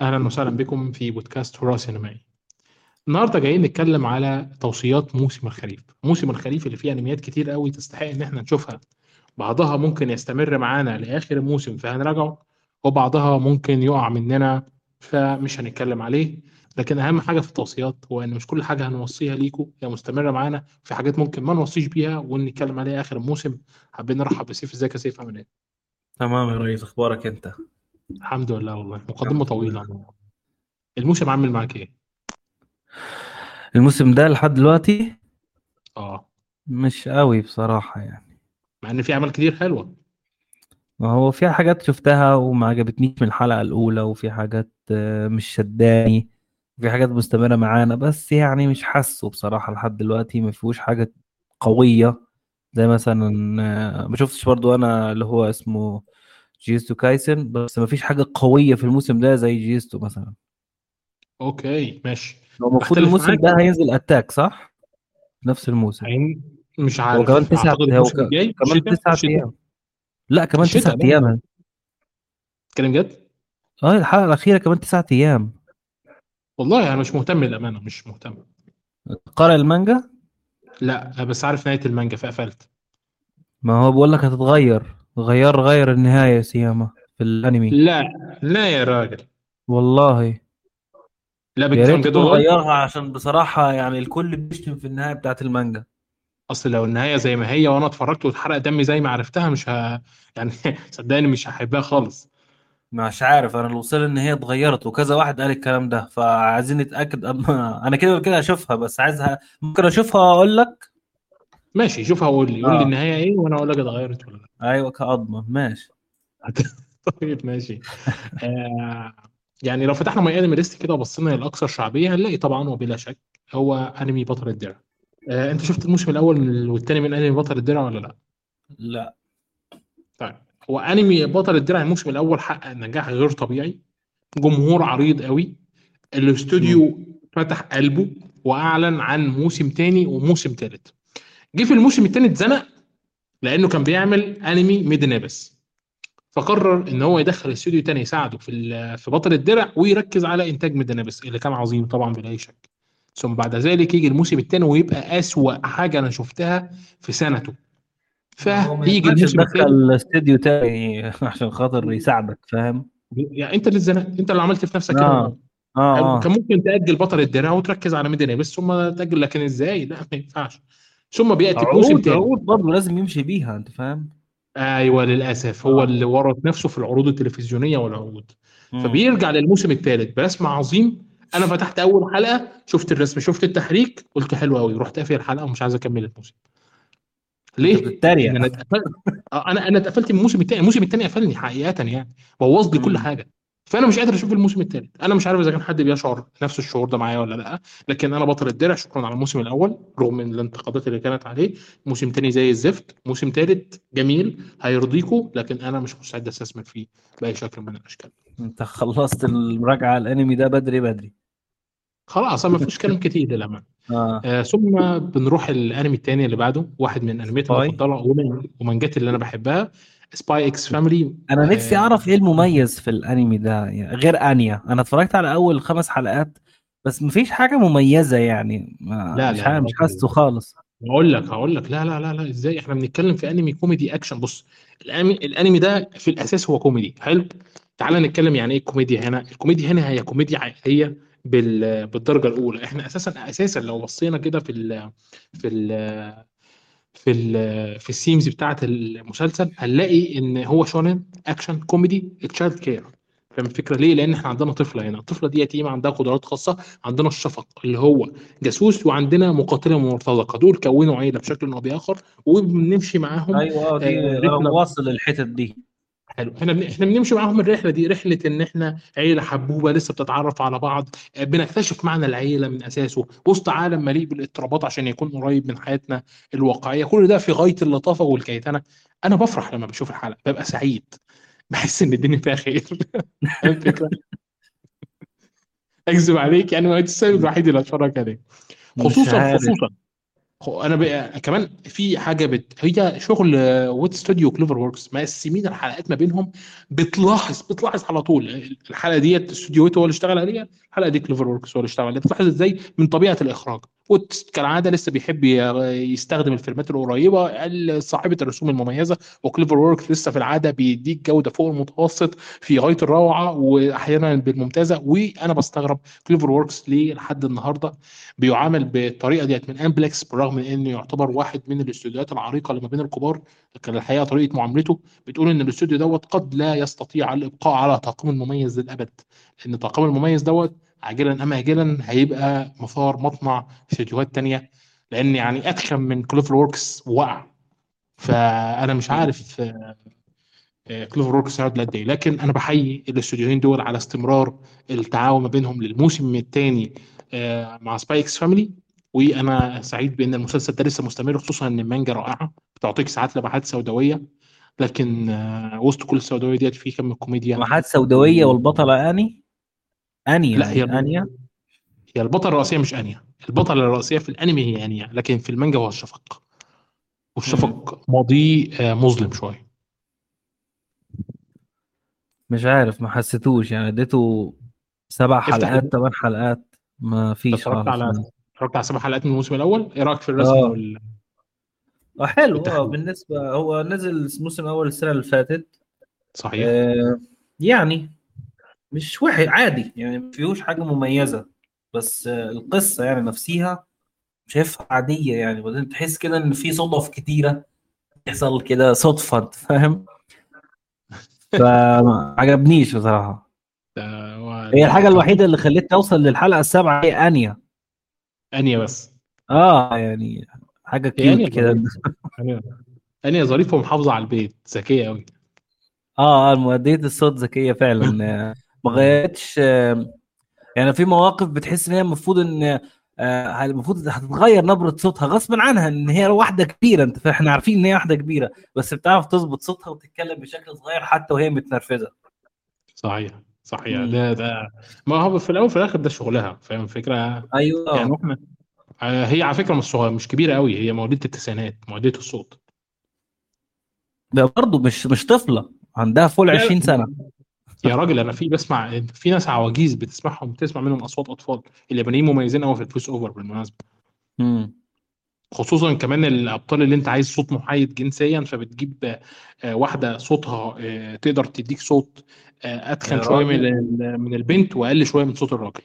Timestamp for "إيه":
25.36-25.46, 31.76-31.92, 113.14-113.36, 222.08-222.14, 238.54-238.58, 341.76-341.84, 379.76-379.82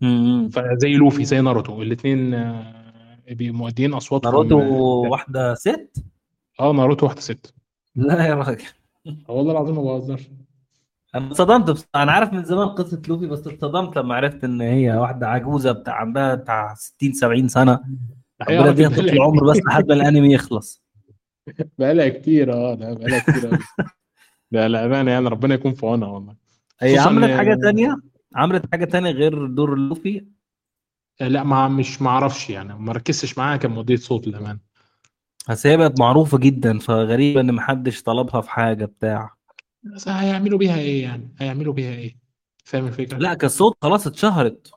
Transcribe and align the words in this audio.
مم. 0.00 0.48
فزي 0.48 0.92
لوفي 0.94 1.24
زي 1.24 1.40
ناروتو 1.40 1.82
الاثنين 1.82 2.52
مؤديين 3.40 3.94
أصواتهم 3.94 4.32
ناروتو 4.32 4.56
واحدة 5.10 5.54
ست؟ 5.54 6.04
آه 6.60 6.72
ناروتو 6.72 7.06
واحدة 7.06 7.20
ست. 7.20 7.54
لا 7.96 8.26
يا 8.26 8.34
راجل. 8.34 8.64
والله 9.28 9.52
العظيم 9.52 9.74
ما 9.74 9.82
بهزرش. 9.82 10.22
أنا 11.14 11.26
اتصدمت 11.26 11.70
بص... 11.70 11.86
أنا 11.94 12.12
عارف 12.12 12.32
من 12.32 12.44
زمان 12.44 12.68
قصة 12.68 13.02
لوفي 13.08 13.26
بس 13.26 13.46
اتصدمت 13.46 13.96
لما 13.96 14.14
عرفت 14.14 14.44
إن 14.44 14.60
هي 14.60 14.96
واحدة 14.96 15.28
عجوزة 15.28 15.72
بتاع 15.72 15.94
عندها 15.94 16.34
بتاع 16.34 16.74
60 16.74 17.12
70 17.12 17.48
سنة. 17.48 17.80
الحقيقة 18.40 18.60
ربنا 18.60 18.70
يديها 18.70 18.88
طول 18.88 19.08
العمر 19.08 19.44
بس 19.50 19.56
لحد 19.66 19.88
ما 19.88 19.94
الأنمي 19.94 20.34
يخلص. 20.34 20.82
بقالها 21.78 22.08
كتير 22.08 22.52
آه 22.52 22.74
لا 22.74 22.92
بقالها 22.94 23.18
كتير 23.18 23.46
قوي 23.46 23.58
لا 24.52 24.68
لا 24.68 24.84
أمانة 24.86 25.10
يعني 25.10 25.28
ربنا 25.28 25.54
يكون 25.54 25.74
في 25.74 25.86
عونها 25.86 26.08
والله. 26.08 26.34
هي 26.80 26.98
عملت 26.98 27.30
حاجة 27.38 27.54
تانية؟ 27.54 27.96
عملت 28.36 28.64
حاجة 28.72 28.84
تانية 28.84 29.10
غير 29.10 29.46
دور 29.46 29.78
لوفي؟ 29.78 30.26
لا 31.20 31.42
ما 31.42 31.68
مش 31.68 32.02
ما 32.02 32.10
أعرفش 32.10 32.50
يعني 32.50 32.74
ما 32.74 32.92
ركزتش 32.92 33.38
معاها 33.38 33.56
كمؤدية 33.56 33.96
صوت 33.96 34.26
للأمانة. 34.28 34.58
بس 35.48 35.66
هي 35.66 35.76
بقت 35.76 36.00
معروفة 36.00 36.38
جدا 36.38 36.78
فغريبة 36.78 37.40
إن 37.40 37.52
محدش 37.54 38.02
طلبها 38.02 38.40
في 38.40 38.50
حاجة 38.50 38.84
بتاع. 38.84 39.24
بس 39.24 39.41
هيعملوا 40.06 40.58
بيها 40.58 40.78
إيه 40.78 41.02
يعني؟ 41.02 41.34
هيعملوا 41.38 41.74
بيها 41.74 41.92
إيه؟ 41.92 42.16
فاهم 42.64 42.86
الفكرة؟ 42.86 43.18
لا 43.18 43.34
كصوت 43.34 43.76
خلاص 43.82 44.06
اتشهرت. 44.06 44.70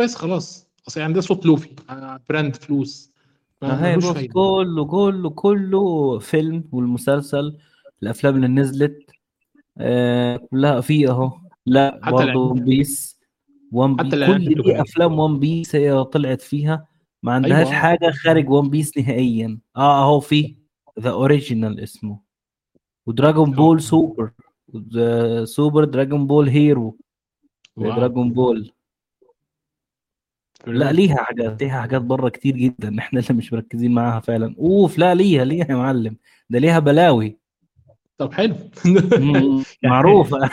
بس 0.00 0.14
خلاص. 0.14 0.66
اصل 0.88 1.00
يعني 1.00 1.12
ده 1.12 1.20
صوت 1.20 1.46
لوفي. 1.46 1.68
آه، 1.90 2.20
براند 2.28 2.56
فلوس. 2.56 3.12
ما 3.62 3.86
هي 3.86 4.26
كله 4.28 4.84
كله 4.84 5.30
كله 5.30 6.18
فيلم 6.18 6.64
والمسلسل 6.72 7.56
الأفلام 8.02 8.36
اللي 8.36 8.48
نزلت 8.48 9.10
آه 9.78 10.36
كلها 10.36 10.80
في 10.80 11.08
أهو. 11.08 11.32
لا 11.66 12.00
برضه 12.10 12.40
ون 12.40 12.64
بيس 12.64 13.18
ون 13.72 13.98
حتى 13.98 14.08
بي 14.08 14.16
الإعلانات 14.16 14.48
كل 14.48 14.62
دي 14.62 14.80
أفلام 14.80 15.18
ون 15.18 15.38
بيس 15.38 15.76
هي 15.76 16.04
طلعت 16.04 16.40
فيها. 16.40 16.86
ما 17.22 17.32
عندهاش 17.32 17.66
آه 17.66 17.72
حاجة 17.72 18.10
خارج 18.10 18.50
ون 18.50 18.70
بيس 18.70 18.98
نهائيا. 18.98 19.58
آه 19.76 20.02
أهو 20.04 20.20
في 20.20 20.56
ذا 21.00 21.10
اوريجينال 21.10 21.80
اسمه. 21.80 22.27
ودراجون 23.08 23.50
بول 23.50 23.82
سوبر. 23.82 24.30
Super 25.44 25.84
Dragon 25.84 26.26
Ball 26.26 26.48
Hero. 26.48 26.98
Dragon 27.76 28.32
Ball. 28.32 28.70
لا 30.66 30.92
ليها 30.92 31.16
حاجات 31.16 31.62
ليها 31.62 31.80
حاجات 31.80 32.02
بره 32.02 32.28
كتير 32.28 32.56
جدا. 32.56 32.96
إحنا 32.98 33.20
اللي 33.20 33.34
مش 33.34 33.52
مركزين 33.52 33.90
معاها 33.92 34.20
فعلا. 34.20 34.54
أوف 34.58 34.98
لا 34.98 35.14
ليها 35.14 35.44
ليها 35.44 35.66
يا 35.70 35.76
معلم. 35.76 36.16
ده 36.50 36.58
ليها 36.58 36.78
بلاوي. 36.78 37.38
طب 38.18 38.32
حلو. 38.32 38.54
مم، 39.18 39.64
يعني 39.82 39.94
معروفه 39.94 40.36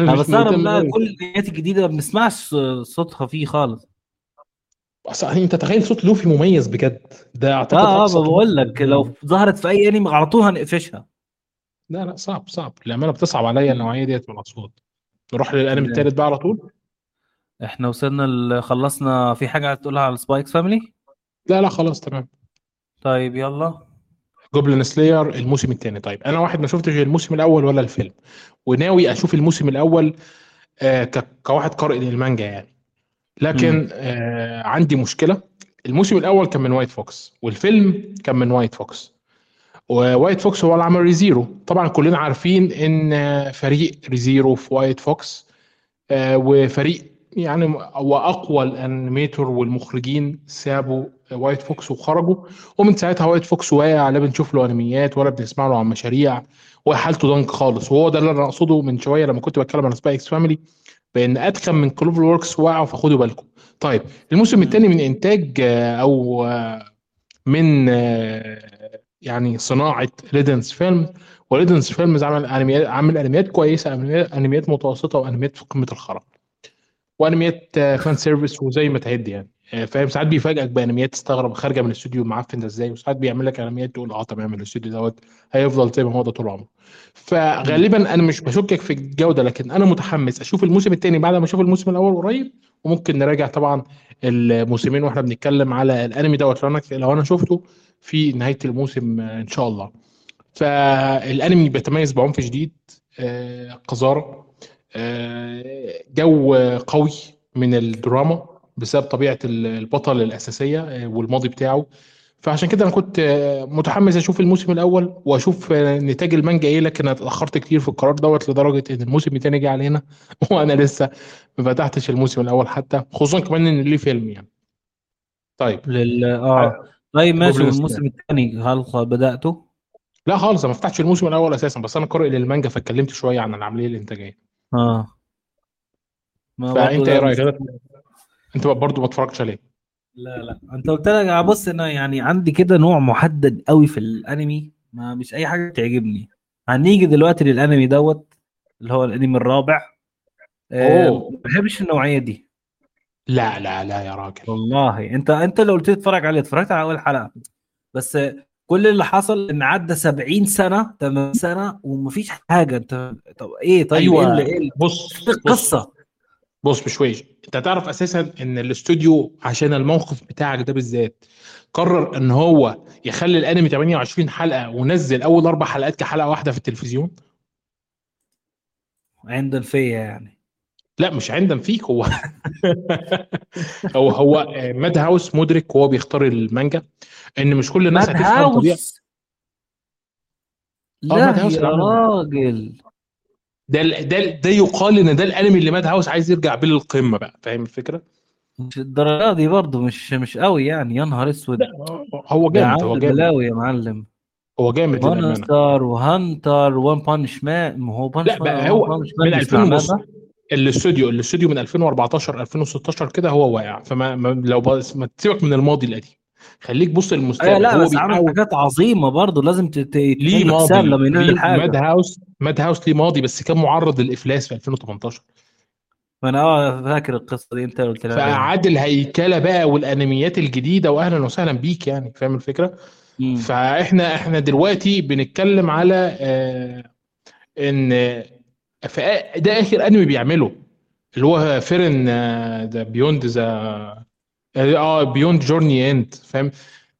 أنا 0.00 0.14
بستغرب 0.14 0.62
بقى 0.62 0.82
كل 0.90 1.06
النهايات 1.06 1.48
الجديدة 1.48 1.80
ما 1.82 1.86
بنسمعش 1.86 2.54
صوتها 2.82 3.26
فيه 3.26 3.46
خالص. 3.46 3.86
اصل 5.06 5.26
أنت 5.26 5.54
تخيل 5.54 5.82
صوت 5.82 6.04
لوفي 6.04 6.28
مميز 6.28 6.66
بجد. 6.66 7.00
ده 7.34 7.52
أعتقد 7.52 7.80
آه 7.80 8.04
آه 8.04 8.22
بقول 8.22 8.56
لك 8.56 8.82
لو 8.82 9.12
ظهرت 9.26 9.58
في 9.58 9.68
أي 9.68 9.88
أنمي 9.88 10.10
على 10.10 10.26
طول 10.26 10.42
هنقفشها. 10.42 11.13
لا 11.88 12.04
لا 12.04 12.16
صعب 12.16 12.48
صعب. 12.48 12.72
الأمانة 12.86 13.12
بتصعب 13.12 13.44
عليا 13.44 13.64
مم. 13.74 13.80
النوعية 13.80 14.04
ديت 14.04 14.30
من 14.30 14.34
الاصوات 14.36 14.70
نروح 15.34 15.54
للأنمي 15.54 15.86
لا. 15.86 15.92
التالت 15.92 16.14
بقى 16.16 16.26
على 16.26 16.38
طول. 16.38 16.70
إحنا 17.64 17.88
وصلنا 17.88 18.22
ل- 18.22 18.62
خلصنا. 18.62 19.34
في 19.34 19.48
حاجة 19.48 19.68
عايز 19.68 19.78
تقولها 19.78 20.02
على 20.02 20.16
Spy 20.16 20.43
x 20.43 20.52
Family 20.52 20.92
لا 21.46 21.60
لا 21.60 21.68
خلاص 21.68 22.00
تمام. 22.00 22.28
طيب 23.02 23.36
يلا. 23.36 23.74
Goblin 24.56 24.82
Slayer 24.82 25.34
الموسم 25.34 25.72
الثاني 25.72 26.00
طيب 26.00 26.22
أنا 26.22 26.38
واحد 26.38 26.60
ما 26.60 26.66
شفتش 26.66 26.92
الموسم 26.96 27.34
الأول 27.34 27.64
ولا 27.64 27.80
الفيلم 27.80 28.12
وناوي 28.66 29.12
أشوف 29.12 29.34
الموسم 29.34 29.68
الأول 29.68 30.16
آه 30.82 31.04
ك- 31.04 31.28
كواحد 31.42 31.74
قارئ 31.74 31.98
للمانجا 31.98 32.44
يعني. 32.44 32.74
لكن 33.40 33.88
آه 33.92 34.62
عندي 34.62 34.96
مشكلة. 34.96 35.42
الموسم 35.86 36.16
الأول 36.16 36.46
كان 36.46 36.62
من 36.62 36.72
White 36.72 36.90
Fox 36.90 37.32
والفيلم 37.42 38.14
كان 38.24 38.36
من 38.36 38.50
White 38.50 38.74
Fox 38.74 39.13
و 39.88 39.97
White 39.97 40.40
Fox 40.40 40.64
هو 40.64 40.72
اللي 40.72 40.84
عمل 40.84 41.00
Re:Zero. 41.00 41.46
طبعا 41.66 41.88
كلنا 41.88 42.18
عارفين 42.18 42.72
إن 42.72 43.52
فريق 43.52 43.92
Re:Zero 44.10 44.54
في 44.54 44.74
White 44.74 45.00
Fox 45.00 45.46
آه، 46.10 46.36
وفريق 46.36 47.04
يعني 47.32 47.64
هو 47.94 48.16
أقوى 48.16 48.64
ال 48.64 48.72
animators 48.72 49.48
والمخرجين 49.48 50.38
سابوا 50.46 51.04
White 51.32 51.62
Fox 51.62 51.90
وخرجوا. 51.90 52.36
ومن 52.78 52.96
ساعتها 52.96 53.26
White 53.26 53.44
Fox 53.44 53.72
واقع 53.72 54.08
لا 54.08 54.18
بنشوف 54.18 54.54
له 54.54 54.64
أنميات 54.64 55.18
ولا 55.18 55.30
بنسمع 55.30 55.66
له 55.66 55.78
عن 55.78 55.86
مشاريع 55.86 56.42
وحالته 56.86 57.28
ضنك 57.28 57.50
خالص. 57.50 57.92
وهو 57.92 58.08
ده 58.08 58.18
اللي 58.18 58.30
أنا 58.30 58.44
أقصده 58.44 58.82
من 58.82 58.98
شوية 58.98 59.26
لما 59.26 59.40
كنت 59.40 59.58
بتكلم 59.58 59.86
عن 59.86 59.92
Spy 59.92 60.14
x 60.14 60.28
Family 60.28 60.58
بإن 61.14 61.36
أتخن 61.36 61.74
من 61.74 61.90
CloverWorks 61.90 62.60
وقعوا 62.60 62.86
فخدوا 62.86 63.18
بالكم. 63.18 63.46
طيب 63.80 64.02
الموسم 64.32 64.62
الثاني 64.62 64.88
من 64.88 65.00
إنتاج 65.00 65.60
آه، 65.60 65.96
أو 65.96 66.44
آه، 66.46 66.84
من 67.46 67.88
يعني 69.24 69.58
صناعة 69.58 70.08
ريدنس 70.34 70.72
فيلم 70.72 71.12
وريدنس 71.50 71.92
فيلمز 71.92 72.24
عمل 72.24 72.46
انميات 72.46 72.86
عمل 72.86 73.18
انميات 73.18 73.48
كويسة 73.48 73.94
انميات 74.34 74.68
متوسطة 74.70 75.18
وانميات 75.18 75.56
في 75.56 75.64
قمة 75.64 75.86
الخرا. 75.92 76.20
وانميات 77.18 77.70
فان 77.76 78.16
سيرفيس 78.16 78.62
وزي 78.62 78.88
ما 78.88 78.98
تعد 78.98 79.28
يعني. 79.28 79.50
آه، 79.50 79.53
فاهم؟ 79.86 80.08
ساعات 80.08 80.26
بيفاجئك 80.26 80.70
بأنميات 80.70 81.12
تستغرب 81.12 81.52
خارجة 81.52 81.80
من 81.80 81.86
الاستوديو 81.86 82.22
المعفن 82.22 82.58
ده 82.60 82.66
إزاي 82.66 82.90
وساعات 82.90 83.16
بيعمل 83.16 83.46
لك 83.46 83.60
انميات 83.60 83.90
تقول 83.90 84.12
آه 84.12 84.22
تمام 84.22 84.54
الاستوديو 84.54 84.92
دوت 84.92 85.20
هيفضل 85.52 85.90
زي 85.92 86.04
ما 86.04 86.12
هو 86.12 86.22
ده 86.22 86.30
طول 86.30 86.48
عمره. 86.48 86.68
فغالبا 87.14 88.14
أنا 88.14 88.22
مش 88.22 88.40
بشكك 88.40 88.80
في 88.80 88.92
الجودة 88.92 89.42
لكن 89.42 89.70
أنا 89.70 89.84
متحمس 89.84 90.40
أشوف 90.40 90.64
الموسم 90.64 90.92
الثاني 90.92 91.18
بعد 91.18 91.34
ما 91.34 91.44
أشوف 91.44 91.60
الموسم 91.60 91.90
الأول 91.90 92.16
قريب 92.16 92.52
وممكن 92.84 93.18
نراجع 93.18 93.46
طبعا 93.46 93.82
الموسمين 94.24 95.02
وإحنا 95.04 95.20
بنتكلم 95.20 95.72
على 95.72 96.04
الأنمي 96.04 96.36
دوت 96.36 96.64
لو 96.92 97.12
أنا 97.12 97.24
شفته 97.24 97.62
في 98.00 98.32
نهاية 98.32 98.58
الموسم 98.64 99.20
آه، 99.20 99.40
إن 99.40 99.48
شاء 99.48 99.68
الله. 99.68 99.90
فالأنمي 100.52 101.68
بيتميز 101.68 102.12
بعنف 102.12 102.40
شديد 102.40 102.72
آه، 103.18 103.80
قذارة 103.88 104.46
آه، 104.96 105.94
جو 106.14 106.54
قوي 106.86 107.10
من 107.56 107.74
الدراما 107.74 108.53
بسبب 108.76 109.02
طبيعة 109.02 109.38
البطل 109.44 110.22
الأساسية 110.22 110.80
آه، 110.80 111.06
والماضي 111.06 111.48
بتاعه. 111.48 111.86
فعشان 112.40 112.68
كده 112.68 112.84
أنا 112.84 112.92
كنت 112.92 113.18
آه، 113.18 113.64
متحمس 113.64 114.16
أشوف 114.16 114.40
الموسم 114.40 114.72
الأول 114.72 115.22
وأشوف 115.24 115.72
آه، 115.72 115.98
نتاج 115.98 116.34
المانجا 116.34 116.68
إيه 116.68 116.80
لكن 116.80 117.08
اتأخرت 117.08 117.58
كتير 117.58 117.80
في 117.80 117.88
القرار 117.88 118.14
دوت 118.14 118.50
لدرجة 118.50 118.84
إن 118.90 119.02
الموسم 119.02 119.36
الثاني 119.36 119.58
جه 119.58 119.70
علينا 119.70 120.02
وأنا 120.50 120.72
لسه 120.72 121.10
ما 121.58 121.64
فتحتش 121.64 122.10
الموسم 122.10 122.40
الأول 122.40 122.68
حتى 122.68 123.02
خصوصا 123.12 123.40
كمان 123.40 123.66
إن 123.66 123.80
ليه 123.80 123.96
فيلم 123.96 124.28
يعني. 124.28 124.48
طيب. 125.56 125.80
لل 125.86 126.24
آه. 126.24 126.84
طيب 127.12 127.34
ماشي. 127.34 127.62
والموسم 127.62 128.06
الثاني 128.06 128.62
هل 128.62 128.84
بدأته؟ 128.94 129.64
لا 130.26 130.36
خالص 130.36 130.64
أنا 130.64 130.72
ما 130.72 130.78
فتحتش 130.78 131.00
الموسم 131.00 131.26
الأول 131.26 131.54
أساسا 131.54 131.80
بس 131.80 131.96
أنا 131.96 132.06
قارئ 132.06 132.28
للمانجا 132.28 132.68
فاتكلمت 132.68 133.10
شوية 133.10 133.40
عن 133.40 133.54
العملية 133.54 133.86
الإنتاجية. 133.86 134.38
آه. 134.74 135.06
ما 136.58 136.74
فأنت 136.74 137.08
إيه 137.08 137.18
رأيك؟ 137.18 137.38
انت 138.56 138.66
برضه 138.66 139.00
ما 139.00 139.06
اتفرجتش 139.06 139.40
عليه. 139.40 139.58
لا 140.14 140.36
لا. 140.42 140.60
انت 140.72 140.90
قلت 140.90 141.08
لك 141.08 141.44
بص 141.44 141.68
أنا 141.68 141.90
يعني 141.90 142.20
عندي 142.20 142.50
كده 142.52 142.76
نوع 142.76 142.98
محدد 142.98 143.62
قوي 143.68 143.86
في 143.86 143.98
الانمي 144.00 144.70
ما 144.92 145.14
مش 145.14 145.34
أي 145.34 145.46
حاجة 145.46 145.68
تعجبني 145.72 146.28
هنيجي 146.68 147.06
دلوقتي 147.06 147.44
للانمي 147.44 147.86
دوت 147.86 148.34
اللي 148.80 148.92
هو 148.94 149.04
الانمي 149.04 149.36
الرابع. 149.36 149.80
آه، 150.72 151.08
أوه. 151.08 151.30
ما 151.30 151.38
بحبش 151.44 151.82
النوعية 151.82 152.18
دي. 152.18 152.48
لا 153.28 153.58
لا 153.60 153.84
لا 153.84 154.02
يا 154.02 154.14
راجل. 154.14 154.42
والله. 154.48 155.10
انت 155.10 155.30
انت 155.30 155.60
لو 155.60 155.72
قلت 155.72 155.88
لي 155.88 155.94
اتفرج 155.94 156.26
عليه 156.26 156.40
اتفرجت 156.40 156.72
على 156.72 156.82
أول 156.82 156.98
حلقة. 156.98 157.30
بس 157.94 158.18
كل 158.66 158.86
اللي 158.86 159.04
حصل 159.04 159.50
إن 159.50 159.62
عدى 159.62 159.94
70 159.94 160.44
سنة 160.44 160.94
80 161.00 161.32
سنة 161.32 161.80
ومفيش 161.82 162.30
حاجة. 162.48 162.76
انت 162.76 163.12
طب 163.38 163.50
إيه؟ 163.62 163.88
طيب 163.88 164.12
إيه 164.12 164.22
اللي 164.22 164.32
أيوه 164.32 164.38
إيه 164.38 164.58
اللي- 164.58 164.70
بص 164.76 165.12
إيه 165.16 165.20
بص. 165.26 165.28
القصة؟ 165.36 165.93
بص 166.64 166.84
بشويش 166.84 167.24
انت 167.44 167.56
تعرف 167.56 167.88
أساسا 167.88 168.32
إن 168.40 168.58
الاستوديو 168.58 169.38
عشان 169.42 169.72
الموقف 169.72 170.24
بتاعك 170.24 170.60
ده 170.60 170.72
بالذات 170.72 171.24
قرر 171.74 172.16
إن 172.16 172.30
هو 172.30 172.78
يخلي 173.04 173.38
الأنمي 173.38 173.68
28 173.68 174.30
حلقة 174.30 174.70
ونزل 174.70 175.22
أول 175.22 175.46
أربع 175.46 175.66
حلقات 175.66 175.96
كحلقة 175.96 176.28
واحدة 176.28 176.52
في 176.52 176.58
التلفزيون؟ 176.58 177.10
عند 179.24 179.54
الفيا 179.54 179.98
يعني. 179.98 180.38
لا 180.98 181.14
مش 181.14 181.30
عندم 181.30 181.60
فيك 181.60 181.84
هو 181.84 182.04
هو 183.96 184.10
هو 184.10 184.54
ماد 184.74 184.98
هاوس 184.98 185.34
مدرك 185.34 185.74
وهو 185.74 185.88
بيختار 185.88 186.26
المانجا 186.26 186.82
إن 187.38 187.56
مش 187.56 187.72
كل 187.72 187.86
الناس 187.86 188.10
هتفهم 188.10 188.60
طبيعه 188.60 188.78
ماد 191.02 191.38
لا 191.38 191.50
يا 191.50 191.60
راجل. 191.70 192.74
ده 193.68 193.82
ده 194.00 194.18
ده 194.30 194.50
يقال 194.50 194.98
إن 194.98 195.16
ده 195.16 195.24
الأنمي 195.24 195.58
اللي 195.58 195.70
ماد 195.70 195.86
هاوس 195.86 196.08
عايز 196.08 196.30
يرجع 196.30 196.54
بيه 196.54 196.68
للقمة 196.68 197.18
بقى 197.18 197.38
فاهم 197.42 197.62
الفكرة؟ 197.62 198.02
مش 198.58 198.78
الدرجة 198.78 199.32
دي 199.32 199.48
برضه 199.48 199.80
مش 199.80 200.12
مش 200.12 200.38
قوي 200.38 200.66
يعني. 200.66 200.94
يا 200.96 201.04
نهار 201.04 201.30
أسود. 201.30 201.58
هو 202.26 202.50
جامد 202.50 202.82
هو 202.82 202.98
جامد. 202.98 203.14
بلاوي 203.14 203.46
يا 203.46 203.54
معلم. 203.54 204.06
هو 204.60 204.72
جامد 204.72 205.04
Monster 205.04 205.82
و 205.82 205.96
Hunter 205.96 206.78
و 206.78 206.83
One 206.83 206.98
Punch 206.98 207.44
Man 207.44 207.78
ما 207.80 207.94
هو 207.94 208.08
Punch 208.08 208.28
لا 208.28 208.38
بقى 208.38 208.70
هو 208.70 208.98
من 208.98 209.00
مش 209.00 209.12
2000 209.34 209.56
معناه 209.58 209.72
ونص 209.74 209.90
ده 209.90 210.06
الاستوديو 210.52 211.08
الاستوديو 211.08 211.48
من 211.48 211.58
2014 211.58 212.40
2016 212.40 213.08
كده 213.08 213.30
هو 213.30 213.54
واقع. 213.56 213.82
فما 213.82 214.16
ما 214.16 214.28
لو 214.28 214.60
بس 214.60 214.96
ما 214.96 215.08
تسيبك 215.18 215.42
من 215.44 215.52
الماضي 215.52 215.86
القديم. 215.86 216.12
خليك 216.60 216.90
بص 216.90 217.12
للمستقبل 217.12 217.62
لا 217.62 217.74
هو 217.76 217.84
بس 217.84 217.96
عمل 217.96 218.26
حاجات 218.28 218.54
عظيمة 218.54 219.08
برضه 219.08 219.42
لازم 219.42 219.70
ليه 219.94 220.44
ماضي؟ 220.44 220.82
لما 220.82 220.96
Madhouse 221.56 222.20
Madhouse 222.40 222.88
ليه 222.88 222.94
ماضي 222.94 223.20
بس 223.20 223.42
كان 223.42 223.56
معرض 223.56 224.00
للإفلاس 224.00 224.48
في 224.48 224.54
2018 224.54 225.22
فأنا 226.22 226.40
آه 226.42 226.82
فاكر 226.82 227.14
القصة 227.14 227.56
دي 227.56 227.64
أنت 227.64 227.80
قلت 227.80 228.06
عليها 228.06 228.16
فاعاد 228.16 228.66
الهيكله 228.66 229.38
بقى 229.38 229.64
والأنميات 229.64 230.38
الجديدة 230.38 230.92
واهلا 230.92 231.24
وسهلا 231.24 231.52
بيك 231.52 231.86
يعني 231.86 232.12
فاهم 232.14 232.34
الفكرة؟ 232.34 232.78
مم. 233.18 233.36
فإحنا 233.36 234.14
إحنا 234.14 234.38
دلوقتي 234.38 235.00
بنتكلم 235.00 235.70
على 235.70 236.16
آه 236.20 236.84
إن 237.58 237.90
فا- 238.88 239.38
ده 239.38 239.60
آخر 239.60 239.86
أنمي 239.86 240.04
بيعمله 240.04 240.52
اللي 241.14 241.26
هو 241.26 241.60
Frieren 241.60 242.08
the 242.64 242.82
beyond 242.82 243.26
the 243.26 244.04
آه 244.56 245.02
Beyond 245.02 245.40
Journey's 245.44 245.90
End 245.90 246.14
فاهم؟ 246.14 246.50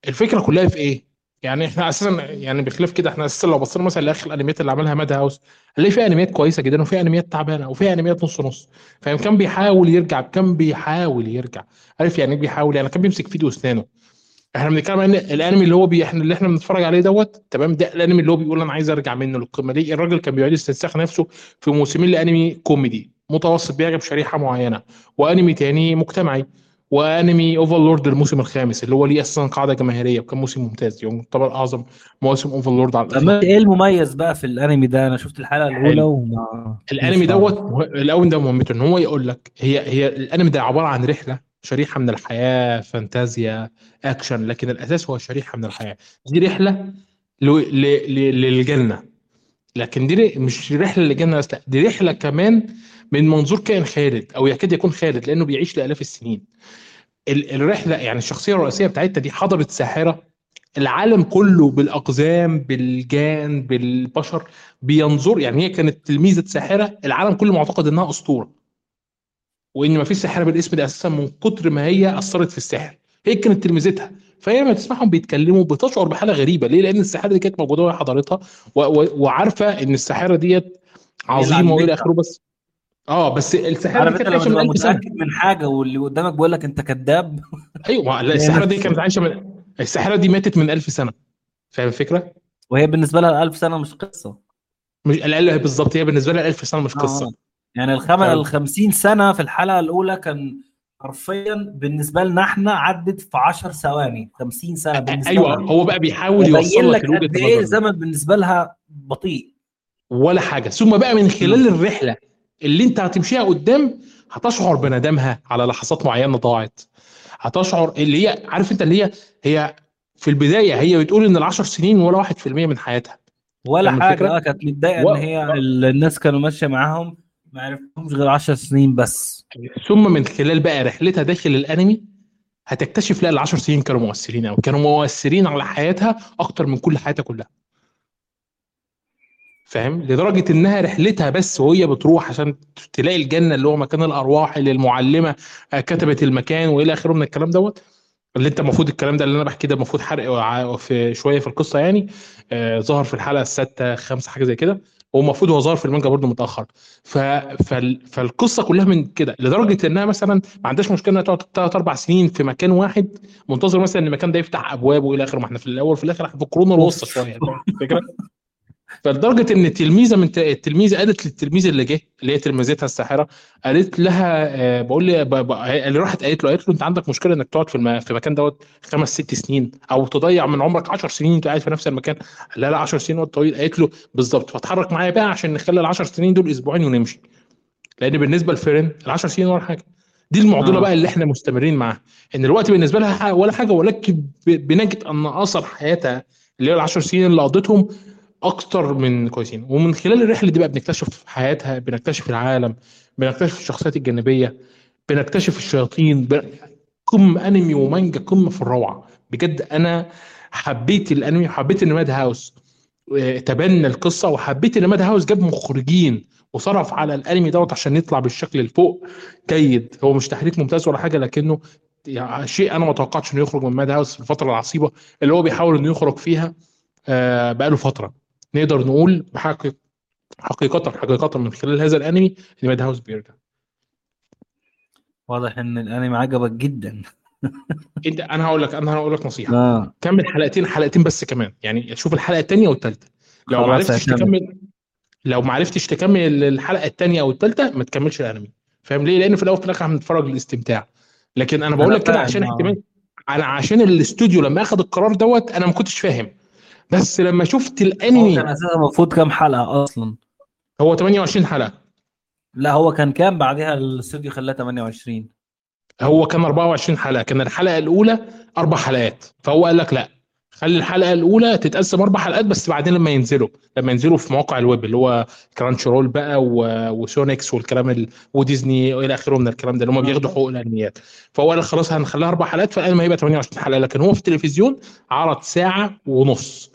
الفكرة 0.09 0.41
كلها 0.41 0.69
في 0.69 0.77
إيه؟ 0.77 1.05
يعني 1.43 1.67
إحنا 1.67 1.89
أساسا 1.89 2.23
يعني 2.31 2.63
بخلاف 2.63 2.93
كده 2.93 3.11
إحنا 3.11 3.25
أساسا 3.25 3.47
لو 3.47 3.59
بصينا 3.59 3.85
مثلا 3.85 4.03
لآخر 4.03 4.27
الانميات 4.27 4.61
اللي 4.61 4.73
عملها 4.73 4.95
Madhouse 4.95 5.41
هنلاقي 5.79 5.93
في 5.93 6.07
انميات 6.07 6.31
كويسة 6.31 6.63
جدا 6.63 6.83
وفي 6.83 7.01
انميات 7.01 7.33
تعبانة 7.33 7.71
وفي 7.71 7.93
انميات 7.93 8.25
نص 8.25 8.41
نص 8.41 8.69
فاهم؟ 9.03 9.17
كان 9.17 9.37
بيحاول 9.37 9.89
يرجع 9.89 10.21
كان 10.21 10.57
بيحاول 10.57 11.29
يرجع. 11.29 11.65
عارف 12.01 12.19
يعني 12.19 12.35
إيه 12.35 12.41
بيحاول؟ 12.41 12.77
يعني 12.77 12.89
كان 12.89 13.03
بيمسك 13.03 13.29
فيديو 13.29 13.49
اسنانه 13.49 13.85
إحنا 14.57 14.71
بنتكلم 14.71 15.01
عن 15.01 15.15
الأنمي 15.15 15.65
اللي 15.65 15.75
هو 15.75 15.87
بي 15.87 16.05
إحنا 16.05 16.23
اللي 16.23 16.35
إحنا 16.35 16.49
بنتفرج 16.49 16.83
عليه 16.83 17.01
دوت 17.01 17.43
تمام؟ 17.51 17.75
ده 17.75 17.95
الأنمي 17.95 18.21
اللي 18.21 18.33
هو 18.33 18.37
بيقول 18.37 18.61
أنا 18.61 18.73
عايز 18.73 18.91
أرجع 18.91 19.15
منه 19.15 19.39
للقمة. 19.39 19.73
دي 19.73 19.95
الراجل 19.95 20.19
كان 20.19 20.35
بيقعد 20.35 20.53
يستنسخ 20.53 20.97
نفسه 20.97 21.27
في 21.61 21.71
موسمين 21.71 22.11
لأنمي 22.11 22.55
كوميدي 22.55 23.11
متوسط 23.31 23.75
بيعجب 23.77 24.01
شريحة 24.01 24.39
معينة 24.39 24.83
وأنمي 25.19 25.55
تاني 25.55 25.95
مجتمعي. 25.95 26.47
وانمي 26.95 27.57
Overlord 27.57 28.07
الموسم 28.09 28.41
الخامس 28.41 28.85
اللي 28.85 28.95
هو 28.95 29.07
ليه 29.07 29.21
أساسا 29.21 29.47
قاعدة 29.47 29.75
جماهيرية 29.75 30.21
وكان 30.21 30.39
موسم 30.39 30.61
ممتاز 30.63 31.05
يعني 31.05 31.17
يعتبر 31.17 31.55
أعظم 31.55 31.85
مواسم 32.23 32.51
Overlord 32.51 32.97
على 32.97 33.07
الاطلاق 33.07 33.45
إيه 33.45 33.59
المميز 33.59 34.15
بقى 34.15 34.35
في 34.35 34.45
الأنمي 34.45 34.87
ده؟ 34.87 35.07
أنا 35.07 35.17
شفت 35.17 35.41
الحلقة 35.41 35.69
الأولى 35.69 36.03
وما 36.03 36.77
الأنمي 36.93 37.27
دوت 37.27 37.61
مه- 37.61 37.83
الأول 37.83 38.29
ده 38.29 38.39
مهمته 38.41 38.73
إن 38.73 38.81
هو 38.81 38.99
يقول 38.99 39.29
لك 39.29 39.53
هي 39.59 39.81
هي 39.81 40.07
الأنمي 40.09 40.51
ده 40.51 40.63
عبارة 40.63 40.87
عن 40.87 41.05
رحلة 41.05 41.39
شريحة 41.63 42.01
من 42.01 42.11
الحياة 42.11 42.81
فانتازيا 42.81 43.71
أكشن 44.05 44.47
لكن 44.47 44.71
الأساس 44.71 45.11
هو 45.11 45.19
شريحة 45.19 45.59
من 45.59 45.65
الحياة. 45.65 45.97
دي 46.27 46.39
رحلة 46.39 46.87
لو- 47.41 47.59
ل- 47.59 47.81
ل- 48.15 48.41
للجنة. 48.41 49.03
لكن 49.77 50.07
دي 50.07 50.35
مش 50.37 50.73
رحلة 50.73 51.05
للجنة 51.05 51.37
بس 51.37 51.49
لا 51.55 51.61
دي 51.67 51.87
رحلة 51.87 52.13
كمان 52.13 52.67
من 53.13 53.29
منظور 53.29 53.59
كائن 53.61 53.85
خالد 53.85 54.33
أو 54.37 54.47
يكاد 54.47 54.73
يكون 54.73 54.91
خالد 54.91 55.27
لأنه 55.27 55.45
بيعيش 55.45 55.77
لآلاف 55.77 56.01
السنين. 56.01 56.35
ال- 56.41 56.55
الرحلة 57.29 57.97
يعني 57.97 58.19
الشخصية 58.19 58.55
الرئيسية 58.55 58.87
بتاعتنا 58.87 59.19
دي 59.23 59.31
حضرت 59.31 59.71
ساحرة. 59.71 60.23
العالم 60.79 61.23
كله 61.23 61.71
بالأقزام 61.71 62.59
بالجان 62.59 63.63
بالبشر 63.63 64.49
بينظر 64.83 65.41
يعني 65.41 65.63
هي 65.63 65.69
كانت 65.69 66.07
تلميذه 66.07 66.45
ساحرة 66.47 66.99
العالم 67.05 67.35
كله 67.35 67.53
معتقد 67.53 67.87
إنها 67.87 68.11
أسطورة. 68.11 68.51
وإن 69.75 69.99
ما 69.99 70.05
فيش 70.05 70.17
ساحرة 70.17 70.45
بالاسم 70.45 70.77
ده 70.77 70.85
أساسا 70.85 71.09
من 71.09 71.29
كتر 71.29 71.71
ما 71.71 71.85
هي 71.85 72.19
أثرت 72.19 72.51
في 72.51 72.59
السحر 72.59 72.97
هي 73.27 73.35
كانت 73.35 73.63
تلميذتها. 73.65 74.13
فهي 74.41 74.61
لما 74.61 74.73
تسمعهم 74.73 75.11
بيتكلموا 75.11 75.65
بتشعر 75.65 76.09
بحالة 76.09 76.33
غريبة. 76.33 76.67
ليه؟ 76.67 76.83
لأن 76.83 76.97
الساحرة 76.97 77.29
دي 77.29 77.39
كانت 77.39 77.61
موجودة 77.61 77.83
وهي 77.83 77.97
حضرتها 77.97 78.41
وعارفة 78.75 79.83
إن 79.83 79.95
الساحرة 79.95 80.37
ديت 80.37 80.81
عظيمة 81.29 81.75
وإلى 81.75 81.95
آخره 81.95 82.13
بس 82.13 82.41
آه 83.09 83.35
بس 83.35 83.55
عارف 83.57 83.67
دي 83.67 83.69
انت 83.75 83.87
كانت 83.87 84.29
عايشة 84.29 84.45
من 84.49 84.51
تبقى 84.51 84.63
1000 84.65 84.79
سنة. 84.79 85.01
من 85.15 85.31
حاجة 85.31 85.69
واللي 85.69 85.99
قدامك 85.99 86.33
بيقول 86.33 86.53
لك 86.53 86.65
أنت 86.65 86.81
كذاب. 86.81 87.41
أيوه 87.89 88.23
لا، 88.23 88.35
الساحره 88.35 88.65
دي 88.65 88.77
كانت 88.83 88.99
عايشة 88.99 89.21
من 89.21 89.55
الساحره 89.81 90.17
دي 90.17 90.29
ماتت 90.29 90.59
من 90.59 90.71
1000 90.71 90.85
سنة. 90.85 91.13
فاهم 91.71 91.89
الفكرة؟ 91.89 92.33
وهي 92.71 92.87
بالنسبة 92.87 93.21
لها 93.21 93.43
1000 93.43 93.57
سنة 93.57 93.79
مش 93.79 93.95
قصة. 93.95 94.39
مش 95.07 95.17
الاقل 95.17 95.59
بالظبط 95.59 95.97
هي 95.97 96.05
بالنسبة 96.05 96.33
لها 96.33 96.49
1000 96.49 96.67
سنة 96.67 96.81
مش 96.81 96.95
قصة. 96.95 97.27
آه. 97.27 97.33
يعني 97.77 97.93
الخم... 97.95 98.23
ال 98.23 98.45
50 98.47 98.91
سنة 98.91 99.33
في 99.33 99.43
الحلقة 99.43 99.79
الأولى 99.81 100.17
كان 100.17 100.61
حرفيا 101.01 101.55
بالنسبة 101.75 102.25
لنا 102.25 102.43
إحنا 102.43 102.73
عدت 102.73 103.21
في 103.21 103.29
10 103.35 103.71
ثواني. 103.73 104.31
50 104.35 104.77
سنة 104.77 104.99
بالنسبة 105.01 105.31
أيوه 105.31 105.49
لها. 105.57 105.71
هو 105.71 105.85
بقى 105.85 105.99
بيحاول 105.99 106.47
يوصل 106.47 106.93
لك 106.93 107.07
قد 107.07 107.37
إيه 107.37 107.59
الزمن 107.59 107.91
بالنسبة 107.93 108.37
لها 108.37 108.77
بطيء. 108.89 109.55
ولا 110.11 110.41
حاجة. 110.41 110.69
ثم 110.69 110.97
بقى 110.99 111.15
من 111.15 111.29
خلال 111.31 111.69
الرحلة 111.69 112.17
اللي 112.65 112.85
انت 112.85 113.01
هتمشيها 113.01 113.43
قدام 113.43 114.01
هتشعر 114.33 114.77
بندمها 114.77 115.41
على 115.51 115.65
لحظات 115.65 116.07
معينة 116.07 116.39
ضاعت. 116.39 116.81
هتشعر 117.41 117.93
اللي 117.99 118.29
هي 118.29 118.43
عارف 118.49 118.73
انت 118.73 118.83
اللي 118.83 119.03
هي 119.05 119.11
هي 119.45 119.77
في 120.17 120.29
البداية 120.31 120.81
هي 120.81 120.99
بتقول 120.99 121.25
إن 121.25 121.37
العشر 121.37 121.65
سنين 121.65 122.01
ولا 122.01 122.17
واحد 122.17 122.39
في 122.39 122.47
المية 122.47 122.67
من 122.67 122.79
حياتها. 122.79 123.19
ولا 123.67 123.91
حاجة؟ 124.03 124.37
آه 124.37 124.39
كانت 124.39 124.65
متضايقة 124.65 125.05
و... 125.05 125.11
ان 125.15 125.17
هي 125.21 125.45
ال- 125.53 125.85
الناس 125.85 126.19
كانوا 126.19 126.41
ماشية 126.41 126.67
معاهم 126.67 127.17
ما 127.53 127.63
عرفتهمش 127.63 128.13
غير 128.13 128.29
10 128.29 128.55
سنين 128.55 128.95
بس. 128.95 129.47
ثم 129.89 130.13
من 130.13 130.25
خلال 130.25 130.61
بقى 130.61 130.83
رحلتها 130.85 131.23
داخل 131.23 131.51
الأنمي 131.51 132.03
هتكتشف 132.67 133.23
لا 133.23 133.29
العشر 133.29 133.59
سنين 133.59 133.83
كانوا 133.83 134.01
مؤثرين 134.01 134.47
قوي 134.47 134.57
كانوا 134.63 134.81
مؤثرين 134.81 135.47
على 135.47 135.65
حياتها 135.65 136.17
أكتر 136.41 136.67
من 136.67 136.77
كل 136.77 136.99
حياتها 136.99 137.23
كلها. 137.23 137.47
فاهم؟ 139.75 140.03
لدرجة 140.03 140.53
إنها 140.53 140.81
رحلتها 140.81 141.31
بس 141.31 141.61
وهي 141.61 141.87
بتروح 141.87 142.29
عشان 142.29 142.55
تلاقي 142.93 143.17
الجنة 143.23 143.55
اللي 143.55 143.69
هو 143.69 143.77
مكان 143.77 144.03
الأرواح 144.03 144.57
اللي 144.57 144.71
المعلمة 144.71 145.35
آه، 145.73 145.81
كتبت 145.81 146.23
المكان 146.23 146.69
وإلى 146.69 146.93
آخره 146.93 147.13
من 147.13 147.23
الكلام 147.23 147.51
دوت. 147.51 147.83
اللي 148.37 148.49
أنت 148.49 148.61
المفروض 148.61 148.89
الكلام 148.89 149.17
ده 149.17 149.25
اللي 149.25 149.37
أنا 149.37 149.45
بحكيه 149.45 149.69
ده 149.69 149.75
المفروض 149.75 150.03
حرق 150.03 150.77
في 150.77 151.15
شوية 151.15 151.39
في 151.41 151.47
القصة 151.47 151.79
يعني 151.79 152.07
آه 152.53 152.81
ظهر 152.81 153.05
في 153.05 153.15
الحلقة 153.15 153.43
السادسه 153.43 153.95
خمسة 153.95 154.31
حاجة 154.31 154.45
زي 154.45 154.57
كده. 154.57 154.81
هو 155.15 155.21
المفروض 155.21 155.51
هو 155.51 155.61
ظهر 155.61 155.77
في 155.77 155.85
المانجا 155.85 156.09
برضه 156.09 156.29
متأخر. 156.29 156.67
ف... 157.05 157.19
فال... 157.67 158.01
فالقصة 158.07 158.63
كلها 158.63 158.85
من 158.85 159.05
كده. 159.05 159.37
لدرجة 159.39 159.87
إنها 159.87 160.05
مثلا 160.05 160.35
ما 160.35 160.69
عندهاش 160.69 160.91
مشكلة 160.91 161.13
إنها 161.13 161.23
تقعد 161.23 161.43
ثلاث 161.55 161.77
أربع 161.77 161.95
سنين 161.95 162.29
في 162.29 162.43
مكان 162.43 162.71
واحد 162.71 163.19
منتظر 163.49 163.79
مثلا 163.79 164.03
إن 164.03 164.07
المكان 164.07 164.33
ده 164.33 164.39
يفتح 164.39 164.73
ابوابه 164.73 165.07
وإلى 165.07 165.25
آخره. 165.25 165.39
ما 165.39 165.45
إحنا 165.47 165.59
في 165.59 165.67
الأول 165.67 165.97
في 165.97 166.05
الآخر 166.05 166.25
إحنا 166.27 166.39
في 166.39 166.45
القرون 166.45 166.73
الوسطى 166.73 167.07
شوية 167.07 167.39
الفكرة؟ 167.69 168.01
فلدرجة 169.05 169.53
إن 169.53 169.67
التلميذه 169.67 170.17
من 170.17 170.31
التلميذة 170.37 170.97
قالت 170.97 171.27
للتلميذ 171.27 171.67
اللي 171.67 171.85
جه 171.85 172.01
اللي 172.23 172.33
هي 172.33 172.39
تلميذتها 172.39 172.85
الساحرة 172.85 173.29
قالت 173.65 173.99
لها 173.99 174.47
آه، 174.57 174.83
بقول 174.83 175.05
لي 175.05 175.23
اللي 175.23 175.99
راحت 175.99 176.25
قالت 176.25 176.45
له 176.45 176.51
قالت 176.51 176.69
له 176.69 176.75
أنت 176.75 176.83
عندك 176.83 177.09
مشكلة 177.09 177.35
إنك 177.35 177.49
تقعد 177.49 177.69
في 177.69 177.75
الم... 177.75 178.01
في 178.01 178.11
المكان 178.11 178.35
دوت 178.35 178.65
خمس 178.83 179.15
ست 179.15 179.35
سنين 179.35 179.71
أو 179.91 180.07
تضيع 180.07 180.47
من 180.47 180.63
عمرك 180.63 180.91
10 180.91 181.09
سنين 181.09 181.35
انت 181.35 181.47
قاعد 181.47 181.61
في 181.61 181.71
نفس 181.71 181.89
المكان. 181.89 182.15
قال 182.15 182.61
لها 182.61 182.71
لا 182.71 182.77
10 182.77 182.99
سنين 182.99 183.19
وقت 183.19 183.35
طويل. 183.35 183.55
قالت 183.55 183.79
له 183.79 183.91
بالظبط 184.15 184.51
فاتحرك 184.51 184.93
معايا 184.93 185.11
بقى 185.11 185.31
عشان 185.31 185.53
نخلي 185.55 185.81
ال 185.81 185.87
10 185.87 186.05
سنين 186.05 186.35
دول 186.35 186.51
أسبوعين 186.51 186.85
ونمشي. 186.85 187.21
لأن 188.01 188.19
بالنسبة 188.19 188.53
لفيرن 188.53 188.93
ال 189.07 189.11
10 189.11 189.29
سنين 189.29 189.49
ولا 189.49 189.61
حاجة. 189.61 189.85
دي 190.31 190.41
المعضلة 190.41 190.77
آه. 190.77 190.81
بقى 190.81 190.93
اللي 190.93 191.09
إحنا 191.09 191.25
مستمرين 191.25 191.77
معاها. 191.77 192.01
إن 192.35 192.45
الوقت 192.45 192.71
بالنسبة 192.71 192.99
لها 192.99 193.33
ولا 193.33 193.53
حاجة 193.53 193.73
ولكن 193.73 194.23
بنجد 194.47 195.05
أن 195.05 195.27
اثر 195.27 195.63
حياتها 195.63 196.25
اللي 196.61 196.71
هي 196.71 196.75
ال 196.75 196.81
10 196.81 197.01
سنين 197.01 197.27
اللي 197.27 197.43
قضتهم 197.43 197.89
أكتر 198.45 198.95
من 198.95 199.29
كويسين. 199.29 199.67
ومن 199.69 199.95
خلال 199.95 200.23
الرحلة 200.23 200.51
دي 200.51 200.59
بقى 200.59 200.69
بنكتشف 200.69 201.25
حياتها 201.27 201.79
بنكتشف 201.79 202.31
العالم 202.31 202.77
بنكتشف 203.19 203.59
الشخصيات 203.61 203.97
الجانبية 203.97 204.57
بنكتشف 205.09 205.59
الشياطين 205.59 206.25
ب... 206.25 206.45
قمة 207.07 207.49
أنمي 207.49 207.75
ومانجا 207.75 208.21
قمة 208.21 208.51
في 208.51 208.63
الروعة. 208.63 209.09
بجد 209.31 209.63
أنا 209.73 210.07
حبيت 210.51 211.13
الأنمي 211.13 211.47
وحبيت 211.47 211.83
إن 211.83 211.93
ماد 211.93 212.11
هاوس 212.11 212.55
آه، 213.19 213.39
تبنى 213.39 213.87
القصة 213.87 214.29
وحبيت 214.29 214.77
إن 214.77 214.87
ماد 214.87 215.01
هاوس 215.03 215.25
جاب 215.25 215.41
مخرجين 215.43 216.25
وصرف 216.53 216.93
على 216.95 217.15
الأنمي 217.15 217.51
دوت 217.51 217.73
عشان 217.73 217.97
يطلع 217.97 218.19
بالشكل 218.19 218.61
الفوق 218.61 219.07
جيد. 219.51 219.97
هو 220.05 220.13
مش 220.13 220.29
تحريك 220.29 220.59
ممتاز 220.59 220.89
ولا 220.89 220.99
حاجة 220.99 221.19
لكنه 221.19 221.59
يعني 222.07 222.47
شيء 222.47 222.77
أنا 222.77 222.85
ما 222.85 222.93
توقعتش 222.93 223.35
إنه 223.35 223.43
يخرج 223.43 223.63
من 223.63 223.73
ماد 223.73 223.91
هاوس 223.91 224.15
في 224.15 224.21
الفترة 224.21 224.47
العصيبة 224.51 224.91
اللي 225.23 225.35
هو 225.35 225.43
بيحاول 225.43 225.79
إنه 225.79 225.91
يخرج 225.91 226.17
فيها 226.19 226.55
آه، 227.09 227.53
بقاله 227.53 227.77
فترة. 227.77 228.24
نقدر 228.55 228.87
نقول 228.87 229.27
حقيقة 229.35 230.91
حقيقة 230.91 231.39
من 231.39 231.53
خلال 231.53 231.81
هذا 231.81 231.97
الأنمي 231.97 232.35
ان 232.65 232.69
ماد 232.69 232.83
هاوس 232.83 232.99
بيرجع 232.99 233.35
واضح 235.29 235.59
إن 235.59 235.79
الأنمي 235.79 236.17
عجبك 236.17 236.51
جدا. 236.51 237.03
انت 238.07 238.21
أنا 238.21 238.45
هقول 238.45 238.63
لك 238.63 238.75
أنا 238.75 238.95
هقول 238.95 239.15
لك 239.15 239.27
نصيحة. 239.27 239.55
آه. 239.55 239.95
كمل 240.01 240.27
حلقتين 240.27 240.67
حلقتين 240.67 241.03
بس 241.03 241.25
كمان. 241.25 241.53
يعني 241.63 241.97
شوف 241.97 242.15
الحلقة 242.15 242.41
الثانية 242.41 242.69
والثالثه 242.69 243.09
لو 243.51 243.67
ما 243.67 243.75
عرفتش 243.75 244.05
تكمل 244.05 244.57
لو 245.25 245.43
ما 245.43 245.53
عرفتش 245.53 245.87
تكمل 245.87 246.45
الحلقة 246.45 246.87
الثانية 246.87 247.21
أو 247.21 247.31
الثالثه 247.31 247.71
ما 247.71 247.85
تكملش 247.85 248.21
الأنمي. 248.21 248.51
فاهم 248.83 249.05
ليه؟ 249.07 249.19
لأن 249.19 249.37
في 249.37 249.43
الأول 249.43 249.59
وفي 249.59 249.67
الآخر 249.67 249.87
هنتفرج 249.87 250.27
للاستمتاع. 250.27 250.89
لكن 251.37 251.63
أنا 251.63 251.77
بقول 251.77 251.95
لك 251.95 252.03
كده 252.03 252.21
عشان 252.21 252.43
احتمال 252.43 252.83
أنا 253.29 253.45
عشان 253.45 253.81
الاستوديو 253.81 254.43
لما 254.43 254.63
اخذ 254.63 254.79
القرار 254.79 255.15
دوت 255.15 255.53
أنا 255.53 255.67
ما 255.67 255.73
كنتش 255.73 255.99
فاهم. 255.99 256.31
بس 256.91 257.21
لما 257.21 257.45
شفت 257.45 257.83
هو 257.83 257.89
الانمي 257.89 258.35
كان 258.37 258.49
أساسا 258.49 258.75
المفروض 258.77 259.13
كام 259.13 259.31
حلقة 259.31 259.85
أصلا؟ 259.85 260.15
هو 260.81 260.97
28 260.97 261.47
حلقة. 261.47 261.73
لا 262.55 262.73
هو 262.73 262.93
كان 262.93 263.13
كام 263.13 263.39
بعدها 263.39 263.75
الاستوديو 263.75 264.31
خلاه 264.31 264.53
28 264.53 265.29
هو 266.03 266.27
كان 266.27 266.45
24 266.45 266.99
حلقة 266.99 267.23
كان 267.23 267.41
الحلقة 267.41 267.79
الأولى 267.79 268.19
أربع 268.59 268.77
حلقات. 268.77 269.25
فهو 269.43 269.67
قال 269.67 269.77
لك 269.77 269.93
لا 269.95 270.09
خلي 270.51 270.77
الحلقة 270.79 271.13
الأولى 271.13 271.59
تتقسم 271.59 272.03
أربع 272.03 272.21
حلقات 272.21 272.45
بس 272.45 272.69
بعدين 272.69 272.95
لما 272.95 273.11
ينزلوا 273.11 273.49
لما 273.77 273.93
ينزلوا 273.93 274.17
في 274.17 274.33
مواقع 274.33 274.59
الويب 274.59 274.85
اللي 274.85 274.97
هو 274.97 275.27
Crunchyroll 275.59 276.09
بقى 276.09 276.43
و- 276.45 276.91
وسونيكس 276.91 277.55
والكلام 277.55 277.91
ال... 277.91 278.09
وديزني 278.35 278.95
والى 278.95 279.15
آخره 279.15 279.39
من 279.39 279.49
الكلام 279.49 279.79
ده 279.79 279.85
اللي 279.85 279.99
هم 280.01 280.03
بياخدوا 280.05 280.31
حقوق 280.31 280.49
الأنميات. 280.49 280.99
فهو 281.33 281.51
قال 281.51 281.63
خلاص 281.65 281.93
هنخليها 281.93 282.29
أربع 282.29 282.47
حلقات 282.47 282.73
فالانمي 282.73 283.03
هيبقى 283.05 283.19
28 283.19 283.65
حلقة 283.65 283.79
لكن 283.79 284.01
هو 284.01 284.13
في 284.13 284.19
التلفزيون 284.19 284.77
عرض 285.11 285.43
ساعة 285.43 285.97
ونص. 286.07 286.74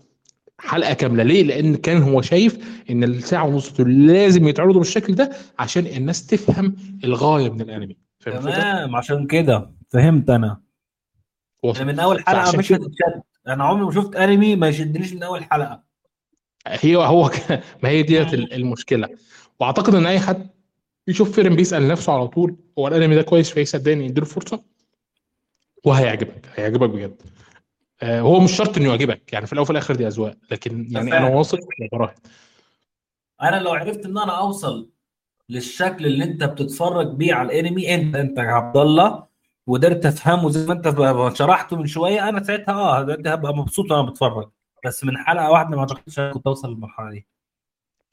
حلقة 0.59 0.93
كاملة. 0.93 1.23
ليه؟ 1.23 1.43
لأن 1.43 1.75
كان 1.75 2.01
هو 2.01 2.21
شايف 2.21 2.83
إن 2.89 3.03
الساعة 3.03 3.45
ونص 3.47 3.71
دول 3.73 4.07
لازم 4.07 4.47
يتعرضوا 4.47 4.79
بالشكل 4.79 5.15
ده 5.15 5.29
عشان 5.59 5.85
الناس 5.87 6.27
تفهم 6.27 6.75
الغاية 7.03 7.49
من 7.49 7.61
الأنمي؟ 7.61 7.97
تمام 8.25 8.95
عشان 8.95 9.27
كده 9.27 9.71
فهمت 9.89 10.29
أنا. 10.29 10.61
أنا 11.65 11.83
من 11.83 11.99
أول 11.99 12.23
حلقة 12.25 12.57
مش 12.57 12.71
هتتشد. 12.71 13.21
أنا 13.47 13.63
عمري 13.63 13.85
ما 13.85 13.91
شفت 13.91 14.15
أنمي 14.15 14.55
ما 14.55 14.67
يشدنيش 14.67 15.13
من 15.13 15.23
أول 15.23 15.43
حلقة. 15.43 15.83
هي 16.67 16.95
هو 16.95 17.29
ك- 17.29 17.63
ما 17.83 17.89
هي 17.89 18.03
ديت 18.03 18.33
ال- 18.33 18.53
المشكلة. 18.53 19.09
وأعتقد 19.59 19.95
إن 19.95 20.05
أي 20.05 20.19
حد 20.19 20.49
يشوف 21.07 21.31
فيلم 21.31 21.55
بيسأل 21.55 21.87
نفسه 21.87 22.13
على 22.13 22.27
طول 22.27 22.55
هو 22.79 22.87
الأنمي 22.87 23.15
ده 23.15 23.21
كويس 23.21 23.49
فيه 23.51 23.63
صدقني 23.63 24.05
يديله 24.05 24.25
فرصة؟ 24.25 24.63
وهيعجبك 25.83 26.45
هيعجبك 26.55 26.89
بجد. 26.89 27.21
هو 28.03 28.39
مش 28.39 28.51
شرط 28.51 28.77
إنه 28.77 28.89
يعجبك 28.89 29.33
يعني 29.33 29.45
في 29.45 29.53
الأول 29.53 29.63
وفي 29.63 29.71
الآخر 29.71 29.95
دي 29.95 30.07
أذواق 30.07 30.35
لكن 30.51 30.87
يعني 30.91 31.17
أنا 31.17 31.27
واثق 31.27 31.59
وبراهن 31.93 32.15
أنا 33.41 33.55
لو 33.55 33.71
عرفت 33.71 34.05
إن 34.05 34.17
أنا 34.17 34.39
أوصل 34.39 34.89
للشكل 35.49 36.05
اللي 36.05 36.23
أنت 36.23 36.43
بتتفرج 36.43 37.07
بيه 37.15 37.33
على 37.33 37.59
الأنمي 37.59 37.95
انت 37.95 38.15
أنت 38.15 38.37
يا 38.37 38.43
عبد 38.43 38.77
الله 38.77 39.27
وقدرت 39.67 40.05
افهمه 40.05 40.49
زي 40.49 40.65
ما 40.67 40.73
أنت 40.73 41.37
شرحته 41.37 41.77
من 41.77 41.87
شوية 41.87 42.29
أنا 42.29 42.43
ساعتها 42.43 42.73
آه 42.73 43.17
هبقى 43.25 43.55
مبسوط 43.55 43.91
وأنا 43.91 44.09
بتفرج. 44.09 44.49
بس 44.85 45.03
من 45.03 45.17
حلقة 45.17 45.51
واحدة 45.51 45.69
ما 45.69 45.79
أعتقدش 45.79 46.19
كنت 46.19 46.47
أوصل 46.47 46.69
للمرحلة 46.69 47.09
دي. 47.11 47.27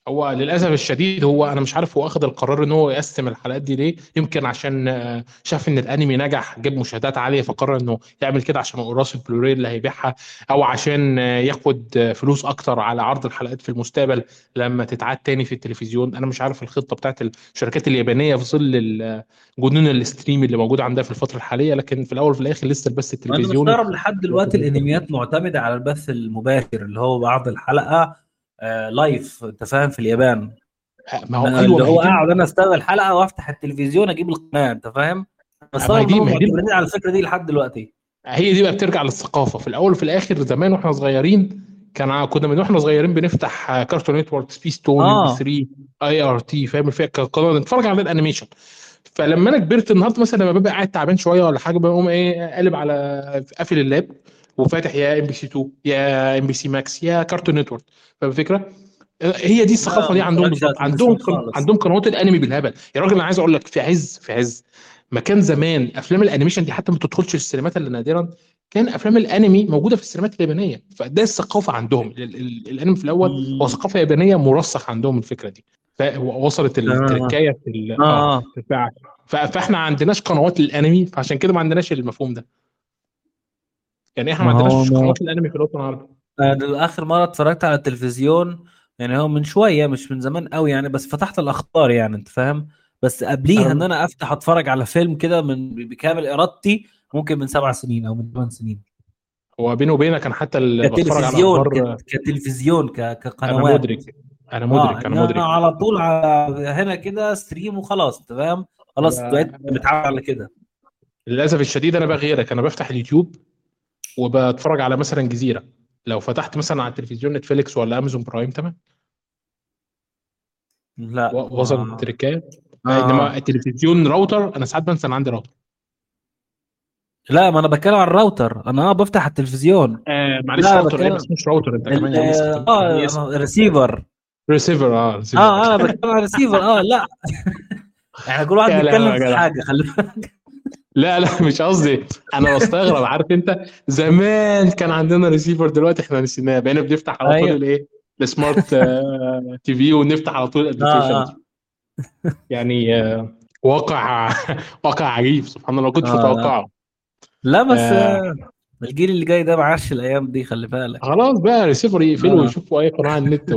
هو 0.09 0.31
للأسف 0.33 0.69
الشديد 0.71 1.25
هو 1.25 1.47
أنا 1.47 1.61
مش 1.61 1.75
عارف 1.77 1.97
هو 1.99 2.07
اخذ 2.07 2.25
القرار 2.25 2.65
إن 2.65 2.73
هو 2.73 2.91
يقسم 2.91 3.29
الحلقات 3.29 3.63
دي 3.63 3.77
ليه. 3.77 3.97
يمكن 4.17 4.47
عشان 4.47 4.89
آه، 4.89 5.25
شاف 5.45 5.69
إن 5.69 5.79
الأنمي 5.79 6.17
نجح 6.17 6.59
جاب 6.59 6.73
مشاهدات 6.73 7.19
عالية 7.19 7.43
فقرر 7.43 7.77
إنه 7.81 7.99
يعمل 8.23 8.43
كده 8.43 8.59
عشان 8.59 8.81
قراص 8.81 9.15
البلوراي 9.15 9.53
اللي 9.53 9.69
هيبيعها 9.69 10.15
أو 10.51 10.63
عشان 10.63 11.19
ياخد 11.19 12.13
فلوس 12.17 12.45
أكتر 12.45 12.81
على 12.81 13.03
عرض 13.03 13.27
الحلقات 13.27 13.63
في 13.63 13.69
المستقبل 13.69 14.23
لما 14.57 14.85
تتعاد 14.85 15.17
تاني 15.17 15.45
في 15.45 15.53
التلفزيون. 15.55 16.15
أنا 16.15 16.27
مش 16.27 16.41
عارف 16.41 16.63
الخطة 16.63 16.97
بتاعت 16.97 17.23
الشركات 17.55 17.89
اليابانية 17.89 18.37
في 18.37 18.45
ظل 18.45 18.73
جنون 19.59 19.87
ال 19.87 19.95
stream 19.95 20.45
اللي 20.45 20.57
موجود 20.57 20.81
عندها 20.81 21.05
في 21.05 21.11
الفترة 21.11 21.37
الحالية 21.37 21.75
لكن 21.75 22.05
في 22.05 22.13
الأول 22.13 22.31
وفي 22.31 22.41
الآخر 22.41 22.67
لسه 22.67 22.89
البث 22.89 23.15
أنا 23.15 23.35
التلفزيوني. 23.37 23.71
مستغرب 23.71 23.91
لحد 23.91 24.21
دلوقتي 24.21 24.57
الأنميات 24.57 25.11
معتمدة 25.11 25.61
على 25.61 25.75
البث 25.75 26.11
المباشر 26.11 26.67
اللي 26.83 27.01
هو 27.01 27.19
بعد 27.19 27.49
الحلقة 27.49 28.26
live 28.91 29.45
انت 29.45 29.65
فاهم 29.65 29.91
في 29.91 29.99
اليابان. 29.99 30.51
ما 31.29 31.39
هو 31.39 31.47
اللي 31.47 31.85
هو 31.85 32.01
اقعد 32.01 32.31
أنا 32.31 32.45
استنى 32.45 32.75
الحلقة 32.75 33.15
وأفتح 33.15 33.49
التلفزيون 33.49 34.11
أجيب 34.11 34.29
القناة 34.29 34.73
أنت 34.73 34.89
فاهم؟ 34.89 35.19
ما 35.19 35.27
هي 35.65 35.69
مستغرب 35.75 36.29
ان 36.29 36.39
دي 36.39 36.73
على 36.73 36.87
الفكرة 36.87 37.11
دي 37.11 37.23
لحد 37.23 37.47
دلوقتي. 37.47 37.95
هي 38.27 38.53
دي 38.53 38.63
بقى 38.63 38.73
بترجع 38.73 39.03
للثقافة. 39.03 39.59
في 39.59 39.67
الأول 39.67 39.93
وفي 39.93 40.03
الآخر 40.03 40.39
زمان 40.39 40.73
وإحنا 40.73 40.93
صغيرين 40.93 41.67
كان 41.95 42.25
كنا 42.25 42.49
من 42.49 42.59
وإحنا 42.59 42.79
صغيرين 42.79 43.15
بنفتح 43.15 43.71
آه، 43.71 43.83
Cartoon 43.83 44.17
Network 44.17 44.51
Spacetoon 44.51 45.23
بي 45.23 45.37
3 45.37 45.67
ART 46.03 46.67
فاهم؟ 46.67 46.87
الفكرة 46.89 47.25
قناه 47.25 47.59
نتفرج 47.59 47.87
على 47.87 48.03
ال 48.03 48.07
animation. 48.07 48.47
فلما 49.05 49.51
أنا 49.51 49.59
كبرت 49.59 49.91
النهارده 49.91 50.21
مثلا 50.21 50.43
لما 50.43 50.53
ببقى 50.53 50.73
قاعد 50.73 50.89
تعبان 50.89 51.17
شوية 51.17 51.45
ولا 51.45 51.59
حاجة 51.59 51.79
بقوم 51.79 52.09
إيه 52.09 52.55
قالب 52.57 52.75
على 52.75 53.45
قافل 53.59 53.79
ال 53.79 53.85
lap. 53.85 54.09
وفاتح 54.59 54.95
يا 54.95 55.19
MBC 55.19 55.47
2 55.47 55.71
يا 55.85 56.39
MBC 56.39 56.69
Max 56.69 57.03
يا 57.03 57.23
Cartoon 57.23 57.55
Network 57.59 57.83
فاهم 58.21 58.31
الفكرة؟ 58.31 58.73
هي 59.23 59.65
دي 59.65 59.75
الثقافة 59.75 60.15
دي 60.15 60.21
ما 60.21 60.27
عندهم 60.27 60.49
بالظبط. 60.49 60.75
عندهم 60.79 61.19
عندهم 61.55 61.77
قنوات 61.77 62.07
الأنمي 62.07 62.39
بالهبل. 62.39 62.73
يا 62.97 63.01
راجل 63.01 63.15
أنا 63.15 63.25
عايز 63.25 63.39
أقول 63.39 63.55
لك 63.55 63.67
في 63.67 63.81
عز 63.81 64.19
في 64.23 64.33
عز 64.33 64.65
ما 65.11 65.21
كان 65.21 65.41
زمان 65.43 65.91
أفلام 65.97 66.23
ال 66.23 66.27
animation 66.27 66.65
دي 66.65 66.73
حتى 66.73 66.93
ما 66.93 66.99
تدخلش 66.99 67.35
السينمات 67.35 67.77
إلا 67.77 67.89
نادرا 67.89 68.29
كان 68.71 68.89
أفلام 68.89 69.17
الأنمي 69.17 69.65
موجودة 69.65 69.97
في 69.97 70.03
السينمات 70.03 70.35
اليابانية. 70.35 70.83
فده 70.97 71.23
الثقافة 71.23 71.73
عندهم. 71.73 72.07
ال- 72.11 72.23
ال- 72.37 72.71
الأنمي 72.71 72.97
في 72.97 73.05
الأول 73.05 73.59
هو. 73.63 73.69
ثقافة 73.69 74.01
يابانية 74.01 74.37
مرسخ 74.37 74.91
عندهم 74.91 75.19
الفكرة 75.19 75.49
دي. 75.49 75.65
فوصلت 75.99 76.79
آه. 76.79 76.83
التركاية 76.83 77.59
في 77.65 77.71
ال- 77.71 77.97
ف- 78.71 78.75
ف- 79.27 79.37
فإحنا 79.37 79.79
ما 79.79 79.85
عندناش 79.85 80.21
قنوات 80.21 80.61
للأنمي 80.61 81.07
فعشان 81.07 81.39
كده 81.39 81.53
ما 81.53 81.61
عندناش 81.61 81.93
المفهوم 81.93 82.35
ده. 82.35 82.47
يعني 84.17 84.33
إحنا 84.33 84.45
ما 84.45 84.51
عندناش 84.51 84.91
ما 84.93 84.99
قنوات 84.99 85.21
الأنمي 85.23 85.49
في 85.51 85.57
الوطن 85.57 85.79
العربي 85.81 86.07
أنا 86.41 86.85
آخر 86.85 87.05
مرة 87.05 87.25
اتفرجت 87.25 87.65
على 87.65 87.75
التلفزيون 87.75 88.65
يعني 88.99 89.19
هو 89.19 89.29
من 89.29 89.45
شوية 89.45 89.87
مش 89.87 90.13
من 90.13 90.21
زمان 90.21 90.49
قوي 90.49 90.71
يعني 90.71 90.89
بس 90.89 91.07
فتحت 91.09 91.39
الأخبار 91.39 91.91
يعني 91.91 92.17
أنت 92.17 92.29
فاهم؟ 92.29 92.69
بس 93.03 93.25
قبليها 93.25 93.67
إن 93.67 93.71
أنا 93.83 93.85
أنا 93.87 94.05
أفتح 94.05 94.33
أتفرج 94.33 94.69
على 94.69 94.87
فيلم 94.87 95.15
كده 95.17 95.43
من 95.43 95.75
بكامل 95.75 96.27
إرادتي 96.27 96.87
ممكن 97.15 97.39
من 97.39 97.47
سبع 97.47 97.73
سنين 97.73 98.07
أو 98.07 98.15
من 98.15 98.31
ثمان 98.35 98.51
سنين. 98.51 98.81
هو 99.61 99.77
بيني 99.77 99.91
وبينك 99.91 100.27
أنا 100.27 100.35
حتى 100.35 100.89
كتلفزيون 100.89 101.97
كتلفزيون 101.97 102.89
ك- 102.89 103.01
أنا 103.01 103.13
كقنوات. 103.15 103.75
مدرك 103.81 104.15
أنا 104.53 104.67
مدرك 104.67 105.07
ان 105.07 105.13
أنا 105.13 105.21
أنا 105.21 105.25
مدرك. 105.25 105.37
على 105.39 105.73
طول 105.73 105.97
على 105.97 106.67
هنا 106.69 106.95
كده 106.95 107.35
stream 107.35 107.79
وخلاص 107.79 108.27
تمام 108.27 108.65
خلاص 108.97 109.21
بقيت 109.21 109.53
متعود 109.55 109.87
على 109.87 110.21
كده. 110.21 110.51
للأسف 111.27 111.61
الشديد 111.61 111.97
أنا 111.97 112.07
بقى 112.07 112.17
غيرك. 112.17 112.53
أنا 112.53 112.63
بفتح 112.63 112.91
اليوتيوب 112.91 113.37
وبتفرج 114.19 114.81
على 114.81 114.97
مثلا 114.97 115.23
جزيرة. 115.23 115.63
لو 116.07 116.21
فتحت 116.21 116.57
مثلا 116.57 116.83
على 116.83 116.91
التلفزيون 116.91 117.33
Netflix 117.33 117.77
ولا 117.77 117.99
Amazon 117.99 118.23
Prime 118.23 118.51
تمام؟ 118.51 118.77
لا. 120.99 121.35
و- 121.35 121.61
وصل 121.61 121.93
التركايه 121.93 122.43
آه. 122.87 123.05
إنما 123.11 123.35
آه. 123.35 123.37
التلفزيون 123.37 124.07
راوتر 124.07 124.57
أنا 124.57 124.65
ساعات 124.65 124.83
بنسى 124.85 125.07
إن 125.07 125.13
عندي 125.13 125.31
راوتر. 125.31 125.51
لا 127.31 127.51
ما 127.51 127.61
أنا 127.61 127.69
بتكلم 127.69 127.95
عن 127.95 128.09
الراوتر. 128.09 128.63
أنا 128.71 128.91
آه 128.91 128.93
بفتح 128.93 129.27
التلفزيون. 129.27 130.03
آه 130.09 130.41
معلش 130.45 130.65
لا 130.65 130.75
راوتر 130.75 131.01
إيه؟ 131.03 131.13
بس 131.13 131.31
مش 131.31 131.49
راوتر 131.49 131.75
أنت 131.75 131.89
كمان 131.89 132.15
يعني 132.15 132.31
آه 132.69 133.37
receiver 133.37 134.05
receiver 134.51 134.97
آه 134.97 135.17
ريسيفر 135.17 135.43
آه 135.43 135.67
أنا 135.75 135.85
بتكلم 135.85 136.11
عن 136.11 136.21
ريسيفر 136.21 136.63
آه 136.63 136.81
لا. 136.81 137.07
إحنا 138.29 138.45
كل 138.45 138.57
واحد 138.59 138.73
بيتكلم 138.73 139.19
في 139.19 139.37
حاجة 139.37 139.61
خلي 139.61 139.83
بالك. 139.97 140.36
لا 140.97 141.21
لا 141.21 141.29
مش 141.47 141.63
قصدي. 141.63 142.05
أنا 142.35 142.57
بستغرب. 142.57 143.05
عارف 143.05 143.27
أنت؟ 143.31 143.61
زمان 143.89 144.71
كان 144.71 144.91
عندنا 144.91 145.29
ريسيفر 145.29 145.69
دلوقتي 145.71 146.03
إحنا 146.03 146.21
نسيناه. 146.21 146.59
بقينا 146.59 146.81
بنفتح 146.81 147.17
على 147.21 147.29
طول 147.39 147.49
أيوه. 147.49 147.57
الإيه؟ 147.57 147.87
ال 148.23 148.31
smart 148.31 148.75
آه، 148.75 149.59
TV 149.65 149.93
ونفتح 149.93 150.33
على 150.35 150.49
طول 150.49 150.67
آه 150.67 150.71
ال 150.71 150.75
applications 150.75 151.29
آه 151.29 151.37
يعني 152.51 153.03
آه، 153.03 153.33
واقع 153.63 154.35
واقع 154.85 155.07
عجيب. 155.07 155.45
سبحان 155.47 155.79
الله 155.79 155.89
ما 155.89 155.95
كنتش 155.95 156.09
لا. 156.11 156.15
متوقعه. 156.17 156.67
لا 157.43 157.63
بس 157.63 157.79
آه. 157.79 158.29
آه، 158.29 158.35
الجيل 158.83 159.11
اللي 159.11 159.25
جاي 159.25 159.43
ده 159.43 159.57
ما 159.57 159.65
عاش 159.65 159.93
الأيام 159.93 160.27
دي 160.27 160.45
خلي 160.45 160.67
بالك. 160.67 161.03
خلاص 161.05 161.39
بقى 161.39 161.67
ريسيفر 161.67 162.03
يقفلوا 162.03 162.39
آه. 162.39 162.43
ويشوفوا 162.43 162.81
أي 162.81 162.89
قناة 162.89 163.11
على 163.11 163.25
النت 163.25 163.53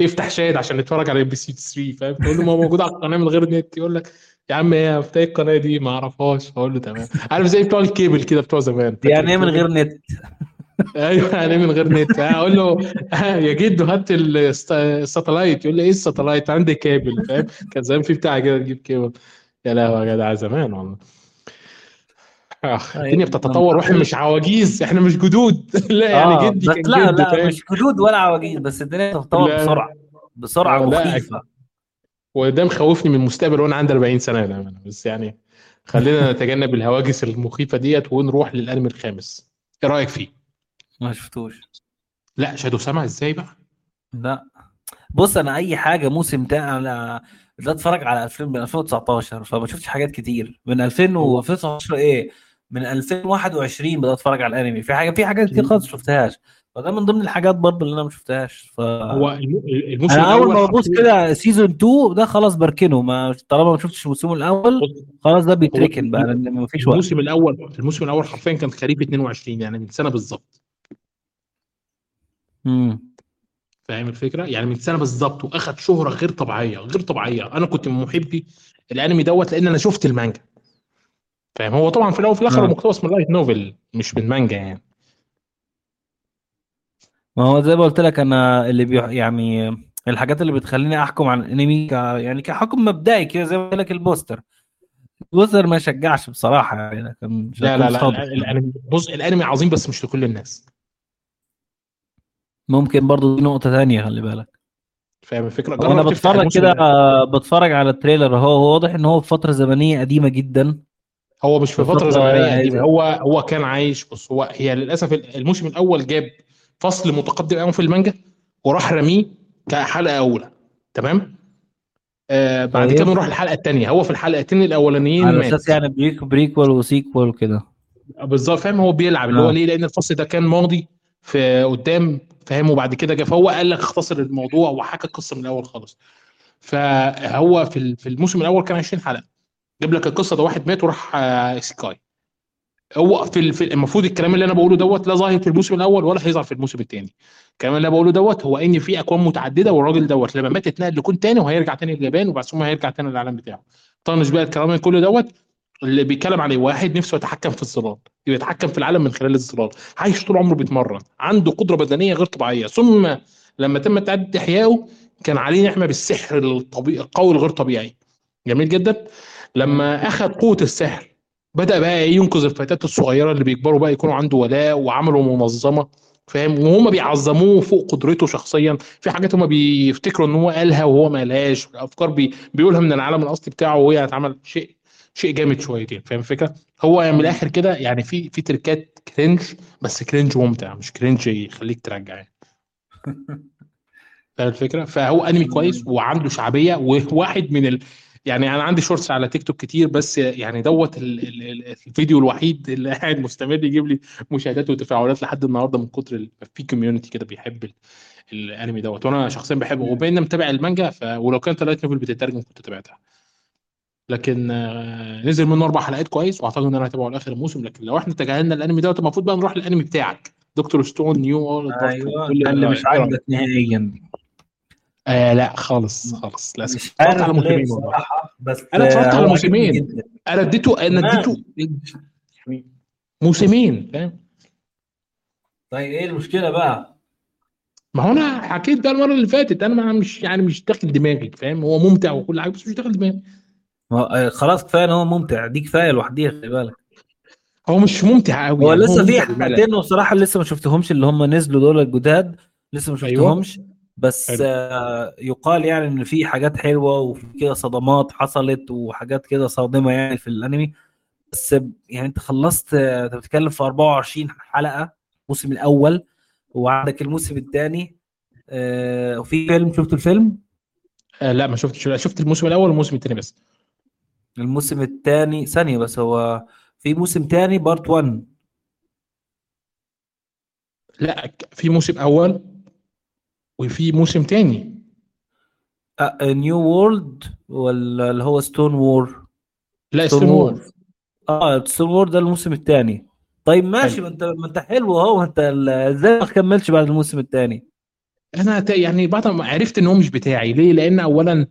ويفتح 0.00 0.30
شاهد 0.36 0.56
عشان 0.56 0.76
نتفرج 0.76 1.10
على 1.10 1.22
MBC 1.22 1.52
3 1.52 1.92
فاهم؟ 2.00 2.14
تقول 2.14 2.36
له 2.36 2.42
ما 2.44 2.52
هو 2.52 2.56
موجود 2.56 2.80
على 2.80 2.90
القناة 2.90 3.16
من 3.16 3.28
غير 3.28 3.50
نت. 3.50 3.76
يقول 3.76 3.94
لك 3.94 4.12
يا 4.50 4.54
عم 4.54 4.72
إيه 4.72 4.98
بتاع 4.98 5.22
القناه 5.22 5.56
دي؟ 5.56 5.78
ما 5.78 5.90
أعرفهاش. 5.90 6.52
أقول 6.56 6.74
له 6.74 6.80
تمام. 6.80 7.06
عارف 7.30 7.46
زي 7.46 7.62
بتوع 7.62 7.80
الكيبل 7.80 8.22
كده 8.22 8.40
بتوع 8.40 8.60
زمان. 8.60 8.96
يعني 9.04 9.30
إيه 9.30 9.36
من 9.36 9.48
غير 9.48 9.68
نت؟ 9.68 9.92
أيوه 10.96 11.28
يعني 11.34 11.58
من 11.58 11.70
غير 11.70 11.88
نت؟ 11.88 12.18
أقول 12.18 12.56
له 12.56 12.90
آه، 13.12 13.36
يا 13.36 13.52
جدو 13.52 13.84
هات 13.84 14.08
ال 14.10 14.24
satellite. 14.24 15.64
يقول 15.64 15.76
لي 15.76 15.82
إيه 15.82 15.90
ال 15.90 15.95
satellite؟ 15.95 16.50
عندي 16.50 16.74
كابل 16.74 17.24
فاهم؟ 17.28 17.46
كان 17.72 17.82
زمان 17.82 18.02
في 18.02 18.12
بتاع 18.12 18.38
كده 18.38 18.58
تجيب 18.58 18.76
كيبل. 18.76 19.12
يا 19.64 19.74
لهوي 19.74 20.06
يا 20.06 20.14
جدع 20.14 20.34
زمان 20.34 20.72
والله. 20.72 20.96
أخ 22.64 22.94
طيب 22.94 23.04
الدنيا 23.06 23.26
بتتطور 23.26 23.76
وإحنا 23.76 23.98
مش 23.98 24.14
عواجيز 24.14 24.82
إحنا 24.82 25.00
مش 25.00 25.16
جدود. 25.16 25.70
لا 25.90 26.10
يعني 26.10 26.34
آه 26.34 26.50
جدي 26.50 26.66
كان 26.66 26.82
لا 26.86 27.10
جد 27.10 27.18
لا 27.20 27.46
مش 27.46 27.62
جدود 27.72 28.00
ولا 28.00 28.16
عواجيز 28.16 28.58
بس 28.58 28.82
الدنيا 28.82 29.18
بتتطور 29.18 29.56
بسرعة 29.56 29.88
بسرعة 30.36 30.86
مخيفة. 30.86 31.53
وده 32.34 32.64
مخوفني 32.64 33.10
من 33.10 33.16
المستقبل 33.20 33.60
وأنا 33.60 33.76
عندي 33.76 33.92
40 33.92 34.18
سنة 34.18 34.44
للامانه 34.46 34.80
بس 34.86 35.06
يعني 35.06 35.38
خلينا 35.84 36.30
نتجنب 36.32 36.74
الهواجس 36.74 37.24
المخيفة 37.24 37.78
ديت 37.78 38.12
ونروح 38.12 38.54
للأنمي 38.54 38.86
الخامس. 38.88 39.50
إيه 39.84 39.90
رأيك 39.90 40.08
فيه؟ 40.08 40.28
ما 41.00 41.12
شفتوش. 41.12 41.60
لا 42.36 42.56
شادو 42.56 42.78
سما 42.78 43.04
إزاي 43.04 43.32
بقى؟ 43.32 43.56
لا. 44.12 44.44
بص 45.10 45.36
أنا 45.36 45.56
أي 45.56 45.76
حاجة 45.76 46.08
موسم 46.08 46.44
بتاع 46.44 46.76
أنا 46.76 47.22
ده 47.58 47.72
اتفرج 47.72 48.04
على 48.04 48.24
2000 48.24 48.44
من 48.44 48.56
2019 48.56 49.44
فما 49.44 49.66
شفتش 49.66 49.86
حاجات 49.86 50.10
كتير. 50.10 50.60
من 50.66 50.80
2000 50.80 51.16
و 51.16 51.20
هو 51.20 51.38
2019 51.38 51.94
إيه؟ 51.94 52.30
من 52.70 52.84
2021 52.86 54.00
بدأت 54.00 54.12
أتفرج 54.12 54.42
على 54.42 54.60
الأنمي. 54.60 54.82
في 54.82 54.94
حاجة 54.94 55.10
في 55.10 55.26
حاجات 55.26 55.48
كتير 55.50 55.64
خالص 55.64 55.86
شفتهاش. 55.86 56.34
فده 56.74 56.90
من 56.90 57.04
ضمن 57.04 57.20
الحاجات 57.20 57.54
برضه 57.56 57.84
اللي 57.86 57.94
أنا 57.94 58.02
ما 58.02 58.10
شفتهاش. 58.10 58.72
ف 58.76 58.80
هو 58.80 59.32
الم- 59.32 59.62
الموسم 59.68 60.14
أنا 60.14 60.32
أول 60.32 60.54
ما 60.54 60.66
ببص 60.66 60.88
كده 60.88 61.32
سيزون 61.34 61.70
2 61.70 62.14
ده 62.14 62.24
خلاص 62.26 62.54
بركنه. 62.56 63.02
ما 63.02 63.34
طالما 63.48 63.70
ما 63.72 63.78
شفتش 63.78 64.04
الموسم 64.06 64.32
الأول 64.32 64.94
خلاص 65.24 65.44
ده 65.44 65.54
بيتركن 65.54 66.10
بقى 66.10 66.22
لأن 66.24 66.54
ما 66.54 66.66
فيش 66.66 66.86
وقت. 66.86 66.92
الموسم 66.94 67.18
الأول 67.18 67.72
الموسم 67.78 68.04
الأول 68.04 68.24
حرفيا 68.24 68.52
كان 68.52 68.70
خريف 68.70 69.02
22 69.02 69.60
يعني 69.60 69.78
من 69.78 69.88
سنة 69.88 70.08
بالظبط. 70.08 70.62
امم 72.66 73.14
فاهم 73.88 74.08
الفكرة؟ 74.08 74.44
يعني 74.44 74.66
من 74.66 74.74
سنة 74.74 74.98
بالظبط 74.98 75.44
وأخد 75.44 75.78
شهرة 75.78 76.08
غير 76.10 76.30
طبيعية 76.30 76.78
غير 76.78 77.00
طبيعية. 77.00 77.52
أنا 77.52 77.66
كنت 77.66 77.88
من 77.88 77.94
محبي 78.02 78.46
الأنمي 78.92 79.22
دوت 79.22 79.52
لأن 79.52 79.66
أنا 79.66 79.78
شفت 79.78 80.06
المانجا. 80.06 80.40
فاهم؟ 81.56 81.74
هو 81.74 81.88
طبعا 81.88 82.10
في 82.10 82.20
الأول 82.20 82.32
وفي 82.32 82.42
الآخر 82.42 82.64
آه. 82.64 82.66
مقتبس 82.66 83.04
من 83.04 83.10
light 83.10 83.30
novel 83.30 83.74
مش 83.94 84.14
من 84.14 84.28
مانجا 84.28 84.56
يعني. 84.56 84.82
ما 87.36 87.44
هو 87.44 87.60
زي 87.62 87.76
ما 87.76 87.84
قلت 87.84 88.00
لك 88.00 88.18
أنا 88.18 88.66
اللي 88.70 88.84
بيح... 88.84 89.04
يعني 89.04 89.76
الحاجات 90.08 90.42
اللي 90.42 90.52
بتخليني 90.52 91.02
أحكم 91.02 91.28
عن 91.28 91.40
الأنمي 91.40 91.86
ك... 91.86 91.92
يعني 91.92 92.42
كحكم 92.42 92.84
مبدئي 92.84 93.24
كده 93.24 93.44
زي 93.44 93.58
ما 93.58 93.64
قلت 93.68 93.74
لك 93.74 93.92
ال 93.92 93.98
poster. 93.98 94.40
ال 95.22 95.28
poster 95.28 95.66
ما 95.66 95.78
شجعش 95.78 96.30
بصراحة 96.30 96.76
يعني 96.76 97.16
كان 97.20 97.50
لا 97.58 97.76
لا 97.76 97.90
لا 97.90 98.00
يعني 98.02 98.34
الأنمي 98.34 98.72
بص 98.92 99.08
الأنمي 99.08 99.44
عظيم 99.44 99.68
بس 99.68 99.88
مش 99.88 100.04
لكل 100.04 100.24
الناس. 100.24 100.66
ممكن 102.68 103.06
برضو 103.06 103.36
دي 103.36 103.42
نقطة 103.42 103.70
تانية 103.70 104.02
خلي 104.02 104.20
بالك. 104.20 104.58
فاهم 105.22 105.46
الفكرة؟ 105.46 105.76
تفتح 105.76 106.02
بتفرج 106.02 106.52
كده 106.54 106.72
ده. 106.72 107.24
بتفرج 107.24 107.72
على 107.72 107.90
ال 107.90 107.96
trailer 107.96 108.36
هو 108.36 108.56
هو 108.56 108.72
واضح 108.72 108.94
إن 108.94 109.04
هو 109.04 109.20
في 109.20 109.28
فترة 109.28 109.52
زمنية 109.52 110.00
قديمة 110.00 110.28
جدا. 110.28 110.78
هو 111.44 111.58
مش 111.58 111.72
في 111.72 111.84
فترة 111.84 112.10
زمنية 112.10 112.58
قديمة 112.58 112.80
هو 112.80 113.02
هو 113.02 113.42
كان 113.42 113.62
عايش 113.64 114.04
بص 114.04 114.32
هو 114.32 114.48
هي 114.52 114.74
للأسف 114.74 115.12
الموسم 115.12 115.66
الأول 115.66 116.06
جاب 116.06 116.30
فصل 116.80 117.12
متقدم 117.12 117.58
قوي 117.58 117.72
في 117.72 117.80
المانجا 117.82 118.14
وراح 118.64 118.92
رميه 118.92 119.24
كحلقة 119.68 120.18
أولى. 120.18 120.50
تمام؟ 120.94 121.34
آه 122.30 122.66
بعد 122.66 122.88
كده 122.88 122.98
طيب. 122.98 123.06
بنروح 123.06 123.24
الحلقة 123.26 123.54
الثانية 123.54 123.90
هو 123.90 124.02
في 124.02 124.10
الحلقتين 124.10 124.62
الأولانيين 124.62 125.24
على 125.24 125.48
أساس 125.48 125.68
يعني 125.68 125.88
preq 125.88 126.24
prequel 126.24 126.70
و 126.70 126.78
sequel 126.78 127.28
وكده 127.28 127.62
بالظبط. 128.22 128.58
فاهم؟ 128.58 128.80
هو 128.80 128.92
بيلعب. 128.92 129.28
اللي 129.28 129.40
هو 129.40 129.48
آه. 129.48 129.52
ليه؟ 129.52 129.66
لأن 129.66 129.84
الفصل 129.84 130.14
ده 130.14 130.24
كان 130.24 130.42
ماضي 130.42 130.88
في 131.22 131.62
قدام 131.62 132.20
فاهم؟ 132.46 132.70
وبعد 132.70 132.94
كده 132.94 133.14
جه 133.14 133.24
فهو 133.24 133.48
قال 133.48 133.70
لك 133.70 133.78
اختصر 133.78 134.18
الموضوع 134.18 134.70
وحكى 134.70 135.06
القصة 135.06 135.36
من 135.36 135.42
الأول 135.42 135.64
خالص. 135.64 135.98
فهو 136.60 137.64
في 137.64 137.96
في 137.96 138.08
الموسم 138.08 138.40
الأول 138.40 138.64
كان 138.64 138.76
20 138.76 139.02
حلقة. 139.02 139.22
جاب 139.82 139.92
لك 139.92 140.06
القصة 140.06 140.36
ده 140.36 140.42
واحد 140.42 140.66
مات 140.66 140.84
وراح 140.84 141.16
آه، 141.16 141.58
سكاي. 141.58 142.00
هو 142.96 143.24
في 143.24 143.40
ال- 143.40 143.52
في 143.52 143.64
المفروض 143.74 144.04
الكلام 144.04 144.34
اللي 144.34 144.44
أنا 144.44 144.52
بقوله 144.52 144.76
دوت 144.76 145.06
لا 145.06 145.14
ظاهر 145.14 145.38
في 145.38 145.46
الموسم 145.46 145.74
الأول 145.74 146.04
ولا 146.04 146.20
هيظهر 146.26 146.42
في 146.42 146.52
الموسم 146.52 146.80
الثاني 146.80 147.12
الكلام 147.52 147.76
اللي 147.76 147.88
أنا 147.88 147.94
بقوله 147.94 148.12
دوت 148.12 148.46
هو 148.46 148.58
إن 148.58 148.78
في 148.78 149.00
أكوان 149.00 149.20
متعددة 149.20 149.72
والراجل 149.72 150.06
دوت 150.06 150.36
لما 150.36 150.48
مات 150.48 150.66
اتنقل 150.66 150.96
لكون 150.96 151.18
تاني 151.20 151.40
وهيرجع 151.40 151.74
تاني 151.74 151.92
اليابان 151.92 152.28
وبعد 152.28 152.44
ثم 152.44 152.62
هيرجع 152.62 152.90
تاني 152.90 153.10
للعالم 153.10 153.36
بتاعه. 153.36 153.62
طنش 154.04 154.28
بقى 154.28 154.42
الكلام 154.42 154.68
من 154.68 154.76
كل 154.76 155.00
دوت 155.00 155.26
اللي 155.82 156.04
بيتكلم 156.04 156.40
عليه 156.40 156.56
واحد 156.56 156.98
نفسه 156.98 157.16
يتحكم 157.16 157.50
في 157.50 157.62
الظلال 157.62 157.96
يتحكم 158.26 158.68
في 158.68 158.78
العالم 158.78 159.04
من 159.04 159.12
خلال 159.12 159.34
الظلال. 159.34 159.68
عايش 159.98 160.24
طول 160.24 160.36
عمره 160.36 160.54
بيتمرن 160.54 161.00
عنده 161.20 161.50
قدرة 161.52 161.76
بدنية 161.76 162.14
غير 162.14 162.26
طبيعية. 162.26 162.66
ثم 162.66 163.08
لما 163.58 163.78
تم 163.78 163.98
تعدد 163.98 164.36
إحيائه 164.36 164.86
كان 165.24 165.38
عليه 165.38 165.62
نعمة 165.70 165.86
بالسحر 165.86 166.38
الطبيعي 166.38 167.00
القوي 167.00 167.32
الغير 167.34 167.50
طبيعي. 167.50 167.96
جميل 168.46 168.68
جدا. 168.68 169.06
لما 169.56 170.08
أخذ 170.08 170.28
قوة 170.28 170.56
السحر 170.62 171.13
بدأ 171.54 171.78
بقى 171.78 171.98
إيه 171.98 172.16
ينقذ 172.16 172.44
الفتيات 172.44 172.84
الصغيرة 172.84 173.32
اللي 173.32 173.44
بيكبروا 173.44 173.78
بقى 173.78 173.92
يكونوا 173.92 174.14
عنده 174.14 174.36
ولاء 174.36 174.78
وعملوا 174.78 175.36
منظمة 175.36 175.88
فاهم؟ 176.26 176.58
وهم 176.58 176.90
بيعظموه 176.90 177.60
فوق 177.60 177.92
قدرته 177.92 178.26
شخصيا. 178.26 178.78
في 179.00 179.10
حاجات 179.10 179.34
هم 179.34 179.46
بيفتكروا 179.46 180.26
إن 180.28 180.34
هو 180.34 180.50
قالها 180.50 180.84
وهو 180.84 181.08
ما 181.08 181.18
قالهاش 181.18 181.68
أفكار 181.74 182.10
بي 182.10 182.34
بيقولها 182.54 182.80
من 182.80 182.92
العالم 182.92 183.22
الأصلي 183.22 183.50
بتاعه 183.50 183.76
وهي 183.76 184.04
هتعمل 184.04 184.38
شيء 184.44 184.76
شيء 185.14 185.34
جامد 185.34 185.60
شويتين 185.60 186.00
فاهم 186.00 186.18
الفكرة؟ 186.18 186.54
هو 186.82 187.12
من 187.12 187.20
الآخر 187.20 187.48
كده 187.48 187.76
يعني 187.76 188.02
في 188.02 188.30
في 188.30 188.42
حركات 188.42 188.98
cringe 189.16 189.40
بس 189.82 190.02
cringe 190.02 190.38
ممتع 190.38 190.74
مش 190.74 190.92
cringe 190.92 191.26
يخليك 191.26 191.80
ترجع 191.80 192.14
يعني. 192.14 192.32
فاهم 194.36 194.48
الفكرة؟ 194.48 194.84
فهو 194.84 195.24
أنمي 195.24 195.44
كويس 195.44 195.82
وعنده 195.86 196.28
شعبية 196.28 196.76
وواحد 196.76 197.52
من 197.52 197.66
ال... 197.66 197.80
يعني 198.26 198.54
أنا 198.54 198.62
عندي 198.62 198.82
shorts 198.82 199.10
على 199.10 199.28
تيك 199.28 199.42
توك 199.42 199.56
كتير 199.56 199.88
بس 199.88 200.18
يعني 200.18 200.62
دوت 200.62 200.98
ال... 200.98 201.28
ال... 201.28 201.66
الفيديو 201.66 202.18
الوحيد 202.18 202.70
اللي 202.70 202.90
قاعد 202.94 203.18
مستمر 203.18 203.64
يجيب 203.64 203.86
لي 203.86 204.00
مشاهدات 204.30 204.70
وتفاعلات 204.70 205.22
لحد 205.22 205.44
النهارده 205.44 205.78
من 205.78 205.86
كتر. 205.86 206.28
في 206.54 206.62
community 206.62 207.10
كده 207.10 207.26
بيحب 207.26 207.64
ال... 207.64 207.72
الانمي 208.32 208.80
دوت. 208.80 209.06
وأنا 209.06 209.28
شخصيا 209.28 209.56
بحبه. 209.56 209.84
وبين 209.84 210.20
متابع 210.20 210.50
المانجا 210.50 210.90
ف... 210.90 211.02
ولو 211.02 211.40
كانت 211.40 211.62
light 211.62 211.84
novel 211.84 211.98
بتترجم 211.98 212.42
كنت 212.42 212.60
تابعتها. 212.60 212.98
لكن 214.08 214.48
نزل 215.24 215.46
منه 215.46 215.64
أربع 215.64 215.80
حلقات 215.80 216.08
كويس 216.08 216.40
وأعتقد 216.40 216.64
إن 216.64 216.74
أنا 216.74 216.86
هتابعه 216.86 217.08
لآخر 217.08 217.32
الموسم. 217.32 217.64
لكن 217.64 217.84
لو 217.84 217.98
إحنا 217.98 218.14
تجاهلنا 218.14 218.54
الانمي 218.54 218.80
دوت 218.80 218.98
المفروض 218.98 219.26
بقى 219.26 219.36
نروح 219.36 219.56
للانمي 219.56 219.84
بتاعك. 219.84 220.34
دكتور 220.56 220.82
ستون 220.82 221.18
نيو 221.18 221.50
اول 221.50 221.72
أيوه. 221.72 222.30
اللي 222.30 222.68
مش 222.68 222.86
عاجبك 222.86 223.22
نهائيا. 223.28 223.92
آه 225.06 225.32
لا 225.34 225.56
خالص 225.56 226.14
خالص 226.14 226.52
للأسف 226.58 226.94
اتفرجت 227.00 227.20
على 227.22 227.32
موسمين 227.32 227.62
بصراحة 227.64 228.36
بس 228.40 228.64
أنا 228.74 228.88
اتفرجت 228.88 229.06
على 229.14 229.26
موسمين. 229.26 230.02
أنا 230.28 230.40
اديته 230.40 230.86
أنا. 230.86 231.12
اديته 231.12 231.44
يعني 232.46 232.66
موسمين 233.22 233.90
فاهم 233.92 234.20
طيب 235.70 235.92
إيه 235.92 236.04
المشكلة 236.06 236.50
بقى؟ 236.50 236.94
ما 237.94 238.02
هو 238.02 238.12
أنا 238.12 238.42
حكيت 238.42 238.80
بقى 238.80 238.92
المرة 238.92 239.12
اللي 239.14 239.26
فاتت 239.26 239.62
أنا 239.62 239.74
ما- 239.74 239.92
مش 239.92 240.22
يعني 240.22 240.42
مش 240.42 240.64
داخل 240.64 240.92
دماغي 240.92 241.30
فاهم 241.30 241.62
هو 241.64 241.78
ممتع 241.78 242.12
وكل 242.12 242.40
حاجة 242.40 242.50
بس 242.50 242.68
مش 242.68 242.74
داخل 242.74 242.92
دماغي 242.92 243.22
آه، 243.92 244.28
خلاص 244.28 244.64
كفاية 244.64 244.84
إن 244.84 244.90
هو 244.90 245.04
ممتع 245.04 245.46
دي 245.46 245.60
كفاية 245.60 245.90
لوحديها 245.90 246.30
خلي 246.30 246.48
بالك 246.48 246.74
هو 247.68 247.78
مش 247.78 248.04
ممتع 248.04 248.46
قوي 248.48 248.64
هو 248.64 248.68
يعني 248.72 248.84
لسه 248.84 249.04
في. 249.06 249.20
حلقتين 249.20 249.74
وبصراحه 249.74 250.16
لسه 250.16 250.38
ما 250.38 250.44
شفتهمش 250.44 250.90
اللي 250.90 251.06
هم 251.06 251.24
نزلوا 251.24 251.60
دول 251.60 251.80
الجداد 251.80 252.36
لسه 252.72 252.92
ما 252.92 252.98
أيوة. 253.02 253.42
بس 253.96 254.30
حلو. 254.30 254.38
آه 254.44 255.14
يقال 255.18 255.64
يعني 255.64 255.86
إن 255.86 256.04
في 256.04 256.26
حاجات 256.26 256.56
حلوة 256.56 257.00
وفي 257.00 257.26
كده 257.40 257.54
صدمات 257.54 258.12
حصلت 258.12 258.70
وحاجات 258.70 259.26
كده 259.26 259.46
صادمة 259.46 259.92
يعني 259.92 260.16
في 260.16 260.26
الأنمي. 260.26 260.72
بس 261.32 261.52
يعني 261.88 262.06
أنت 262.06 262.18
خلصت 262.18 262.74
أنت 262.74 263.14
بتتكلم 263.14 263.48
في 263.48 263.62
24 263.64 264.30
حلقة 264.30 264.92
الموسم 265.28 265.52
الأول 265.52 266.04
وعندك 266.50 267.02
الموسم 267.02 267.36
الثاني 267.36 267.96
آه 268.48 269.18
وفي 269.20 269.46
فيلم 269.46 269.72
شفت 269.72 269.92
الفيلم؟ 269.92 270.38
آه 271.22 271.32
لا 271.32 271.46
ما 271.46 271.56
شفتش. 271.56 271.88
شفت 272.02 272.20
الموسم 272.20 272.46
الأول 272.46 272.68
والموسم 272.68 272.96
الثاني 272.96 273.14
بس. 273.14 273.36
الموسم 274.38 274.82
الثاني 274.82 275.46
ثانية 275.46 275.78
بس 275.78 275.98
هو 275.98 276.44
في 276.78 276.94
موسم 276.94 277.28
ثاني 277.30 277.58
part 277.58 277.90
1 277.90 278.24
لا 281.00 281.32
في 281.52 281.68
موسم 281.68 281.98
أول 281.98 282.40
وفي 283.58 283.92
موسم 283.92 284.22
تاني. 284.22 284.74
New 286.22 286.58
World 286.60 287.24
ولا 287.48 288.10
اللي 288.10 288.24
هو 288.24 288.40
Stone 288.40 288.74
War 288.74 289.26
لا 289.92 290.06
Stone 290.06 290.28
War 290.28 290.60
آه 291.28 291.64
Stone 291.64 291.90
War 291.90 292.08
ده 292.08 292.18
الموسم 292.18 292.52
الثاني 292.52 293.06
طيب 293.44 293.64
ماشي. 293.64 294.00
ما 294.00 294.08
انت 294.08 294.24
ما 294.24 294.46
انت 294.46 294.58
حلو 294.58 295.00
اهو 295.00 295.22
انت 295.22 295.38
إزاي 295.68 296.18
ما 296.18 296.26
كملتش 296.26 296.70
بعد 296.70 296.86
الموسم 296.86 297.18
الثاني 297.18 297.66
أنا 298.36 298.64
يعني 298.70 299.06
بعد 299.06 299.28
ما 299.28 299.44
عرفت 299.44 299.78
إن 299.78 299.86
هو 299.86 299.94
مش 299.94 300.10
بتاعي 300.10 300.52
ليه؟ 300.52 300.72
لأن 300.72 301.00
اولا 301.00 301.46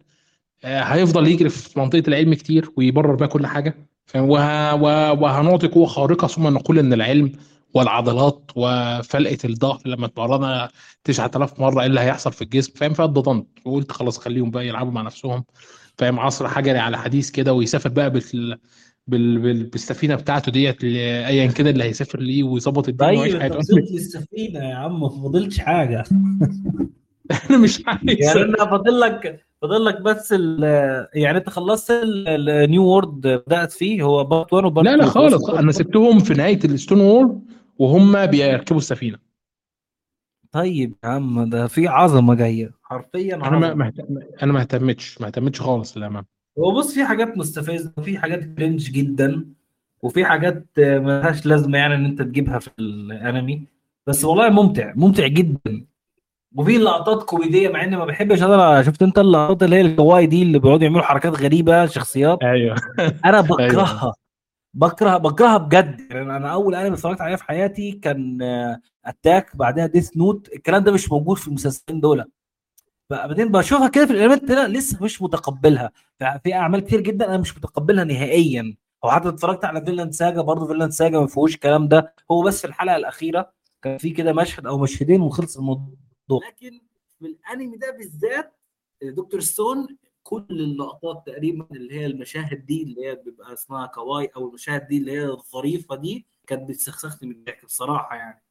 آه، 0.64 0.82
هيفضل 0.82 1.28
يجري 1.28 1.50
في 1.50 1.80
منطقة 1.80 2.04
العلم 2.08 2.34
كتير 2.34 2.70
ويبرر 2.78 3.16
بقى 3.16 3.28
كل 3.28 3.48
حاجة 3.48 3.88
فاهم؟ 4.06 4.30
وهنعطي 5.22 5.68
قوة 5.68 5.86
خارقة 5.86 6.28
ثم 6.28 6.48
نقول 6.48 6.80
إن 6.80 6.94
العلم 6.94 7.32
والعضلات 7.74 8.52
وفلقة 8.56 9.38
الظهر 9.46 9.80
لما 9.86 10.06
اتمرنها 10.06 10.70
9000 11.04 11.60
مرة 11.60 11.82
إيه 11.82 11.88
اللي 11.88 12.00
هيحصل 12.00 12.34
في 12.34 12.42
الجسم؟ 12.42 12.74
فاهم؟ 12.76 12.94
فاتضطنت 12.94 13.48
وقلت 13.66 13.92
خلاص 13.92 14.18
خليهم 14.18 14.52
بقى 14.52 14.68
يلعبوا 14.68 14.92
مع 14.92 15.02
نفسهم. 15.02 15.44
فاهم؟ 15.98 16.20
عصر 16.20 16.48
حجري 16.48 16.80
على 16.80 16.98
حديث 16.98 17.30
كده 17.30 17.54
ويسافر 17.54 17.90
بقى 17.90 18.10
بال... 18.10 18.58
بال... 19.08 19.40
بال... 19.40 19.64
بالسفينة 19.64 20.16
بتاعته 20.16 20.52
ديت 20.52 20.84
ايا 20.84 21.48
كده 21.48 21.70
اللي 21.70 21.84
هيسافر 21.84 22.20
ليه 22.20 22.44
ويظبط 22.44 22.88
الدنيا 22.90 23.12
ويعيش 23.12 23.34
طيب 23.34 23.42
أنت 23.42 23.54
حياته. 23.54 23.58
وصلت 23.58 23.92
للسفينة 23.92 24.60
يا 24.70 24.76
عم 24.76 25.00
ما 25.02 25.10
فاضلش 25.10 25.60
حاجة. 25.60 26.04
أنا 27.50 27.58
مش 27.58 27.84
عايز. 27.88 28.02
يعني 28.06 28.42
أنا 28.42 28.66
فاضل 28.66 29.00
لك 29.00 29.46
فاضل 29.62 29.86
لك 29.86 30.02
بس 30.02 30.32
يعني 31.14 31.38
أنت 31.38 31.50
خلصت 31.50 31.92
ال 32.04 32.24
New 32.24 32.84
World 32.86 33.22
بدأت 33.48 33.72
فيه 33.72 34.04
هو 34.04 34.24
part 34.24 34.54
1 34.54 34.66
و 34.66 34.70
part 34.70 34.88
لا 34.88 34.96
لا 34.96 35.08
2 35.08 35.10
خالص. 35.30 35.50
أنا 35.50 35.72
سبتهم 35.72 36.20
في 36.20 36.34
نهاية 36.34 36.60
ال 36.66 36.71
Stone 36.71 37.00
War 37.02 37.40
وهم 37.80 38.26
بيركبوا 38.26 38.78
السفينة. 38.78 39.18
طيب 40.52 40.96
يا 41.04 41.10
عم 41.10 41.50
ده 41.50 41.68
في 41.68 41.88
عظمة 41.88 42.36
جاية. 42.36 42.72
حرفيا 42.84 43.36
أنا 43.36 43.50
ما 43.60 43.74
ما 43.74 43.88
اهت- 43.88 44.44
أنا 44.44 44.54
ما 44.54 44.60
اهتمتش 44.62 45.22
ما 45.22 45.28
اهتمتش 45.28 45.62
خالص 45.62 45.98
للأمانة. 45.98 46.26
هو 46.60 46.72
بص 46.78 46.94
في 46.94 47.06
حاجات 47.06 47.38
مستفزة 47.38 47.94
وفي 47.98 48.18
حاجات 48.18 48.44
cringe 48.44 48.92
جدا 48.92 49.46
وفي 50.02 50.26
حاجات 50.26 50.66
آه، 50.80 51.00
ملهاش 51.00 51.46
لازمة 51.46 51.78
يعني 51.78 51.96
إن 51.96 52.06
أنت 52.06 52.22
تجيبها 52.22 52.60
في 52.60 52.70
الأنمي. 52.80 53.68
بس 54.08 54.26
والله 54.26 54.50
ممتع 54.50 54.94
ممتع 54.96 55.28
جدا. 55.28 55.86
وفي 56.56 56.78
لقطات 56.78 57.24
كوميدية 57.24 57.70
مع 57.70 57.84
إني 57.84 57.96
ما 57.98 58.06
بحبش 58.06 58.44
أنا 58.44 58.84
شفت 58.84 59.04
أنت 59.04 59.20
اللقطات 59.20 59.64
اللي 59.64 59.76
هي 59.76 59.82
ال 59.82 59.88
kawaii 59.88 60.26
دي 60.26 60.44
اللي 60.44 60.60
بيقعدوا 60.60 60.84
يعملوا 60.84 61.02
حركات 61.04 61.34
غريبة 61.42 61.86
شخصيات. 61.86 62.44
أيوه. 62.44 62.76
أنا 63.26 63.42
بكرهها. 63.50 64.14
بكره 64.74 65.18
بكرهها 65.18 65.58
بجد. 65.58 66.02
يعني 66.12 66.38
أنا 66.38 66.54
أول 66.54 66.76
انمي 66.76 66.94
اتفرجت 66.96 67.22
عليه 67.22 67.36
في 67.36 67.44
حياتي 67.44 67.92
كان 67.92 68.42
آه، 68.42 68.80
Attack 69.06 69.56
بعدها 69.56 69.86
Death 69.86 70.18
Note 70.18 70.54
الكلام 70.54 70.84
ده 70.84 70.92
مش 70.92 71.12
موجود 71.12 71.38
في 71.38 71.48
المسلسلين 71.48 72.00
دول. 72.00 72.32
بعدين 73.10 73.52
بشوفها 73.52 73.88
كده 73.88 74.06
في 74.06 74.14
الانميات 74.14 74.52
أنا 74.52 74.68
لسه 74.68 75.04
مش 75.04 75.22
متقبلها. 75.22 75.92
في 76.44 76.54
أعمال 76.54 76.80
كتير 76.80 77.02
جدا 77.02 77.26
أنا 77.28 77.38
مش 77.38 77.58
متقبلها 77.58 78.04
نهائيا. 78.04 78.76
أو 79.04 79.12
حتى 79.12 79.30
اتفرجت 79.30 79.66
على 79.66 79.86
Vinland 79.86 80.14
Saga 80.14 80.42
برضه 80.42 80.68
Vinland 80.68 80.92
Saga 80.92 81.20
ما 81.20 81.28
فيهوش 81.28 81.56
الكلام 81.56 81.88
ده. 81.88 82.14
هو 82.32 82.42
بس 82.42 82.62
في 82.62 82.68
الحلقة 82.68 82.96
الأخيرة 82.96 83.52
كان 83.82 83.98
في 83.98 84.10
كده 84.10 84.34
مشهد 84.34 84.66
أو 84.68 84.78
مشهدين 84.78 85.22
وخلص 85.22 85.58
الموضوع. 85.58 85.92
لكن 86.30 86.82
في 87.20 87.26
الأنمي 87.26 87.78
ده 87.78 87.92
بالذات 87.92 88.54
Doctor 89.04 89.40
Stone 89.40 89.88
كل 90.24 90.46
اللقطات 90.50 91.24
تقريبا 91.26 91.66
اللي 91.72 91.94
هي 91.94 92.06
المشاهد 92.06 92.66
دي 92.66 92.84
اللي 92.84 93.08
هي 93.08 93.16
بيبقى 93.26 93.54
اسمها 93.54 93.86
kawaii 93.86 94.30
أو 94.36 94.48
المشاهد 94.50 94.88
دي 94.88 94.98
اللي 94.98 95.12
هي 95.12 95.26
الظريفة 95.26 95.96
دي 95.96 96.26
كانت 96.48 96.70
بتسخسخني 96.70 97.30
من 97.30 97.36
الضحك 97.36 97.66
بصراحة 97.66 98.16
يعني. 98.16 98.44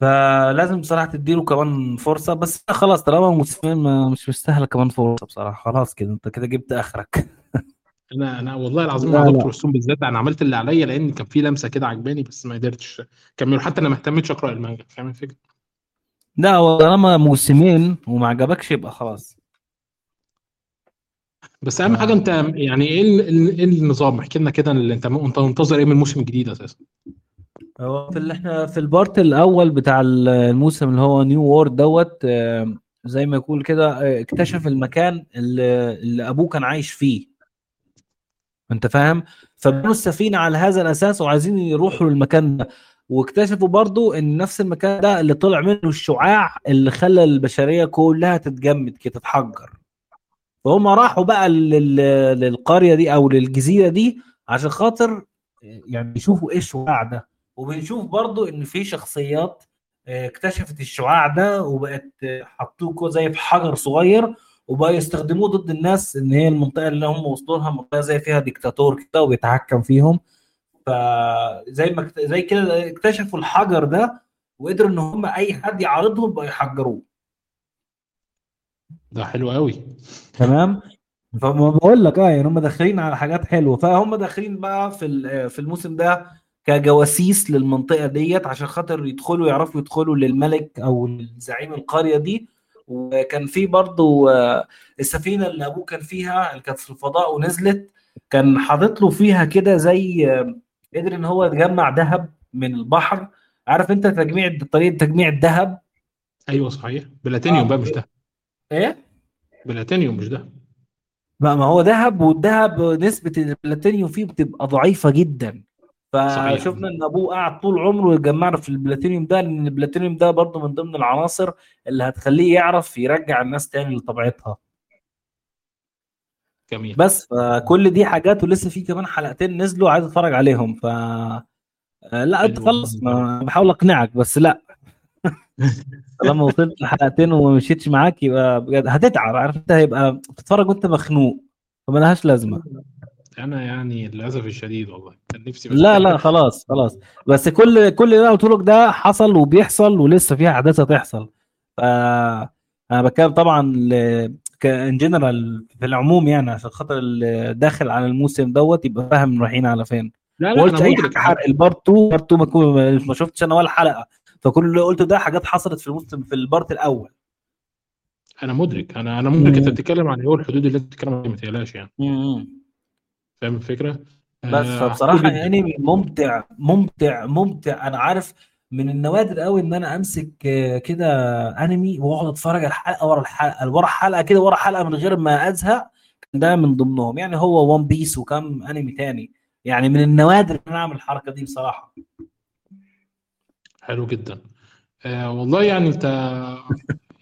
فلازم 0.00 0.80
بصراحة 0.80 1.06
تديله 1.06 1.44
كمان 1.44 1.96
فرصة 1.96 2.34
بس 2.34 2.64
خلاص 2.70 3.02
طالما 3.02 3.28
الموسمين 3.28 3.76
ما- 3.76 4.08
مش 4.08 4.28
مستاهلة 4.28 4.66
كمان 4.66 4.88
فرصة 4.88 5.26
بصراحة. 5.26 5.62
خلاص 5.72 5.94
كده 5.94 6.12
أنت 6.12 6.28
كده 6.28 6.46
جبت 6.46 6.72
آخرك. 6.72 7.28
أنا 8.14 8.40
أنا 8.40 8.54
والله 8.54 8.84
العظيم 8.84 9.12
لا، 9.12 9.18
مع 9.18 9.24
لا. 9.26 9.32
Doctor 9.32 9.52
Stone 9.52 9.72
بالذات 9.72 10.02
أنا 10.02 10.18
عملت 10.18 10.42
اللي 10.42 10.56
عليا 10.56 10.86
لأن 10.86 11.10
كان 11.12 11.26
في 11.26 11.40
لمسة 11.40 11.68
كده 11.68 11.86
عجباني 11.86 12.22
بس 12.22 12.46
ما 12.46 12.54
قدرتش. 12.54 13.02
اكمله 13.38 13.60
حتى 13.60 13.80
أنا 13.80 13.88
ما 13.88 13.94
اهتمتش 13.94 14.30
أقرأ 14.30 14.52
المانجا 14.52 14.84
فاهم 14.88 15.08
الفكرة؟ 15.08 15.36
لا 16.36 16.54
هو 16.56 16.78
طالما 16.78 17.16
موسمين 17.16 17.96
وما 18.08 18.28
عجبكش 18.28 18.70
يبقى 18.70 18.92
خلاص. 18.92 19.36
بس 21.62 21.80
أهم 21.80 21.94
آه. 21.94 21.98
حاجة 21.98 22.12
أنت 22.12 22.28
يعني 22.54 22.86
إيه 22.88 23.02
ال- 23.02 23.28
ال- 23.28 23.58
إيه 23.58 23.64
النظام؟ 23.64 24.18
احكي 24.18 24.38
لنا 24.38 24.50
كده 24.50 24.70
اللي 24.70 24.94
أنت 24.94 25.06
أنت 25.06 25.38
منتظر 25.38 25.78
إيه 25.78 25.84
من 25.84 25.92
الموسم 25.92 26.20
الجديد 26.20 26.48
أساسا؟ 26.48 26.76
هو 27.80 28.10
في 28.10 28.18
اللي 28.18 28.32
إحنا 28.32 28.66
في 28.66 28.80
ال 28.80 28.88
part 28.88 29.18
الأول 29.18 29.70
بتاع 29.70 30.00
الموسم 30.04 30.88
اللي 30.88 31.00
هو 31.00 31.22
نيو 31.22 31.42
وورد 31.42 31.76
دوت 31.76 32.18
آه، 32.24 32.74
زي 33.04 33.26
ما 33.26 33.36
يقول 33.36 33.62
كده 33.62 33.88
آه، 34.02 34.20
اكتشف 34.20 34.66
المكان 34.66 35.24
اللي, 35.36 35.92
اللي 35.92 36.28
أبوه 36.28 36.48
كان 36.48 36.64
عايش 36.64 36.90
فيه. 36.92 37.26
أنت 38.72 38.86
فاهم؟ 38.86 39.22
فبنوا 39.56 39.90
السفينة 39.90 40.38
على 40.38 40.58
هذا 40.58 40.82
الأساس 40.82 41.20
وعايزين 41.20 41.58
يروحوا 41.58 42.10
للمكان 42.10 42.56
ده. 42.56 42.68
واكتشفوا 43.08 43.68
برضو 43.68 44.12
إن 44.12 44.36
نفس 44.36 44.60
المكان 44.60 45.00
ده 45.00 45.20
اللي 45.20 45.34
طلع 45.34 45.60
منه 45.60 45.80
الشعاع 45.84 46.56
اللي 46.68 46.90
خلى 46.90 47.24
البشرية 47.24 47.84
كلها 47.84 48.36
تتجمد 48.36 48.96
كده 48.96 49.12
تتحجر. 49.20 49.70
فهم 50.64 50.88
راحوا 50.88 51.24
بقى 51.24 51.48
لل- 51.48 51.96
للقرية 52.40 52.94
دي 52.94 53.14
أو 53.14 53.28
للجزيرة 53.28 53.88
دي 53.88 54.20
عشان 54.48 54.70
خاطر 54.70 55.24
يعني 55.62 56.12
يشوفوا 56.16 56.50
إيه 56.50 56.58
الشعاع 56.58 57.02
ده. 57.02 57.28
وبنشوف 57.56 58.04
برضو 58.04 58.48
إن 58.48 58.64
في 58.64 58.84
شخصيات 58.84 59.64
آه، 60.08 60.26
اكتشفت 60.26 60.80
الشعاع 60.80 61.26
ده 61.26 61.62
وبقت 61.62 62.10
آه، 62.24 62.42
حطوه 62.44 63.10
زي 63.10 63.32
في 63.32 63.38
حجر 63.38 63.74
صغير 63.74 64.34
وبقى 64.68 64.96
يستخدموه 64.96 65.48
ضد 65.48 65.70
الناس 65.70 66.16
إن 66.16 66.32
هي 66.32 66.48
المنطقة 66.48 66.88
اللي 66.88 67.06
هم 67.06 67.26
وصلوا 67.26 67.58
لها 67.58 67.70
منطقة 67.70 68.00
زي 68.00 68.20
فيها 68.20 68.38
ديكتاتور 68.38 69.02
كده 69.02 69.22
وبيتحكم 69.22 69.82
فيهم. 69.82 70.20
فزي 70.86 71.90
ما 71.90 72.10
زي 72.18 72.42
كده 72.42 72.88
اكتشفوا 72.88 73.38
الحجر 73.38 73.84
ده 73.84 74.22
وقدروا 74.58 74.90
إن 74.90 74.98
هم 74.98 75.26
أي 75.26 75.54
حد 75.54 75.80
يعارضهم 75.80 76.30
بقوا 76.32 76.44
يحجروه. 76.44 77.02
ده 79.12 79.24
حلو 79.24 79.50
قوي. 79.50 79.74
تمام؟ 80.38 80.80
فما 81.40 81.70
بقول 81.70 82.04
لك 82.04 82.18
آه 82.18 82.30
يعني 82.30 82.48
هم 82.48 82.58
داخلين 82.58 82.98
على 82.98 83.16
حاجات 83.16 83.44
حلوة. 83.44 83.76
فهم 83.76 84.14
داخلين 84.14 84.60
بقى 84.60 84.90
في 84.90 85.06
ال- 85.06 85.50
في 85.50 85.58
الموسم 85.58 85.96
ده 85.96 86.26
كجواسيس 86.64 87.50
للمنطقة 87.50 88.06
ديت 88.06 88.46
عشان 88.46 88.66
خاطر 88.66 89.06
يدخلوا 89.06 89.48
يعرفوا 89.48 89.80
يدخلوا 89.80 90.16
للملك 90.16 90.80
أو 90.80 91.06
لزعيم 91.06 91.74
القرية 91.74 92.16
دي. 92.16 92.48
وكان 92.88 93.46
في 93.46 93.66
برضو 93.66 94.28
آه، 94.28 94.66
السفينة 95.00 95.46
اللي 95.46 95.66
أبوه 95.66 95.84
كان 95.84 96.00
فيها 96.00 96.50
اللي 96.50 96.62
كانت 96.62 96.78
في 96.78 96.90
الفضاء 96.90 97.34
ونزلت 97.36 97.90
كان 98.30 98.58
حاطط 98.58 99.02
له 99.02 99.10
فيها 99.10 99.44
كده 99.44 99.76
زي 99.76 100.30
آه، 100.32 100.54
قدر 100.96 101.14
إن 101.14 101.24
هو 101.24 101.44
يجمع 101.44 101.88
ذهب 101.90 102.28
من 102.52 102.74
البحر. 102.74 103.28
عارف 103.68 103.90
أنت 103.90 104.06
تجميع 104.06 104.58
طريقة 104.72 104.96
تجميع 104.96 105.28
الذهب 105.28 105.78
أيوه 106.48 106.68
صحيح. 106.68 107.04
بلاتينيوم 107.24 107.64
آه. 107.64 107.68
بقى 107.68 107.78
مش 107.78 107.90
ده؟ 107.90 108.08
إيه؟ 108.78 108.96
بلاتينيوم 109.66 110.16
مش 110.16 110.28
ده. 110.28 110.48
ما 111.40 111.54
ما 111.54 111.64
هو 111.64 111.80
ذهب 111.80 112.20
والذهب 112.20 112.80
نسبة 112.82 113.32
البلاتينيوم 113.36 114.08
فيه 114.10 114.24
بتبقى 114.24 114.66
ضعيفة 114.66 115.10
جدا. 115.10 115.64
فشفنا 116.12 116.88
إن 116.88 117.02
أبوه 117.02 117.34
قاعد 117.34 117.60
طول 117.60 117.78
عمره 117.78 118.14
يجمعنا 118.14 118.56
في 118.56 118.68
البلاتينيوم 118.68 119.26
ده 119.26 119.40
لأن 119.40 119.66
البلاتينيوم 119.66 120.16
ده 120.16 120.30
برضه 120.30 120.60
من 120.68 120.74
ضمن 120.74 120.94
العناصر 120.96 121.50
اللي 121.86 122.04
هتخليه 122.04 122.54
يعرف 122.54 122.98
يرجع 122.98 123.42
الناس 123.42 123.68
تاني 123.68 123.96
لطبيعتها. 123.96 124.56
جميل. 126.72 126.96
بس 126.96 127.26
فكل 127.26 127.90
دي 127.90 128.04
حاجات 128.04 128.44
ولسه 128.44 128.70
في 128.70 128.80
كمان 128.80 129.06
حلقتين 129.06 129.62
نزلوا 129.62 129.90
عايز 129.90 130.04
أتفرج 130.04 130.32
عليهم. 130.34 130.74
ف 130.74 130.86
آه، 130.86 131.44
لا 132.24 132.44
أنت. 132.44 132.58
خلص 132.58 132.94
بحاول 133.42 133.70
أقنعك 133.70 134.16
بس 134.16 134.38
لا. 134.38 134.60
لما 136.24 136.44
وصلت 136.44 136.80
لحلقتين 136.82 137.32
وما 137.32 137.56
مشيتش 137.56 137.88
معاك 137.88 138.22
يبقى 138.22 138.60
بجد 138.64 138.86
هتتعب. 138.88 139.36
عارف 139.36 139.56
انت 139.56 139.72
هيبقى 139.72 140.12
بتتفرج 140.12 140.68
وانت 140.68 140.86
مخنوق. 140.86 141.40
فملهاش 141.88 142.24
لازمة. 142.24 142.62
أنا 143.38 143.62
يعني 143.62 144.08
للأسف 144.08 144.44
الشديد 144.46 144.88
والله. 144.88 145.12
كان 145.32 145.44
نفسي 145.46 145.68
بس 145.68 145.76
لا 145.76 145.98
لا 145.98 146.16
خلاص 146.16 146.66
خلاص. 146.68 146.98
بس 147.26 147.48
كل 147.48 147.88
كل 147.90 148.04
اللي 148.14 148.20
أنا 148.20 148.30
قلت 148.30 148.44
لك 148.44 148.58
ده 148.66 148.90
حصل 148.90 149.36
وبيحصل 149.36 149.98
ولسه 150.00 150.36
فيها 150.36 150.50
أحداث 150.50 150.80
هتحصل. 150.80 151.28
ف 151.76 151.80
أنا 152.90 153.02
بتكلم 153.02 153.32
طبعا 153.32 153.60
in 154.64 154.96
general 154.98 155.66
في 155.80 155.86
العموم 155.86 156.28
يعني 156.28 156.50
عشان 156.50 156.70
خاطر 156.70 156.98
اللي 156.98 157.54
داخل 157.54 157.88
على 157.90 158.06
الموسم 158.06 158.52
دوت 158.52 158.84
يبقى 158.84 159.08
فاهم 159.10 159.42
رايحين 159.42 159.66
على 159.66 159.84
فين. 159.84 160.12
لا 160.38 160.48
ما 160.50 160.54
لا 160.54 160.62
قلتش 160.62 160.80
أنا 160.80 160.88
اي 160.88 160.96
حاجة 160.96 161.18
حرق 161.18 161.44
ال 161.48 161.56
part 161.56 161.88
2 161.88 162.08
part 162.08 162.22
2 162.32 162.38
ما 162.40 162.46
كو- 162.46 162.72
ما 163.06 163.14
شفتش 163.14 163.42
أنا 163.42 163.54
ولا 163.54 163.68
حلقة. 163.68 164.06
فكل 164.44 164.64
اللي 164.64 164.80
قلته 164.80 165.04
ده 165.04 165.18
حاجات 165.18 165.46
حصلت 165.46 165.80
في 165.80 165.86
الموسم 165.88 166.22
في 166.22 166.34
ال 166.34 166.42
part 166.42 166.72
الأول. 166.72 167.10
أنا 168.42 168.52
مدرك 168.52 168.96
أنا 168.96 169.18
أنا 169.18 169.30
مدرك. 169.30 169.56
أنت. 169.56 169.68
بتتكلم 169.68 170.08
عن 170.08 170.26
هو 170.26 170.34
الحدود 170.34 170.66
اللي 170.66 170.78
أنت 170.78 170.86
بتتكلم 170.86 171.14
عنها 171.14 171.28
ما 171.28 171.36
تقلقش 171.36 171.74
يعني. 171.74 171.90
فاهم 173.40 173.56
الفكرة؟ 173.56 173.98
بس 174.44 174.66
آه، 174.66 174.88
فبصراحة. 174.88 175.28
يعني 175.28 175.76
ممتع 175.78 176.42
ممتع 176.58 177.26
ممتع. 177.26 177.86
أنا 177.86 177.98
عارف 177.98 178.34
من 178.70 178.88
النوادر 178.90 179.40
قوي 179.40 179.60
إن 179.60 179.74
أنا 179.74 179.96
أمسك 179.96 180.46
آه، 180.46 180.78
كده 180.78 181.06
أنمي 181.64 181.98
وأقعد 182.00 182.26
أتفرج 182.28 182.64
الحلقة 182.64 183.06
ورا 183.06 183.20
الحلقة 183.20 183.70
ورا 183.70 183.86
حلقة 183.86 184.22
كده 184.22 184.40
ورا 184.40 184.56
حلقة 184.56 184.82
من 184.84 184.94
غير 184.94 185.16
ما 185.16 185.48
أزهق. 185.48 185.90
ده 186.34 186.56
من 186.56 186.76
ضمنهم. 186.76 187.18
يعني 187.18 187.36
هو 187.36 187.74
ون 187.74 187.86
بيس 187.86 188.18
وكم 188.18 188.62
أنمي 188.62 188.92
تاني. 188.92 189.32
يعني 189.64 189.88
من 189.88 190.02
النوادر 190.02 190.54
إن 190.54 190.60
أنا 190.66 190.76
أعمل 190.76 190.96
الحركة 190.96 191.32
دي 191.32 191.44
بصراحة. 191.44 191.94
حلو 193.84 194.06
جدا. 194.06 194.38
آه 195.06 195.30
والله 195.32 195.62
يعني 195.62 195.88
انت 195.88 196.04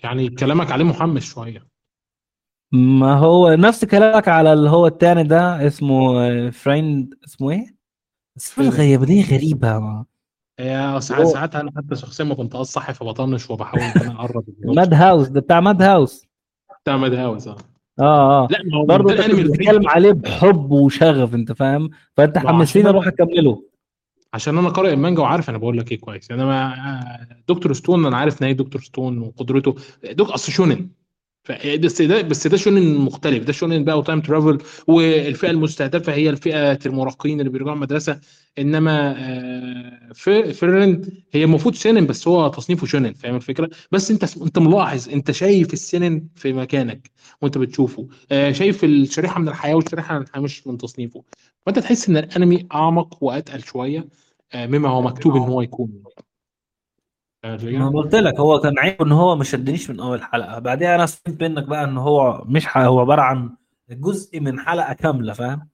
يعني 0.05 0.29
كلامك 0.29 0.71
عليه 0.73 0.85
محمس 0.85 1.23
شوية. 1.23 1.67
ما 2.73 3.15
هو 3.15 3.49
نفس 3.55 3.85
كلامك 3.85 4.29
على 4.29 4.53
اللي 4.53 4.71
هو 4.71 4.87
التاني 4.87 5.23
ده 5.23 5.67
اسمه 5.67 6.51
فريند 6.51 7.15
اسمه 7.25 7.51
إيه؟ 7.51 7.67
اسمه 8.37 8.71
Friend. 8.71 8.75
غريبة. 8.75 9.79
ما. 9.79 10.05
آه 10.59 10.99
ساعات 10.99 11.27
هو- 11.27 11.33
ساعات 11.33 11.55
أنا 11.57 11.71
حتى 11.77 11.97
شخصيا 11.97 12.25
ما 12.25 12.35
كنت 12.35 12.57
صح 12.57 12.91
فبطنش 12.93 13.51
وبحاول 13.51 13.83
إن 13.83 14.01
أنا 14.03 14.15
أقرب 14.21 14.45
ماد 14.77 14.95
هاوس 14.95 15.29
ده 15.29 15.41
بتاع 15.41 15.61
ماد 15.61 15.83
هاوس 15.83 16.27
بتاع 16.83 16.97
ماد 16.97 17.15
هاوس 17.15 17.49
آه. 17.49 17.57
آه 18.01 18.45
آه. 18.45 18.49
لا 18.51 18.59
ما 18.65 18.79
هو 18.79 18.85
برضه 18.85 19.15
بتتكلم 19.15 19.89
عليه 19.89 20.13
بحب 20.13 20.71
وشغف 20.71 21.35
أنت 21.35 21.53
فاهم؟ 21.53 21.91
فأنت 22.17 22.39
عشان 22.39 22.87
أروح 22.87 23.07
أكمله. 23.07 23.63
عشان 24.35 24.59
أنا 24.59 24.69
قارئ 24.69 24.93
المانجا 24.93 25.23
وعارف 25.23 25.51
أنا 25.51 25.59
بقول 25.59 25.79
لك 25.79 25.93
إيه 25.93 25.99
كويس. 26.01 26.31
يعني 26.31 26.43
أنا 26.43 26.75
آه، 26.75 27.37
دكتور 27.49 27.73
ستون 27.73 28.07
أنا 28.07 28.17
عارف 28.17 28.43
هي 28.43 28.55
دكتور 28.55 28.81
ستون 28.83 29.19
وقدرته. 29.19 29.75
دك 30.05 30.27
أصل 30.31 30.53
شونن. 30.53 30.89
بس 31.83 32.03
ده 32.03 32.23
بس 32.23 32.47
ده 32.47 32.57
شونن 32.57 32.95
مختلف. 32.97 33.45
ده 33.45 33.53
شونن 33.53 33.85
بقى 33.85 33.99
وتايم 33.99 34.21
ترافل 34.21 34.59
والفئة 34.87 35.51
المستهدفة 35.51 36.13
هي 36.15 36.31
الفئة 36.31 36.79
المراهقين 36.87 37.41
اللي 37.41 37.51
بيرجعوا 37.51 37.75
المدرسة. 37.77 38.21
إنما 38.59 39.15
آه، 39.19 40.13
في 40.15 40.53
فيرند 40.55 41.13
هي 41.33 41.45
المفروض 41.45 41.75
سينن 41.75 42.07
بس 42.07 42.29
هو 42.29 42.49
تصنيفه 42.49 42.87
شونن. 42.87 43.13
فاهم 43.13 43.37
الفكرة؟ 43.37 43.71
بس 43.93 44.11
أنت 44.11 44.37
أنت 44.43 44.59
ملاحظ 44.59 45.09
أنت 45.09 45.31
شايف 45.31 45.73
السينن 45.73 46.29
في 46.37 46.53
مكانك. 46.53 47.11
وانت 47.43 47.59
بتشوفه. 47.59 48.09
آه، 48.33 48.53
شايف 48.53 48.85
الشريحة 48.85 49.41
من 49.41 49.49
الحياة 49.49 49.75
والشريحة 49.75 50.15
من 50.19 50.23
الحياة 50.23 50.43
مش 50.43 50.67
من 50.67 50.79
تصنيفه. 50.79 51.23
فانت 51.67 51.79
تحس 51.79 52.09
ان 52.09 52.17
الانمي 52.17 52.67
اعمق 52.75 53.25
واتقل 53.25 53.61
شوية 53.63 54.09
آه، 54.53 54.67
مما 54.67 54.89
هو 54.89 55.03
مكتوب 55.03 55.37
ان 55.37 55.43
هو 55.43 55.63
يكون. 55.63 56.03
الفكرة؟ 57.45 57.79
ما 57.91 58.01
قلت 58.01 58.15
لك 58.15 58.41
هو 58.41 58.61
كان 58.61 58.79
عيب 58.79 59.03
إن 59.03 59.13
هو 59.13 59.37
ما 59.37 59.45
شدنيش 59.45 59.91
من 59.91 60.01
أول 60.01 60.23
حلقة. 60.23 60.59
بعدها 60.59 60.95
أنا 60.95 61.07
فهمت 61.07 61.43
منك 61.43 61.65
بقى 61.69 61.85
إن 61.85 61.99
هو 61.99 62.43
مش 62.47 62.67
ح- 62.67 62.79
هو 62.79 63.01
عبارة 63.01 63.23
عن 63.23 63.51
جزء 63.91 64.41
من 64.41 64.61
حلقة 64.61 64.93
كاملة 64.93 65.33
فاهم؟ 65.33 65.69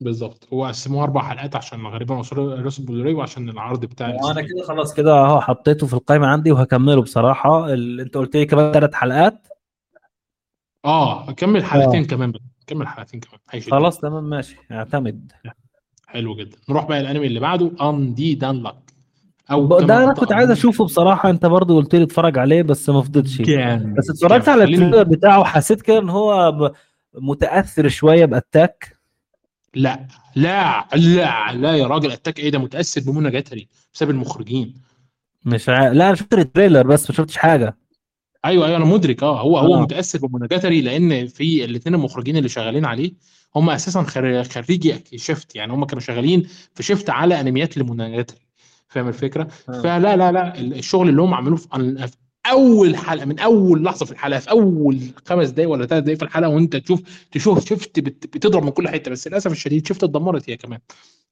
بالظبط. 0.00 0.48
هو 0.52 0.64
قسموها 0.66 1.04
أربع 1.04 1.22
حلقات 1.22 1.56
عشان 1.56 1.86
غالبا 1.86 2.14
وصلوا 2.18 2.54
راسل 2.54 2.84
بلوري 2.84 3.14
وعشان 3.14 3.48
العرض 3.48 3.84
بتاع 3.84 4.06
وأنا 4.08 4.18
الأسبوع. 4.40 4.42
كده 4.42 4.62
خلاص 4.66 4.94
كده 4.94 5.12
أهو 5.24 5.40
حطيته 5.40 5.86
في 5.86 5.94
القائمة 5.94 6.26
عندي 6.26 6.52
وهكمله 6.52 7.02
بصراحة. 7.02 7.72
ال... 7.72 8.00
أنت 8.00 8.16
قلت 8.16 8.36
لي 8.36 8.46
كمان 8.46 8.72
ثلاث 8.72 8.94
حلقات. 8.94 9.48
آه 10.86 11.32
كمل 11.32 11.64
حلقتين 11.64 12.04
كمان 12.04 12.32
بقى 12.32 12.42
كمل 12.66 12.88
حلقتين 12.88 13.20
كمان. 13.20 13.40
هيشدك. 13.50 13.70
خلاص 13.70 13.98
تمام 13.98 14.24
ماشي. 14.24 14.56
اعتمد. 14.72 15.32
حلو 16.06 16.36
جدا. 16.36 16.56
نروح 16.68 16.84
بقى 16.84 17.00
الأنمي 17.00 17.26
اللي 17.26 17.40
بعده 17.40 17.70
Undead 17.80 18.34
Unluck 18.34 18.76
أو 19.50 19.80
ده 19.80 20.04
أنا 20.04 20.12
كنت 20.12 20.32
عايز 20.32 20.50
أشوفه 20.50 20.84
بصراحة 20.84 21.30
أنت 21.30 21.46
برضو 21.46 21.76
قلت 21.76 21.94
لي 21.94 22.02
اتفرج 22.02 22.38
عليه 22.38 22.62
بس 22.62 22.88
ما 22.88 23.02
فضلتش. 23.02 23.42
جامد. 23.42 23.94
بس 23.94 24.10
اتفرجت. 24.10 24.48
على 24.48 24.64
ال 24.64 24.69
trailer 24.69 25.02
بتاعه 25.02 25.44
حسيت 25.44 25.82
كده 25.82 25.98
إن 25.98 26.10
هو 26.10 26.52
متأثر 27.14 27.88
شوية 27.88 28.24
ب 28.24 28.33
Attack. 28.33 28.96
لا 29.74 30.06
لا 30.36 30.86
لا 30.94 31.52
لا 31.52 31.76
يا 31.76 31.86
راجل 31.86 32.12
Attack 32.12 32.38
إيه 32.38 32.50
ده؟ 32.50 32.58
متأثر 32.58 33.00
ب 33.00 33.30
Monogatari 33.30 33.68
بسبب 33.94 34.10
المخرجين. 34.10 34.74
مش 35.44 35.68
ع... 35.68 35.88
لا 35.88 36.06
أنا 36.06 36.14
شفت 36.14 36.34
ال 36.34 36.40
trailer 36.40 36.86
بس 36.86 37.10
ما 37.10 37.16
شفتش 37.16 37.36
حاجة. 37.36 37.76
أيوه 38.46 38.66
أيوه 38.66 38.76
أنا 38.76 38.84
مدرك 38.84 39.22
آه 39.22 39.40
هو 39.40 39.58
هو 39.58 39.74
آه. 39.74 39.80
متأثر 39.82 40.18
ب 40.26 40.48
Monogatari 40.48 40.80
لأن 40.80 41.26
في 41.26 41.64
الاثنين 41.64 41.94
المخرجين 41.94 42.36
اللي 42.36 42.48
شغالين 42.48 42.84
عليه 42.84 43.12
هم 43.56 43.70
أساسا 43.70 44.02
خر- 44.02 44.44
خريجي 44.44 44.94
Shaft 45.16 45.56
يعني 45.56 45.72
هم 45.72 45.84
كانوا 45.84 46.00
شغالين 46.02 46.46
في 46.74 46.82
Shaft 46.82 47.10
على 47.10 47.40
أنميات 47.40 47.78
ل 47.78 48.16
Monogatari 48.16 48.38
فاهم 48.88 49.08
الفكرة؟ 49.08 49.48
آه. 49.68 49.72
فلا 49.82 50.16
لا 50.16 50.32
لا 50.32 50.60
الشغل 50.60 51.08
اللي 51.08 51.22
هم 51.22 51.34
عملوه 51.34 51.56
في 51.56 51.68
في 52.08 52.16
أول 52.50 52.96
حلقة 52.96 53.24
من 53.26 53.38
أول 53.38 53.84
لحظة 53.84 54.06
في 54.06 54.12
الحلقة 54.12 54.40
في 54.40 54.50
أول 54.50 55.00
خمس 55.26 55.48
دقائق 55.50 55.70
ولا 55.70 55.86
ثلاث 55.86 56.02
دقائق 56.02 56.18
في 56.18 56.24
الحلقة 56.24 56.48
وأنت 56.48 56.76
تشوف 56.76 57.00
تشوف 57.32 57.64
بت- 57.98 58.26
بتضرب 58.36 58.62
من 58.64 58.70
كل 58.70 58.88
حتة 58.88 59.10
بس 59.10 59.28
للأسف 59.28 59.52
الشديد 59.52 59.86
Shaft 59.86 60.04
اتدمرت 60.04 60.50
هي 60.50 60.56
كمان 60.56 60.78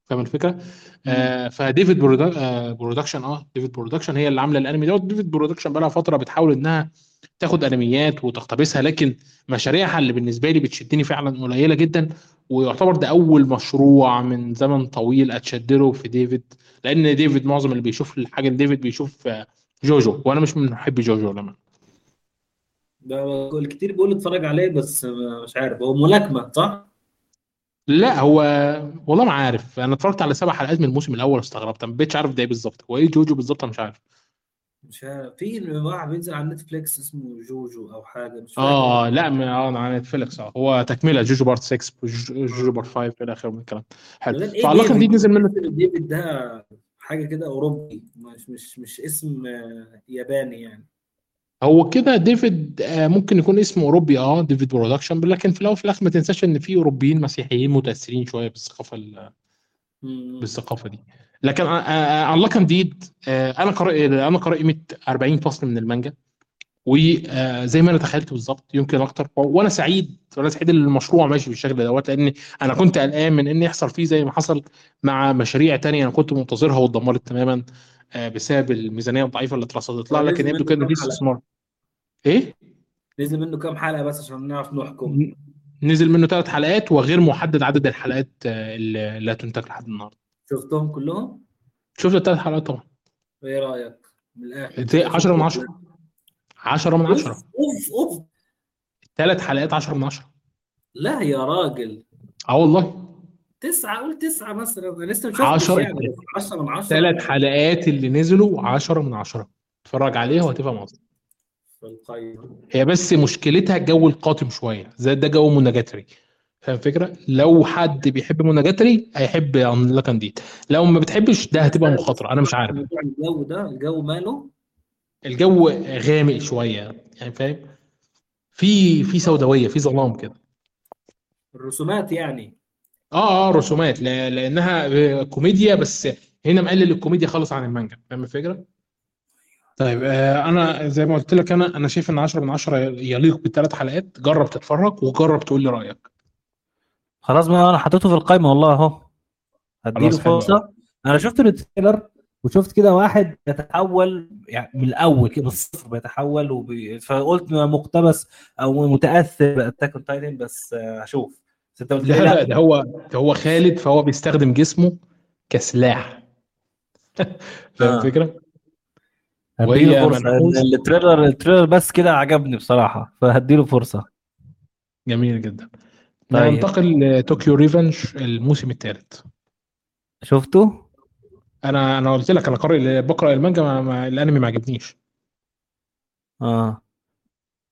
فاهم 0.07 0.21
الفكرة؟ 0.21 0.59
آه 1.07 1.49
فديفيد 1.49 2.05
آه 2.05 2.73
Production 2.73 3.25
آه 3.25 3.47
David 3.55 3.73
Production 3.73 4.17
هي 4.17 4.29
اللي 4.29 4.41
عاملة 4.41 4.59
الانمي 4.59 4.87
دوت 4.87 5.03
David 5.03 5.31
Production 5.31 5.73
بقى 5.73 5.81
لها 5.81 5.89
فترة 5.89 6.17
بتحاول 6.17 6.53
إنها 6.53 6.91
تاخد 7.39 7.65
انميات 7.65 8.25
وتقتبسها 8.25 8.83
لكن 8.83 9.17
مشاريعها 9.49 9.99
اللي 9.99 10.13
بالنسبة 10.13 10.51
لي 10.51 10.61
بتشدني 10.61 11.05
فعلا 11.05 11.43
قليلة 11.43 11.75
جدا 11.75 12.09
ويعتبر 12.51 12.97
ده 12.97 13.09
أول 13.09 13.49
مشروع 13.49 14.23
من 14.23 14.55
زمن 14.55 14.87
طويل 14.87 15.33
اتشد 15.33 15.73
له 15.73 15.93
في 15.93 16.09
ديفيد 16.09 16.43
لأن 16.85 17.17
ديفيد 17.17 17.47
معظم 17.47 17.71
اللي 17.71 17.83
بيشوف 17.83 18.19
الحاجة 18.19 18.49
ديفيد 18.49 18.81
بيشوف 18.81 19.27
آه، 19.27 19.47
جوجو 19.85 20.21
وأنا 20.25 20.41
مش 20.41 20.57
من 20.57 20.71
محبي 20.71 21.03
جوجو 21.03 21.33
لما 21.33 21.55
ده 23.01 23.59
الكتير 23.59 23.93
بيقول 23.93 24.13
اتفرج 24.13 24.45
عليه 24.45 24.69
بس 24.69 25.05
مش 25.45 25.57
عارف 25.57 25.83
هو 25.83 25.95
ملاكمة 25.95 26.51
صح؟ 26.53 26.94
لا 27.89 28.21
هو 28.21 28.37
والله 29.07 29.25
ما 29.25 29.33
عارف. 29.33 29.81
أنا 29.81 29.95
اتفرجت 29.95 30.23
على 30.23 30.35
سبع 30.35 30.53
حلقات 30.53 30.79
من 30.79 30.85
الموسم 30.85 31.15
الأول 31.15 31.37
واستغربت. 31.39 31.85
ما 31.85 31.93
بقتش 31.95 32.17
عارف 32.17 32.35
ده 32.35 32.43
إيه 32.43 32.49
بالظبط. 32.49 32.85
هو 32.91 32.97
إيه 32.97 33.09
جوجو 33.11 33.35
بالظبط؟ 33.35 33.65
أنا 33.65 33.71
مش 33.71 33.81
عارف. 33.81 34.01
مش 34.89 35.05
عارف. 35.05 35.35
في 35.37 35.71
واحد 35.71 36.09
بينزل 36.09 36.35
على 36.35 36.45
نتفليكس 36.45 36.99
اسمه 36.99 37.41
جوجو 37.49 37.93
أو 37.93 38.03
حاجة 38.05 38.41
مش 38.41 38.59
آه 38.59 39.09
لا 39.09 39.31
ما 39.31 39.51
آه 39.55 39.79
على 39.79 39.99
نتفليكس. 39.99 40.41
آه 40.41 40.53
هو 40.57 40.83
تكملة 40.89 41.23
جوجو 41.23 41.45
part 41.45 41.63
6 41.63 41.93
وجوجو 42.03 42.73
part 42.73 42.87
5 42.89 43.15
إلى 43.23 43.33
آخره 43.33 43.51
من 43.51 43.59
الكلام. 43.59 43.85
حلو. 44.21 44.41
إيه 44.41 44.73
ديفيد؟ 44.73 44.99
دي 44.99 45.09
نزل 45.09 45.29
منه 45.31 45.49
ديفيد 45.55 46.09
ده 46.09 46.67
حاجة 46.99 47.27
كده 47.27 47.47
أوروبي 47.47 48.03
مش 48.17 48.49
مش 48.51 48.79
مش 48.79 49.01
اسم 49.01 49.47
آه، 49.47 50.03
ياباني 50.09 50.61
يعني. 50.63 50.87
هو 51.65 51.89
كده 51.91 52.17
ديفيد 52.17 52.83
آه، 52.83 53.09
ممكن 53.09 53.39
يكون 53.39 53.59
اسمه 53.59 53.85
اوروبي 53.85 54.19
آه 54.19 54.43
David 54.43 54.69
Production 54.69 55.21
لكن 55.21 55.53
في 55.53 55.61
الأول 55.61 55.73
وفي 55.73 55.85
الآخر 55.85 56.05
ما 56.05 56.11
تنساش 56.11 56.45
إن 56.45 56.59
في 56.59 56.77
أوروبيين 56.77 57.21
مسيحيين 57.21 57.71
متأثرين 57.71 58.27
شوية 58.27 58.49
بالثقافة. 58.49 59.03
بالثقافة 60.41 60.89
دي 60.89 60.99
لكن 61.43 61.67
عن 61.67 62.39
لك 62.39 62.57
انديد 62.57 63.05
أنا 63.29 63.71
قارئ 63.71 64.07
أنا 64.07 64.39
قارئ 64.39 64.59
قيمه 64.59 64.77
40 65.09 65.37
فصل 65.37 65.67
من 65.67 65.79
المانجا 65.79 66.13
وزي 66.87 67.83
ما 67.83 67.91
أنا 67.91 67.99
تخيلت 67.99 68.33
بالظبط 68.33 68.65
يمكن 68.75 69.01
أكتر 69.01 69.29
وأنا 69.37 69.69
سعيد 69.69 70.17
وأنا 70.37 70.49
سعيد 70.49 70.71
إن 70.71 70.77
المشروع 70.77 71.27
ماشي 71.27 71.51
بالشكل 71.51 71.85
دوت 71.85 72.11
لأن 72.11 72.33
أنا 72.63 72.75
كنت 72.75 72.99
قلقان 72.99 73.33
من 73.33 73.49
إن 73.49 73.63
يحصل 73.63 73.91
فيه 73.91 74.05
زي 74.05 74.25
ما 74.25 74.33
حصل 74.33 74.63
مع 75.03 75.33
مشاريع 75.33 75.77
تانية 75.77 76.05
أنا 76.05 76.13
كنت 76.13 76.33
منتظرها 76.33 76.77
واتدمرت 76.77 77.27
تماما 77.27 77.63
آه، 78.13 78.29
بسبب 78.29 78.71
الميزانية 78.71 79.25
الضعيفة 79.25 79.55
اللي 79.55 79.65
اترصدت 79.65 80.13
لها 80.13 80.21
هو 80.21 80.25
لكن 80.27 80.49
يبدو 80.49 80.65
كان 80.65 80.87
في؟ 80.87 80.93
استثمار 80.93 81.41
إيه؟ 82.27 82.55
نزل 83.21 83.41
منه 83.41 83.59
كام 83.59 83.77
حلقة 83.77 84.03
بس 84.03 84.21
عشان 84.21 84.47
نعرف 84.47 84.73
نحكم. 84.75 85.33
نزل 85.83 86.11
منه 86.11 86.27
ثلاث 86.27 86.49
حلقات 86.49 86.93
وغير 86.93 87.21
محدد 87.21 87.63
عدد 87.63 87.87
الحلقات 87.87 88.31
آه، 88.47 88.77
اللي 88.77 89.17
اللي 89.17 89.33
هتنتج 89.33 89.67
لحد 89.67 89.85
النهارده. 89.85 90.17
شفتهم 90.51 90.89
كلهم؟ 90.93 91.45
شفت 91.99 92.15
الثلاث 92.15 92.39
حلقات 92.39 92.67
طبعا. 92.67 92.83
إيه 93.45 93.59
رأيك؟ 93.59 93.97
من 94.37 94.45
الآخر. 94.45 94.87
زي 94.87 95.05
10 95.05 95.37
من 95.37 95.43
10 95.43 95.67
10 96.59 96.97
من 96.97 97.07
10 97.07 97.31
اوف 97.31 97.43
أوف 97.59 97.93
أوف. 97.93 98.23
ثلاث 99.17 99.41
حلقات 99.41 99.73
10 99.73 99.95
من 99.95 100.05
10 100.05 100.31
لا 100.95 101.21
يا 101.21 101.39
راجل. 101.45 102.05
آه 102.49 102.57
والله. 102.57 103.01
تسعة 103.61 103.99
قول 104.01 104.19
تسعة 104.19 104.53
مثلا. 104.53 104.97
أنا 104.97 105.05
لسه 105.05 105.29
مش 105.29 105.41
عشرة. 105.41 105.81
يعني 105.81 106.15
10 106.37 106.63
من 106.63 106.69
10 106.69 106.89
ثلاث 106.89 107.23
حلقات 107.25 107.89
اللي 107.89 108.09
نزلوا 108.09 108.63
10 108.69 109.03
من 109.03 109.15
10 109.15 109.49
اتفرج 109.85 110.17
عليها 110.17 110.43
وهتفهم 110.43 110.79
قصدي 110.79 111.04
في 111.85 111.91
القايمة. 111.91 112.57
هي 112.71 112.85
بس 112.85 113.13
مشكلتها 113.13 113.77
الجو 113.77 114.09
القاتم 114.09 114.51
شوية. 114.51 114.91
زي 114.97 115.15
ده 115.15 115.29
جو 115.29 115.51
Monogatari 115.51 116.07
فاهم 116.61 116.77
الفكرة؟ 116.77 117.13
لو 117.29 117.65
حد 117.65 118.09
بيحب 118.09 118.43
Monogatari 118.43 119.11
هيحب 119.17 119.57
Unluck 119.57 120.01
Undead 120.01 120.39
لو 120.71 120.85
ما 120.85 121.01
بتحبش 121.01 121.49
ده 121.49 121.61
هتبقى 121.61 121.91
مخاطرة. 121.91 122.33
أنا 122.33 122.41
مش 122.41 122.55
عارف. 122.55 122.77
الجو 122.77 123.43
ده 123.43 123.67
الجو 123.67 124.03
ماله؟ 124.03 124.51
الجو 125.27 125.69
غامق 126.09 126.39
شوية. 126.39 127.07
يعني 127.21 127.33
فاهم؟ 127.33 127.57
في 128.51 129.05
في 129.05 129.19
سوداوية 129.19 129.69
في 129.69 129.81
ظلام 129.81 130.15
كده. 130.17 130.35
الرسومات 131.55 132.13
يعني. 132.13 132.57
آه 133.13 133.49
آه 133.49 133.51
رسومات. 133.51 134.03
لا- 134.03 134.31
لأنها 134.31 135.23
كوميديا 135.23 135.75
بس 135.75 136.09
هنا 136.47 136.63
مقلل 136.63 136.91
الكوميديا 136.93 137.29
خالص 137.29 137.53
عن 137.53 137.65
المانجا. 137.65 137.97
فاهم 138.11 138.23
الفكرة؟ 138.23 138.65
طيب 139.77 140.03
آه 140.05 140.49
أنا 140.49 140.89
زي 140.89 141.07
ما 141.07 141.15
قلت 141.15 141.35
لك 141.35 141.53
أنا 141.53 141.77
أنا 141.77 141.89
شايف 141.89 142.11
إن 142.11 142.19
10 142.19 142.41
من 142.41 142.51
10 142.51 142.77
يليق 142.79 143.37
بالثلاث 143.37 143.75
حلقات. 143.75 144.21
جرب 144.21 144.51
تتفرج 144.51 145.03
وجرب 145.03 145.45
تقول 145.45 145.63
لي 145.63 145.71
رأيك. 145.71 146.11
خلاص 147.21 147.49
ما 147.49 147.71
أنا 147.71 147.79
حطيته 147.79 148.09
في 148.09 148.15
القائمه 148.15 148.49
والله 148.49 148.73
أهو. 148.73 149.01
هديله 149.85 150.19
فرصة. 150.19 150.69
أنا 151.07 151.19
شفت 151.19 151.41
ال 151.41 151.49
trailer 151.49 152.09
وشفت 152.45 152.73
كده 152.73 152.95
واحد 152.95 153.37
يتحول 153.47 154.31
يعني 154.49 154.71
من 154.75 154.85
الأول 154.85 155.29
كده 155.29 155.43
من 155.43 155.49
الصفر 155.49 155.89
بيتحول 155.89 156.51
وبي... 156.51 157.01
فقلت 157.01 157.53
مقتبس 157.53 158.27
أو 158.61 158.89
متأثر 158.89 159.55
ب 159.55 159.61
Attack 159.61 159.95
on 159.95 160.05
Titan 160.05 160.37
بس 160.37 160.75
آه، 160.75 161.03
هشوف. 161.03 161.41
بس 161.75 161.83
أنت 161.83 161.93
قلت 161.93 162.05
لا 162.05 162.25
لا 162.25 162.43
ده 162.43 162.57
هو 162.57 162.85
ده 163.13 163.19
هو 163.19 163.35
خالد 163.35 163.79
فهو 163.79 164.03
بيستخدم 164.03 164.53
جسمه 164.53 164.97
كسلاح. 165.51 166.23
فاهم. 167.75 167.97
الفكرة؟ 167.99 168.44
هديله 169.61 170.09
فرصة. 170.09 170.39
ال 170.75 170.81
trailer 170.81 171.25
ال 171.25 171.30
trailer 171.30 171.65
بس 171.67 171.93
كده 171.93 172.13
عجبني 172.13 172.57
بصراحة 172.57 173.13
فهديله 173.21 173.65
فرصة 173.65 174.05
جميل 175.09 175.43
جدا 175.43 175.69
طيب. 176.29 176.53
ننتقل 176.53 177.19
ل 177.19 177.25
Tokyo 177.25 177.55
Revengers 177.55 177.97
الموسم 178.17 178.71
الثالث 178.71 179.21
شفته؟ 180.23 180.85
أنا 181.65 181.99
أنا 181.99 182.13
قلت 182.15 182.31
لك 182.31 182.49
أنا 182.49 182.57
قارئ 182.57 183.03
بقرأ 183.03 183.33
المانجا 183.33 183.63
ما 183.63 183.81
ما 183.83 184.07
الأنمي 184.09 184.39
ما 184.39 184.47
عجبنيش 184.47 184.97
آه 186.43 186.83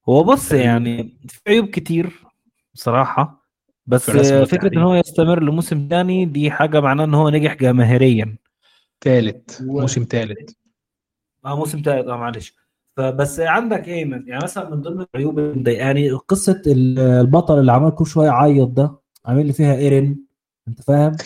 هو 0.09 0.24
بص 0.24 0.53
يعني 0.53 1.18
في 1.28 1.41
عيوب 1.49 1.66
كتير 1.68 2.12
بصراحة 2.74 3.49
بس 3.87 4.11
فكرة 4.11 4.68
إن. 4.74 4.78
هو 4.78 4.95
يستمر 4.95 5.43
لموسم 5.43 5.89
تاني 5.89 6.24
دي 6.24 6.51
حاجة 6.51 6.80
معناه 6.80 7.05
إن 7.05 7.14
هو 7.14 7.30
نجح 7.30 7.55
جماهيريا 7.55 8.37
ثالث 9.01 9.61
و- 9.61 9.80
موسم 9.80 10.07
ثالث 10.11 10.51
آه 11.47 11.57
موسم 11.57 11.82
تالت 11.82 12.09
آه 12.09 12.16
معلش. 12.16 12.57
فبس 12.97 13.40
عندك 13.40 13.88
إيه 13.88 14.05
من 14.05 14.28
يعني 14.28 14.45
مثلا 14.45 14.70
من 14.70 14.80
ضمن 14.82 15.07
العيوب 15.14 15.38
اللي 15.38 15.59
مضايقاني 15.61 16.11
ال- 16.66 16.99
البطل 16.99 17.59
اللي 17.59 17.72
عمال 17.72 17.95
كل 17.95 18.07
شوية 18.07 18.26
يعيط 18.26 18.68
ده 18.68 19.01
عامل 19.26 19.47
لي 19.47 19.53
فيها 19.53 19.74
إيرين 19.74 20.26
أنت 20.68 20.82
فاهم؟ 20.82 21.16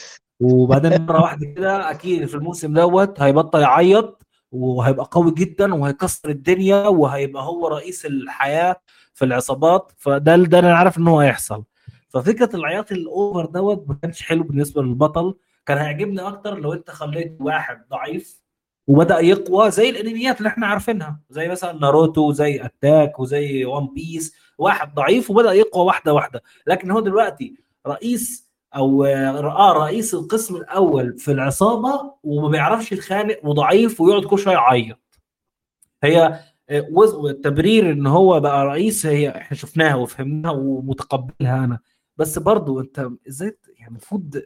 وبعدين 0.41 1.07
مرة 1.07 1.23
واحدة 1.23 1.47
كده 1.47 1.91
أكيد 1.91 2.25
في 2.27 2.35
الموسم 2.35 2.75
دوت 2.75 3.21
هيبطل 3.21 3.61
يعيط 3.61 4.23
وهيبقى 4.53 5.09
قوي 5.11 5.31
جدا 5.35 5.75
وهيكسر 5.75 6.29
الدنيا 6.31 6.87
وهيبقى 6.89 7.43
هو 7.43 7.69
رئيس 7.69 8.07
الحياة 8.07 8.77
في 9.15 9.25
العصابات. 9.25 9.93
فده 9.97 10.37
ده 10.37 10.59
أنا 10.59 10.75
عارف 10.77 10.99
إن 10.99 11.09
هو 11.09 11.21
هيحصل. 11.21 11.65
ففكرة 12.09 12.57
العياط 12.57 12.93
ال 12.93 13.04
over 13.04 13.47
دوت 13.47 13.85
ما 13.89 13.95
كانش 14.03 14.23
حلو 14.23 14.43
بالنسبة 14.45 14.83
للبطل. 14.83 15.35
كان 15.67 15.79
هيعجبني 15.79 16.21
أكتر 16.21 16.59
لو 16.59 16.73
أنت 16.73 16.91
خليت 16.91 17.37
واحد 17.41 17.83
ضعيف 17.91 18.46
وبدأ 18.87 19.19
يقوى 19.21 19.71
زي 19.71 19.91
الأنميات 19.91 20.39
اللي 20.39 20.49
إحنا 20.49 20.67
عارفينها 20.67 21.21
زي 21.31 21.49
مثلا 21.49 21.73
ناروتو 21.73 22.33
زي 22.33 22.65
Attack 22.65 23.21
وزي 23.21 23.65
One 23.65 23.87
Piece 23.95 24.35
واحد 24.59 24.95
ضعيف 24.95 25.31
وبدأ 25.31 25.53
يقوى 25.53 25.85
واحدة 25.85 26.13
واحدة. 26.15 26.43
لكن 26.67 26.91
هو 26.91 27.01
دلوقتي 27.01 27.55
رئيس 27.87 28.47
أو 28.77 29.05
آه 29.05 29.73
رئيس 29.73 30.15
القسم 30.15 30.57
الأول 30.57 31.19
في 31.19 31.33
العصابة 31.33 32.15
وما 32.23 32.49
بيعرفش 32.49 32.93
يتخانق 32.93 33.39
وضعيف 33.45 34.01
ويقعد 34.01 34.25
كل 34.25 34.39
شوية 34.39 34.55
يعيط. 34.55 34.99
هي 36.03 36.41
آه، 36.71 36.87
والتبرير 36.93 37.93
إن 37.93 38.07
هو 38.07 38.41
بقى 38.41 38.67
رئيس 38.67 39.07
هي 39.07 39.29
إحنا 39.29 39.57
شفناها 39.57 39.95
وفهمناها 39.95 40.53
ومتقبلها 40.53 41.65
أنا. 41.65 41.79
بس 42.17 42.39
برضو 42.39 42.81
أنت 42.81 43.09
إزاي 43.29 43.59
يعني 43.79 43.91
المفروض 43.91 44.43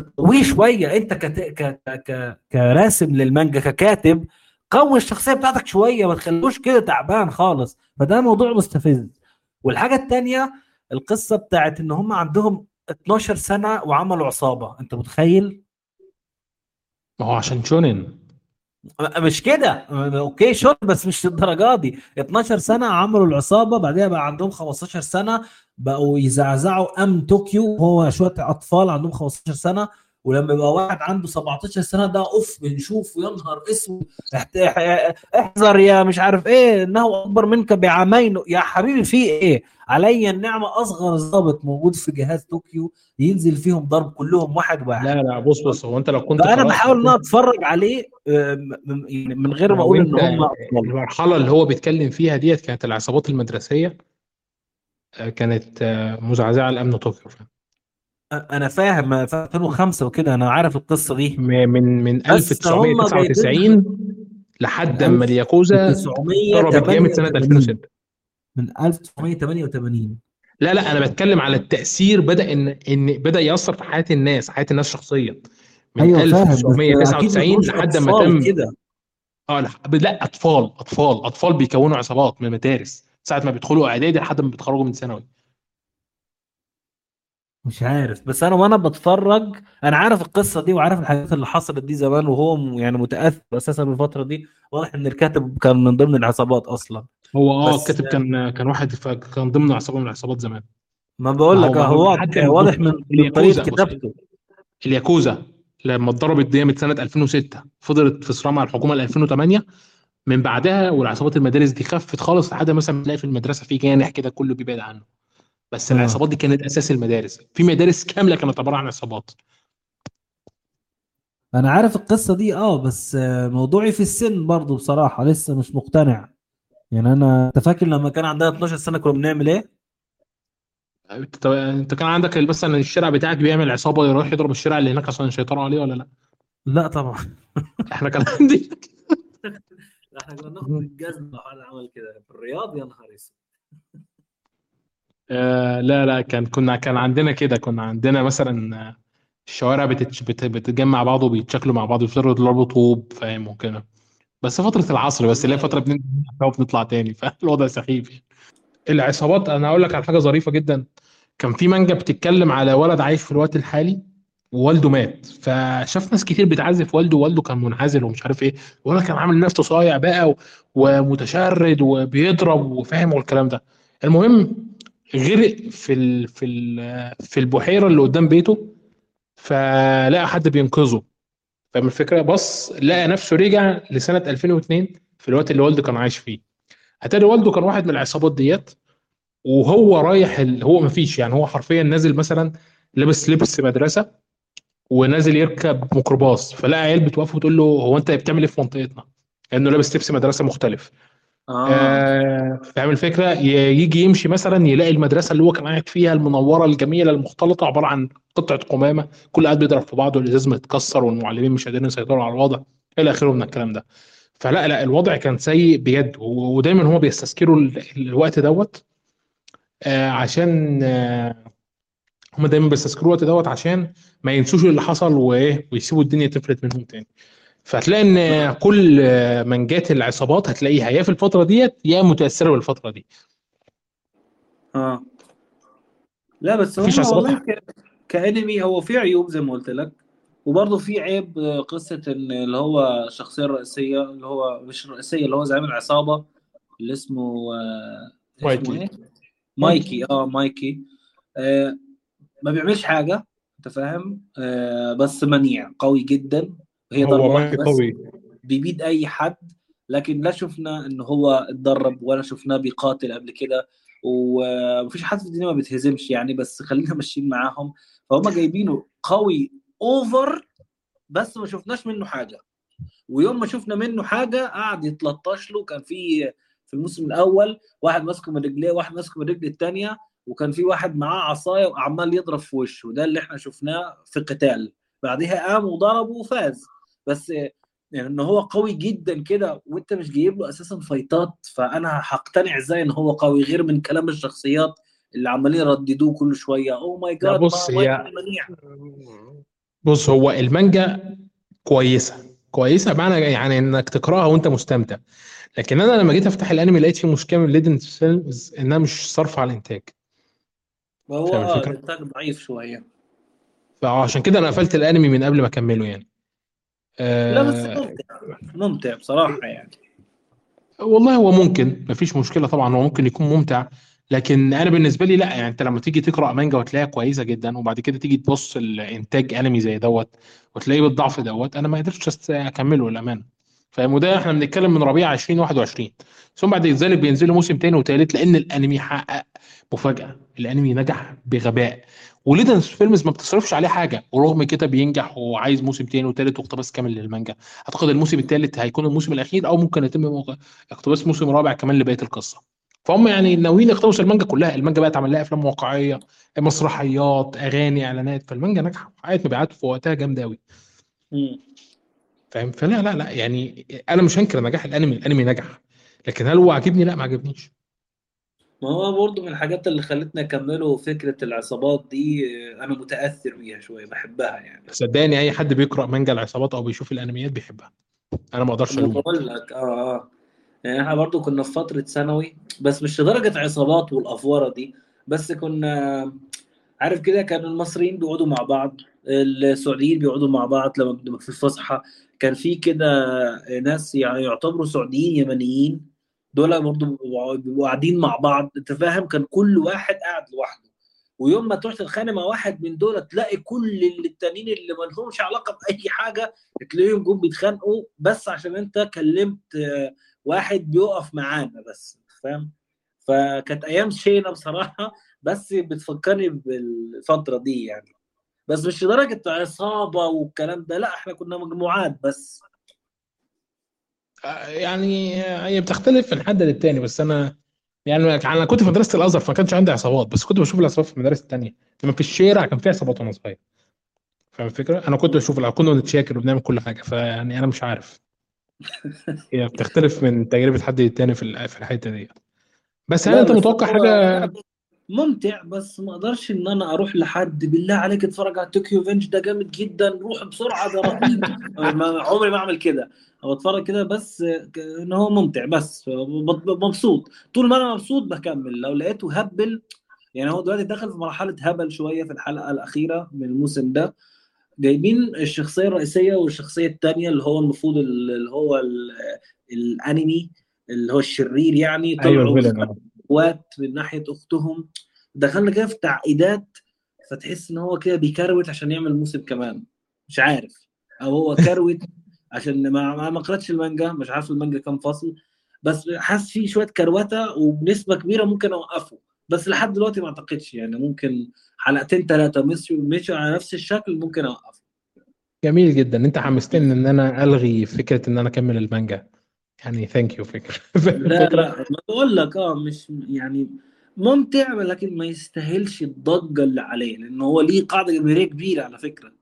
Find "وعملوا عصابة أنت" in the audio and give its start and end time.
13.84-14.94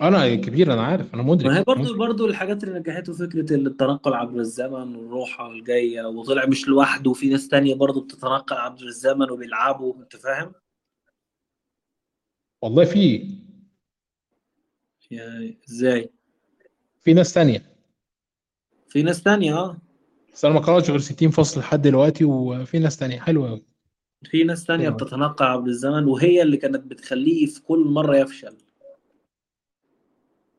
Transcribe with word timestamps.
أنا 0.00 0.34
كبير 0.34 0.72
أنا 0.72 0.82
عارف 0.82 1.14
أنا 1.14 1.22
ما 1.22 1.28
هي 1.30 1.34
مدرك 1.34 1.66
برضو 1.66 1.82
مدرك 1.82 1.96
برضو 1.96 2.26
الحاجات 2.26 2.64
اللي 2.64 2.78
نجحته 2.78 3.12
فكرة 3.12 3.54
التنقل 3.54 4.14
عبر 4.14 4.40
الزمن 4.40 4.96
والروحة 4.96 5.48
والجايه 5.48 6.02
وطلع 6.02 6.46
مش 6.46 6.68
لوحده 6.68 7.10
وفي 7.10 7.28
ناس 7.28 7.48
تانية 7.48 7.74
برضو 7.74 8.00
بتتنقل 8.00 8.56
عبر 8.56 8.82
الزمن 8.82 9.30
وبيلعبوا 9.30 9.94
أنت 10.02 10.16
فاهم؟ 10.16 10.52
والله 12.62 12.84
في. 12.84 13.30
يعني 15.10 15.58
إزاي؟ 15.68 16.10
في 17.00 17.14
ناس 17.14 17.32
تانية. 17.32 17.62
في 18.88 19.02
ناس 19.02 19.22
تانية 19.22 19.56
آه. 19.56 19.78
بس 20.34 20.44
أنا 20.44 20.54
ما 20.54 20.60
قرأتش 20.60 20.90
غير 20.90 20.98
60 20.98 21.30
فصل 21.30 21.60
لحد 21.60 21.82
دلوقتي 21.82 22.24
وفي 22.24 22.78
ناس 22.78 22.96
تانية. 22.96 23.20
حلوة 23.20 23.48
قوي 23.48 23.62
في 24.24 24.44
ناس 24.44 24.64
تانية. 24.64 24.88
بتتنقل 24.88 25.44
عبر 25.44 25.66
الزمن 25.66 26.04
وهي 26.04 26.42
اللي 26.42 26.56
كانت 26.56 26.84
بتخليه 26.86 27.46
في 27.46 27.62
كل 27.62 27.84
مرة 27.84 28.16
يفشل. 28.16 28.56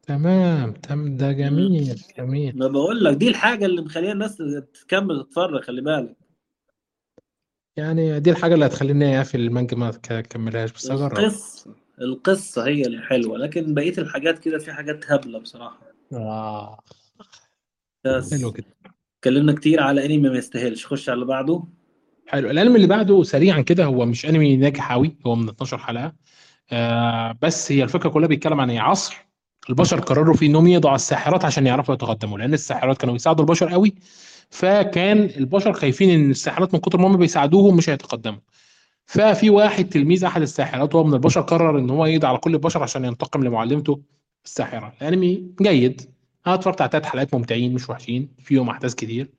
تمام 0.08 0.72
تم 0.74 1.18
ده 1.18 1.32
جميل 1.32 2.01
جميل. 2.18 2.58
ما 2.58 2.68
بقول 2.68 3.04
لك 3.04 3.18
دي 3.18 3.28
الحاجة 3.30 3.66
اللي 3.66 3.82
مخليها 3.82 4.12
الناس 4.12 4.38
تكمل 4.84 5.24
تتفرج 5.24 5.64
خلي 5.64 5.82
بالك. 5.82 6.16
يعني 7.78 8.20
دي 8.20 8.32
الحاجة 8.32 8.54
اللي 8.54 8.66
هتخليني 8.66 9.18
اقفل 9.18 9.39
المانجا 9.39 9.78
ما 9.78 9.91
اكملهاش 10.12 10.72
بس 10.74 10.91
هجرب. 10.91 11.18
القصة 11.18 11.76
القصة 12.01 12.66
هي 12.68 12.82
الحلوة 12.82 13.38
لكن 13.38 13.74
بقية 13.74 13.93
الحاجات 13.97 14.39
كده 14.39 14.58
في 14.58 14.74
حاجات 14.74 15.12
هبلة 15.12 15.39
بصراحة. 15.39 15.80
آه. 16.14 16.80
بس. 18.06 18.34
حلو 18.34 18.51
كده 18.51 18.66
اتكلمنا 19.18 19.54
كتير 19.54 19.82
على 19.84 20.06
أنمي 20.06 20.30
ما 20.30 20.38
يستاهلش. 20.38 20.86
خش 20.86 21.10
على 21.10 21.16
اللي 21.16 21.26
بعده. 21.26 21.64
حلو. 22.28 22.49
الأنمي 22.49 22.76
اللي 22.76 22.88
بعده 22.88 23.24
سريعا 23.24 23.62
كده 23.62 23.86
هو 23.86 24.06
مش 24.06 24.26
أنمي 24.26 24.58
ناجح 24.58 24.91
قوي 24.91 25.18
هو 25.28 25.36
من 25.36 25.49
12 25.49 25.78
حلقة. 25.78 26.16
آه 26.72 27.38
بس 27.41 27.72
هي 27.72 27.84
الفكرة 27.84 28.10
كلها 28.10 28.28
بيتكلم 28.28 28.60
عن 28.62 28.70
إيه؟ 28.70 28.80
عصر 28.80 29.16
البشر 29.70 29.99
قرروا 29.99 30.36
فيه 30.36 30.47
إنهم 30.47 30.82
على 30.86 30.95
الساحرات 30.95 31.45
عشان 31.45 31.68
يعرفوا 31.68 31.93
يتقدموا 31.93 32.38
لأن 32.38 32.53
الساحرات 32.53 32.97
كانوا 32.97 33.14
بيساعدوا 33.14 33.45
البشر 33.45 33.70
قوي 33.70 33.95
فكان 34.49 35.20
البشر 35.38 35.74
خايفين 35.74 36.09
إن 36.09 36.32
الساحرات 36.32 36.74
من 36.74 36.80
كتر 36.80 36.97
ما 36.97 37.07
هم 37.07 37.18
بيساعدوهم 37.18 37.76
مش 37.78 37.89
هيتقدموا. 37.89 38.39
ففي 39.05 39.49
واحد 39.49 39.89
تلميذ 39.89 40.26
أحد 40.26 40.41
الساحرات 40.41 40.95
وهو 40.95 41.03
من 41.03 41.14
البشر 41.14 41.41
قرر 41.41 41.80
إن 41.80 41.89
هو 41.89 42.05
يقضي 42.05 42.28
على 42.28 42.38
كل 42.38 42.53
البشر 42.53 42.84
عشان 42.84 43.05
ينتقم 43.05 43.43
لمعلمته 43.43 44.01
الساحرة. 44.45 44.93
الأنمي 45.01 45.43
جيد. 45.61 46.01
أنا 46.47 46.55
اتفرجت 46.55 46.82
على 46.82 46.91
ثلاث 46.91 47.05
حلقات 47.05 47.34
ممتعين 47.34 47.74
مش 47.74 47.89
وحشين 47.89 48.30
فيهم 48.39 48.70
أحداث 48.70 48.93
كتير. 48.95 49.30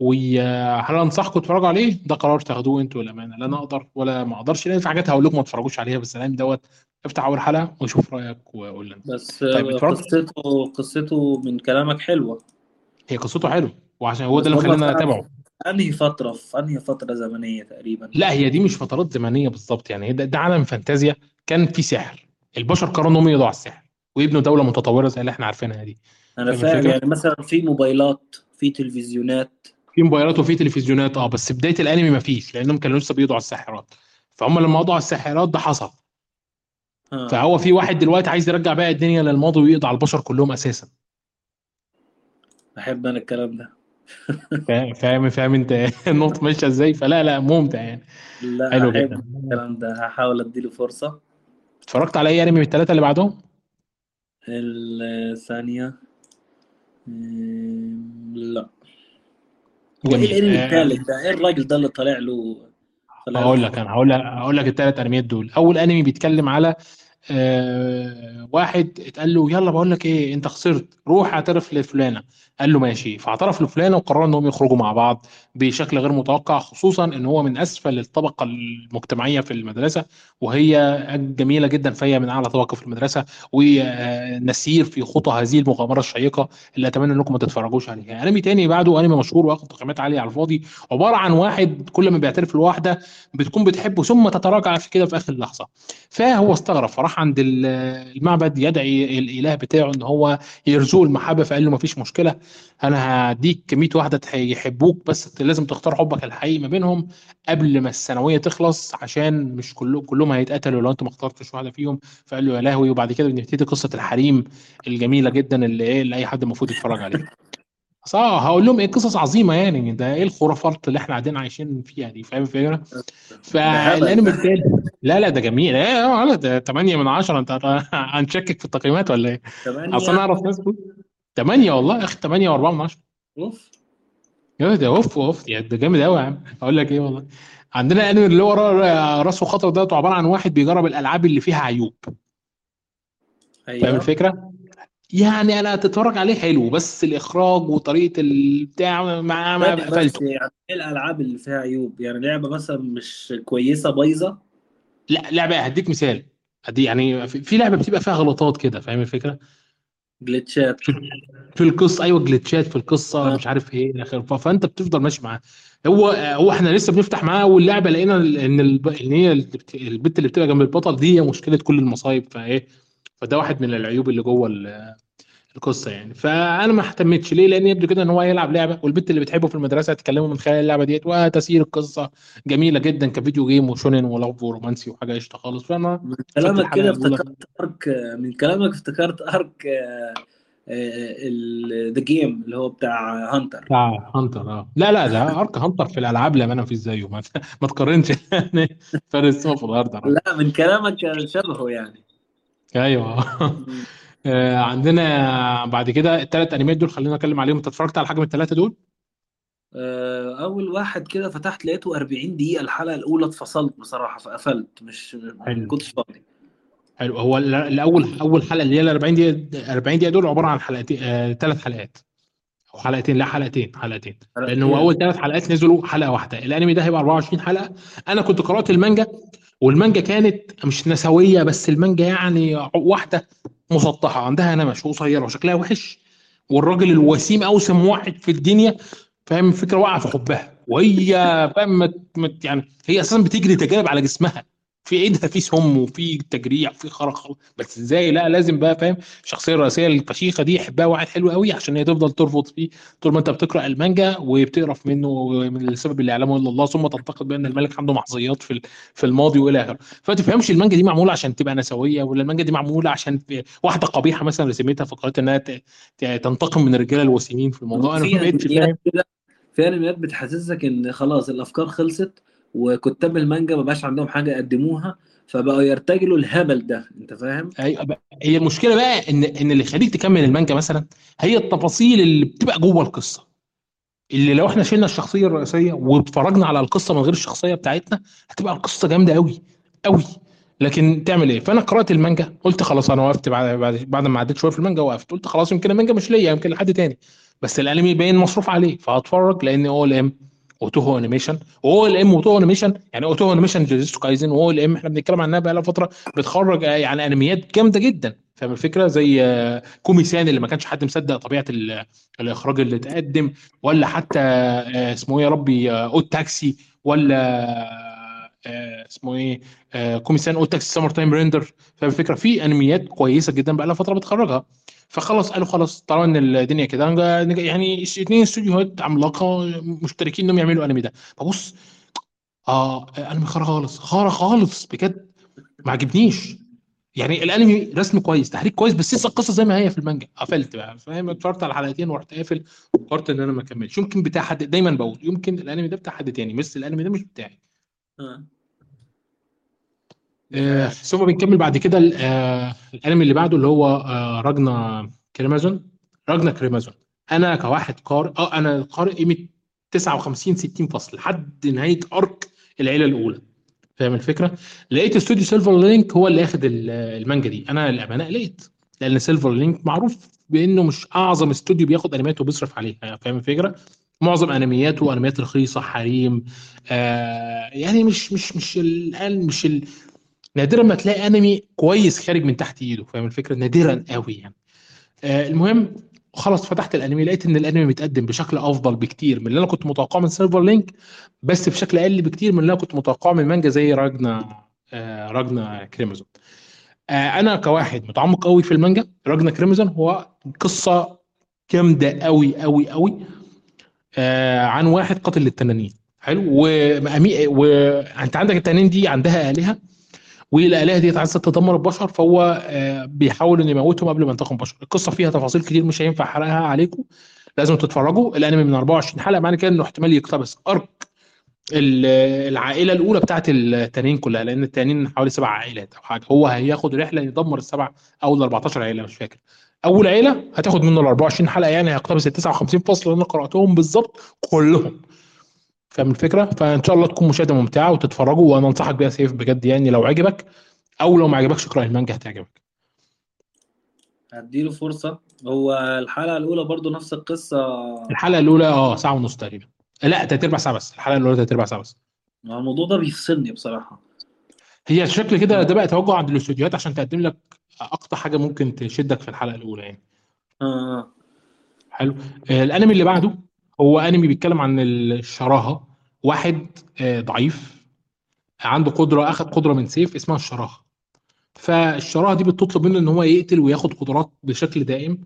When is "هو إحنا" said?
166.10-166.68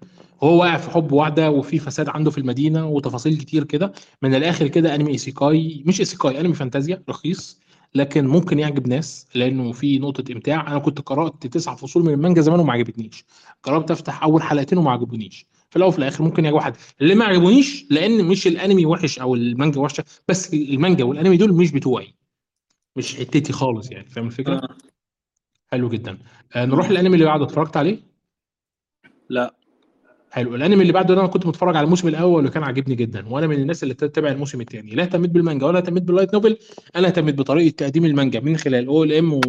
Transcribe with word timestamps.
هو 0.43 0.61
واقع 0.61 0.77
في 0.77 0.91
حب 0.91 1.13
واحدة 1.13 1.51
وفي 1.51 1.79
فساد 1.79 2.09
عنده 2.09 2.31
في 2.31 2.39
المدينة 2.39 2.87
وتفاصيل 2.87 3.37
كتير 3.37 3.65
كده. 3.65 3.93
من 4.23 4.35
الآخر 4.35 4.69
كده 4.69 4.95
أنمي 4.95 5.11
isekai 5.11 5.83
مش 5.87 6.01
isekai 6.01 6.41
أنمي 6.41 6.55
فانتازيا 6.55 7.03
رخيص 7.09 7.61
لكن 7.95 8.27
ممكن 8.27 8.59
يعجب 8.59 8.89
ناس 8.89 9.27
لأنه 9.35 9.73
في 9.73 9.99
نقطة 9.99 10.33
إمتاع. 10.33 10.69
أنا 10.69 10.79
كنت 10.79 11.01
قرأت 11.01 11.47
تسع 11.47 11.75
فصول 11.75 12.05
من 12.05 12.13
المانجا 12.15 12.41
زمان 12.43 12.61
وما 12.61 12.73
عجبتنيش. 12.73 13.25
جربت 13.67 13.91
أفتح 13.91 14.23
أول 14.23 14.43
حلقتين 14.43 14.79
وما 14.79 14.91
عجبونيش. 14.91 15.47
في 15.71 15.77
الأول 15.77 15.89
وفي 15.89 15.99
الآخر 15.99 16.25
ممكن 16.25 16.45
يعجب 16.45 16.59
حد. 16.59 16.77
اللي 17.01 17.15
ما 17.15 17.25
عجبونيش 17.25 17.87
لأن 17.91 18.25
مش 18.25 18.47
الأنمي 18.47 18.87
وحش 18.87 19.19
أو 19.19 19.35
المانجا 19.35 19.81
وحشة 19.81 20.05
بس 20.29 20.55
المانجا 20.55 21.05
والأنمي 21.05 21.37
دول 21.37 21.53
مش 21.53 21.73
بتوعي. 21.73 22.15
مش 22.97 23.17
حتتي 23.17 23.53
خالص 23.53 23.91
يعني 23.91 24.05
فاهم 24.09 24.27
الفكرة؟ 24.27 24.55
آه. 24.55 24.77
حلو 25.69 25.89
جدا. 25.89 26.19
آه 26.57 26.65
نروح 26.65 26.91
للأنمي 26.91 27.15
اللي 27.15 27.25
بعده 27.25 27.45
اتفرجت 27.45 27.77
عليه؟ 27.77 27.99
لا. 29.29 29.55
حلو. 30.31 30.55
الأنمي 30.55 30.83
اللي 30.83 30.93
بعده 30.93 31.15
ده 31.15 31.21
أنا 31.21 31.29
كنت 31.29 31.47
متفرج 31.47 31.77
على 31.77 31.85
الموسم 31.85 32.09
الأول 32.09 32.47
وكان 32.47 32.63
عاجبني 32.63 32.95
جدا 32.95 33.29
وأنا 33.29 33.47
من 33.47 33.57
الناس 33.57 33.83
اللي 33.83 33.95
تتابع 33.95 34.29
الموسم 34.29 34.61
الثاني 34.61 34.95
لا 34.95 35.03
اهتميت 35.03 35.31
بالمانجا 35.31 35.67
ولا 35.67 35.79
اهتميت 35.79 36.03
بال 36.03 36.12
light 36.12 36.35
novel 36.35 36.59
أنا 36.97 37.07
اهتميت 37.09 37.35
بطريقة 37.35 37.75
تقديم 37.77 38.05
المانجا 38.05 38.41
من 38.41 38.57
خلال 38.57 38.87
OLM 38.87 39.41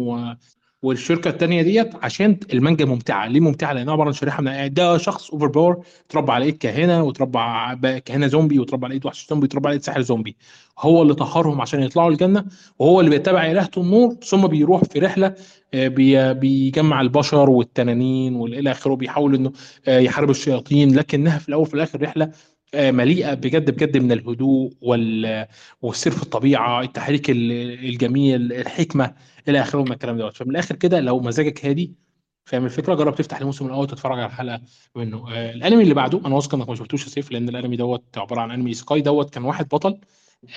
والشركة 0.82 1.28
الثانية 1.30 1.62
ديت 1.62 1.90
عشان 2.02 2.36
المانجا 2.52 2.84
ممتعة. 2.84 3.26
ليه 3.28 3.40
ممتعة؟ 3.40 3.72
لأنها 3.72 3.92
عبارة 3.92 4.06
عن 4.06 4.12
شريحة 4.12 4.42
من 4.42 4.72
ده 4.74 4.98
شخص 4.98 5.30
over 5.30 5.46
power 5.46 5.84
اتربى 6.10 6.32
على 6.32 6.44
إيد 6.44 6.56
كاهنه 6.58 7.02
وتربى 7.02 7.38
ع- 7.38 7.74
كاهنه 7.98 8.26
زومبي 8.26 8.58
وتربى 8.58 8.84
على 8.86 8.92
إيد 8.94 9.06
وحش 9.06 9.26
زومبي 9.30 9.44
وتربى 9.44 9.68
على 9.68 9.74
إيد 9.74 9.82
ساحر 9.82 10.00
زومبي 10.00 10.36
هو 10.78 11.02
اللي 11.02 11.14
طهرهم 11.14 11.60
عشان 11.60 11.82
يطلعوا 11.82 12.10
الجنة 12.10 12.44
وهو 12.78 13.00
اللي 13.00 13.10
بيتبع 13.10 13.50
الهه 13.50 13.70
النور 13.76 14.14
ثم 14.24 14.46
بيروح 14.46 14.84
في 14.84 14.98
رحلة 14.98 15.34
آه، 15.74 15.88
بي- 15.88 16.34
بيجمع 16.34 17.00
البشر 17.00 17.50
والتنانين 17.50 18.34
والى 18.36 18.70
آخره 18.70 18.94
بيحاول 18.94 19.34
إنه 19.34 19.52
آه، 19.88 19.98
يحارب 19.98 20.30
الشياطين. 20.30 20.94
لكنها 20.96 21.38
في 21.38 21.48
الأول 21.48 21.62
وفي 21.62 21.74
الآخر 21.74 22.02
رحلة 22.02 22.30
آه، 22.74 22.90
مليئة 22.90 23.34
بجد 23.34 23.70
بجد 23.70 23.96
من 23.98 24.12
الهدوء 24.12 24.72
وال 24.80 25.46
والسير 25.82 26.12
في 26.12 26.22
الطبيعة 26.22 26.80
التحريك 26.82 27.30
ال- 27.30 27.52
الجميل 27.88 28.52
الحكمة. 28.52 29.14
إلى 29.48 29.60
اخره 29.60 29.82
من 29.82 29.92
الكلام 29.92 30.18
دوت. 30.18 30.36
فمن 30.36 30.50
الآخر 30.50 30.76
كده 30.76 31.00
لو 31.00 31.20
مزاجك 31.20 31.66
هادي 31.66 31.94
فاهم 32.44 32.64
الفكرة 32.64 32.94
جرب 32.94 33.14
تفتح 33.14 33.40
الموسم 33.40 33.66
الأول 33.66 33.86
تتفرج 33.86 34.18
على 34.18 34.26
الحلقة 34.26 34.60
منه. 34.96 35.32
آه 35.32 35.52
الأنمي 35.52 35.82
اللي 35.82 35.94
بعده 35.94 36.20
أنا 36.26 36.34
واثق 36.34 36.54
إنك 36.54 36.68
ما 36.68 36.74
شفتوش 36.74 37.04
يا 37.04 37.08
سيف 37.08 37.32
لأن 37.32 37.48
الأنمي 37.48 37.76
دوت 37.76 38.04
عبارة 38.18 38.40
عن 38.40 38.50
أنمي 38.50 38.74
isekai 38.74 39.00
دوت 39.00 39.30
كان 39.34 39.44
واحد 39.44 39.68
بطل 39.68 39.98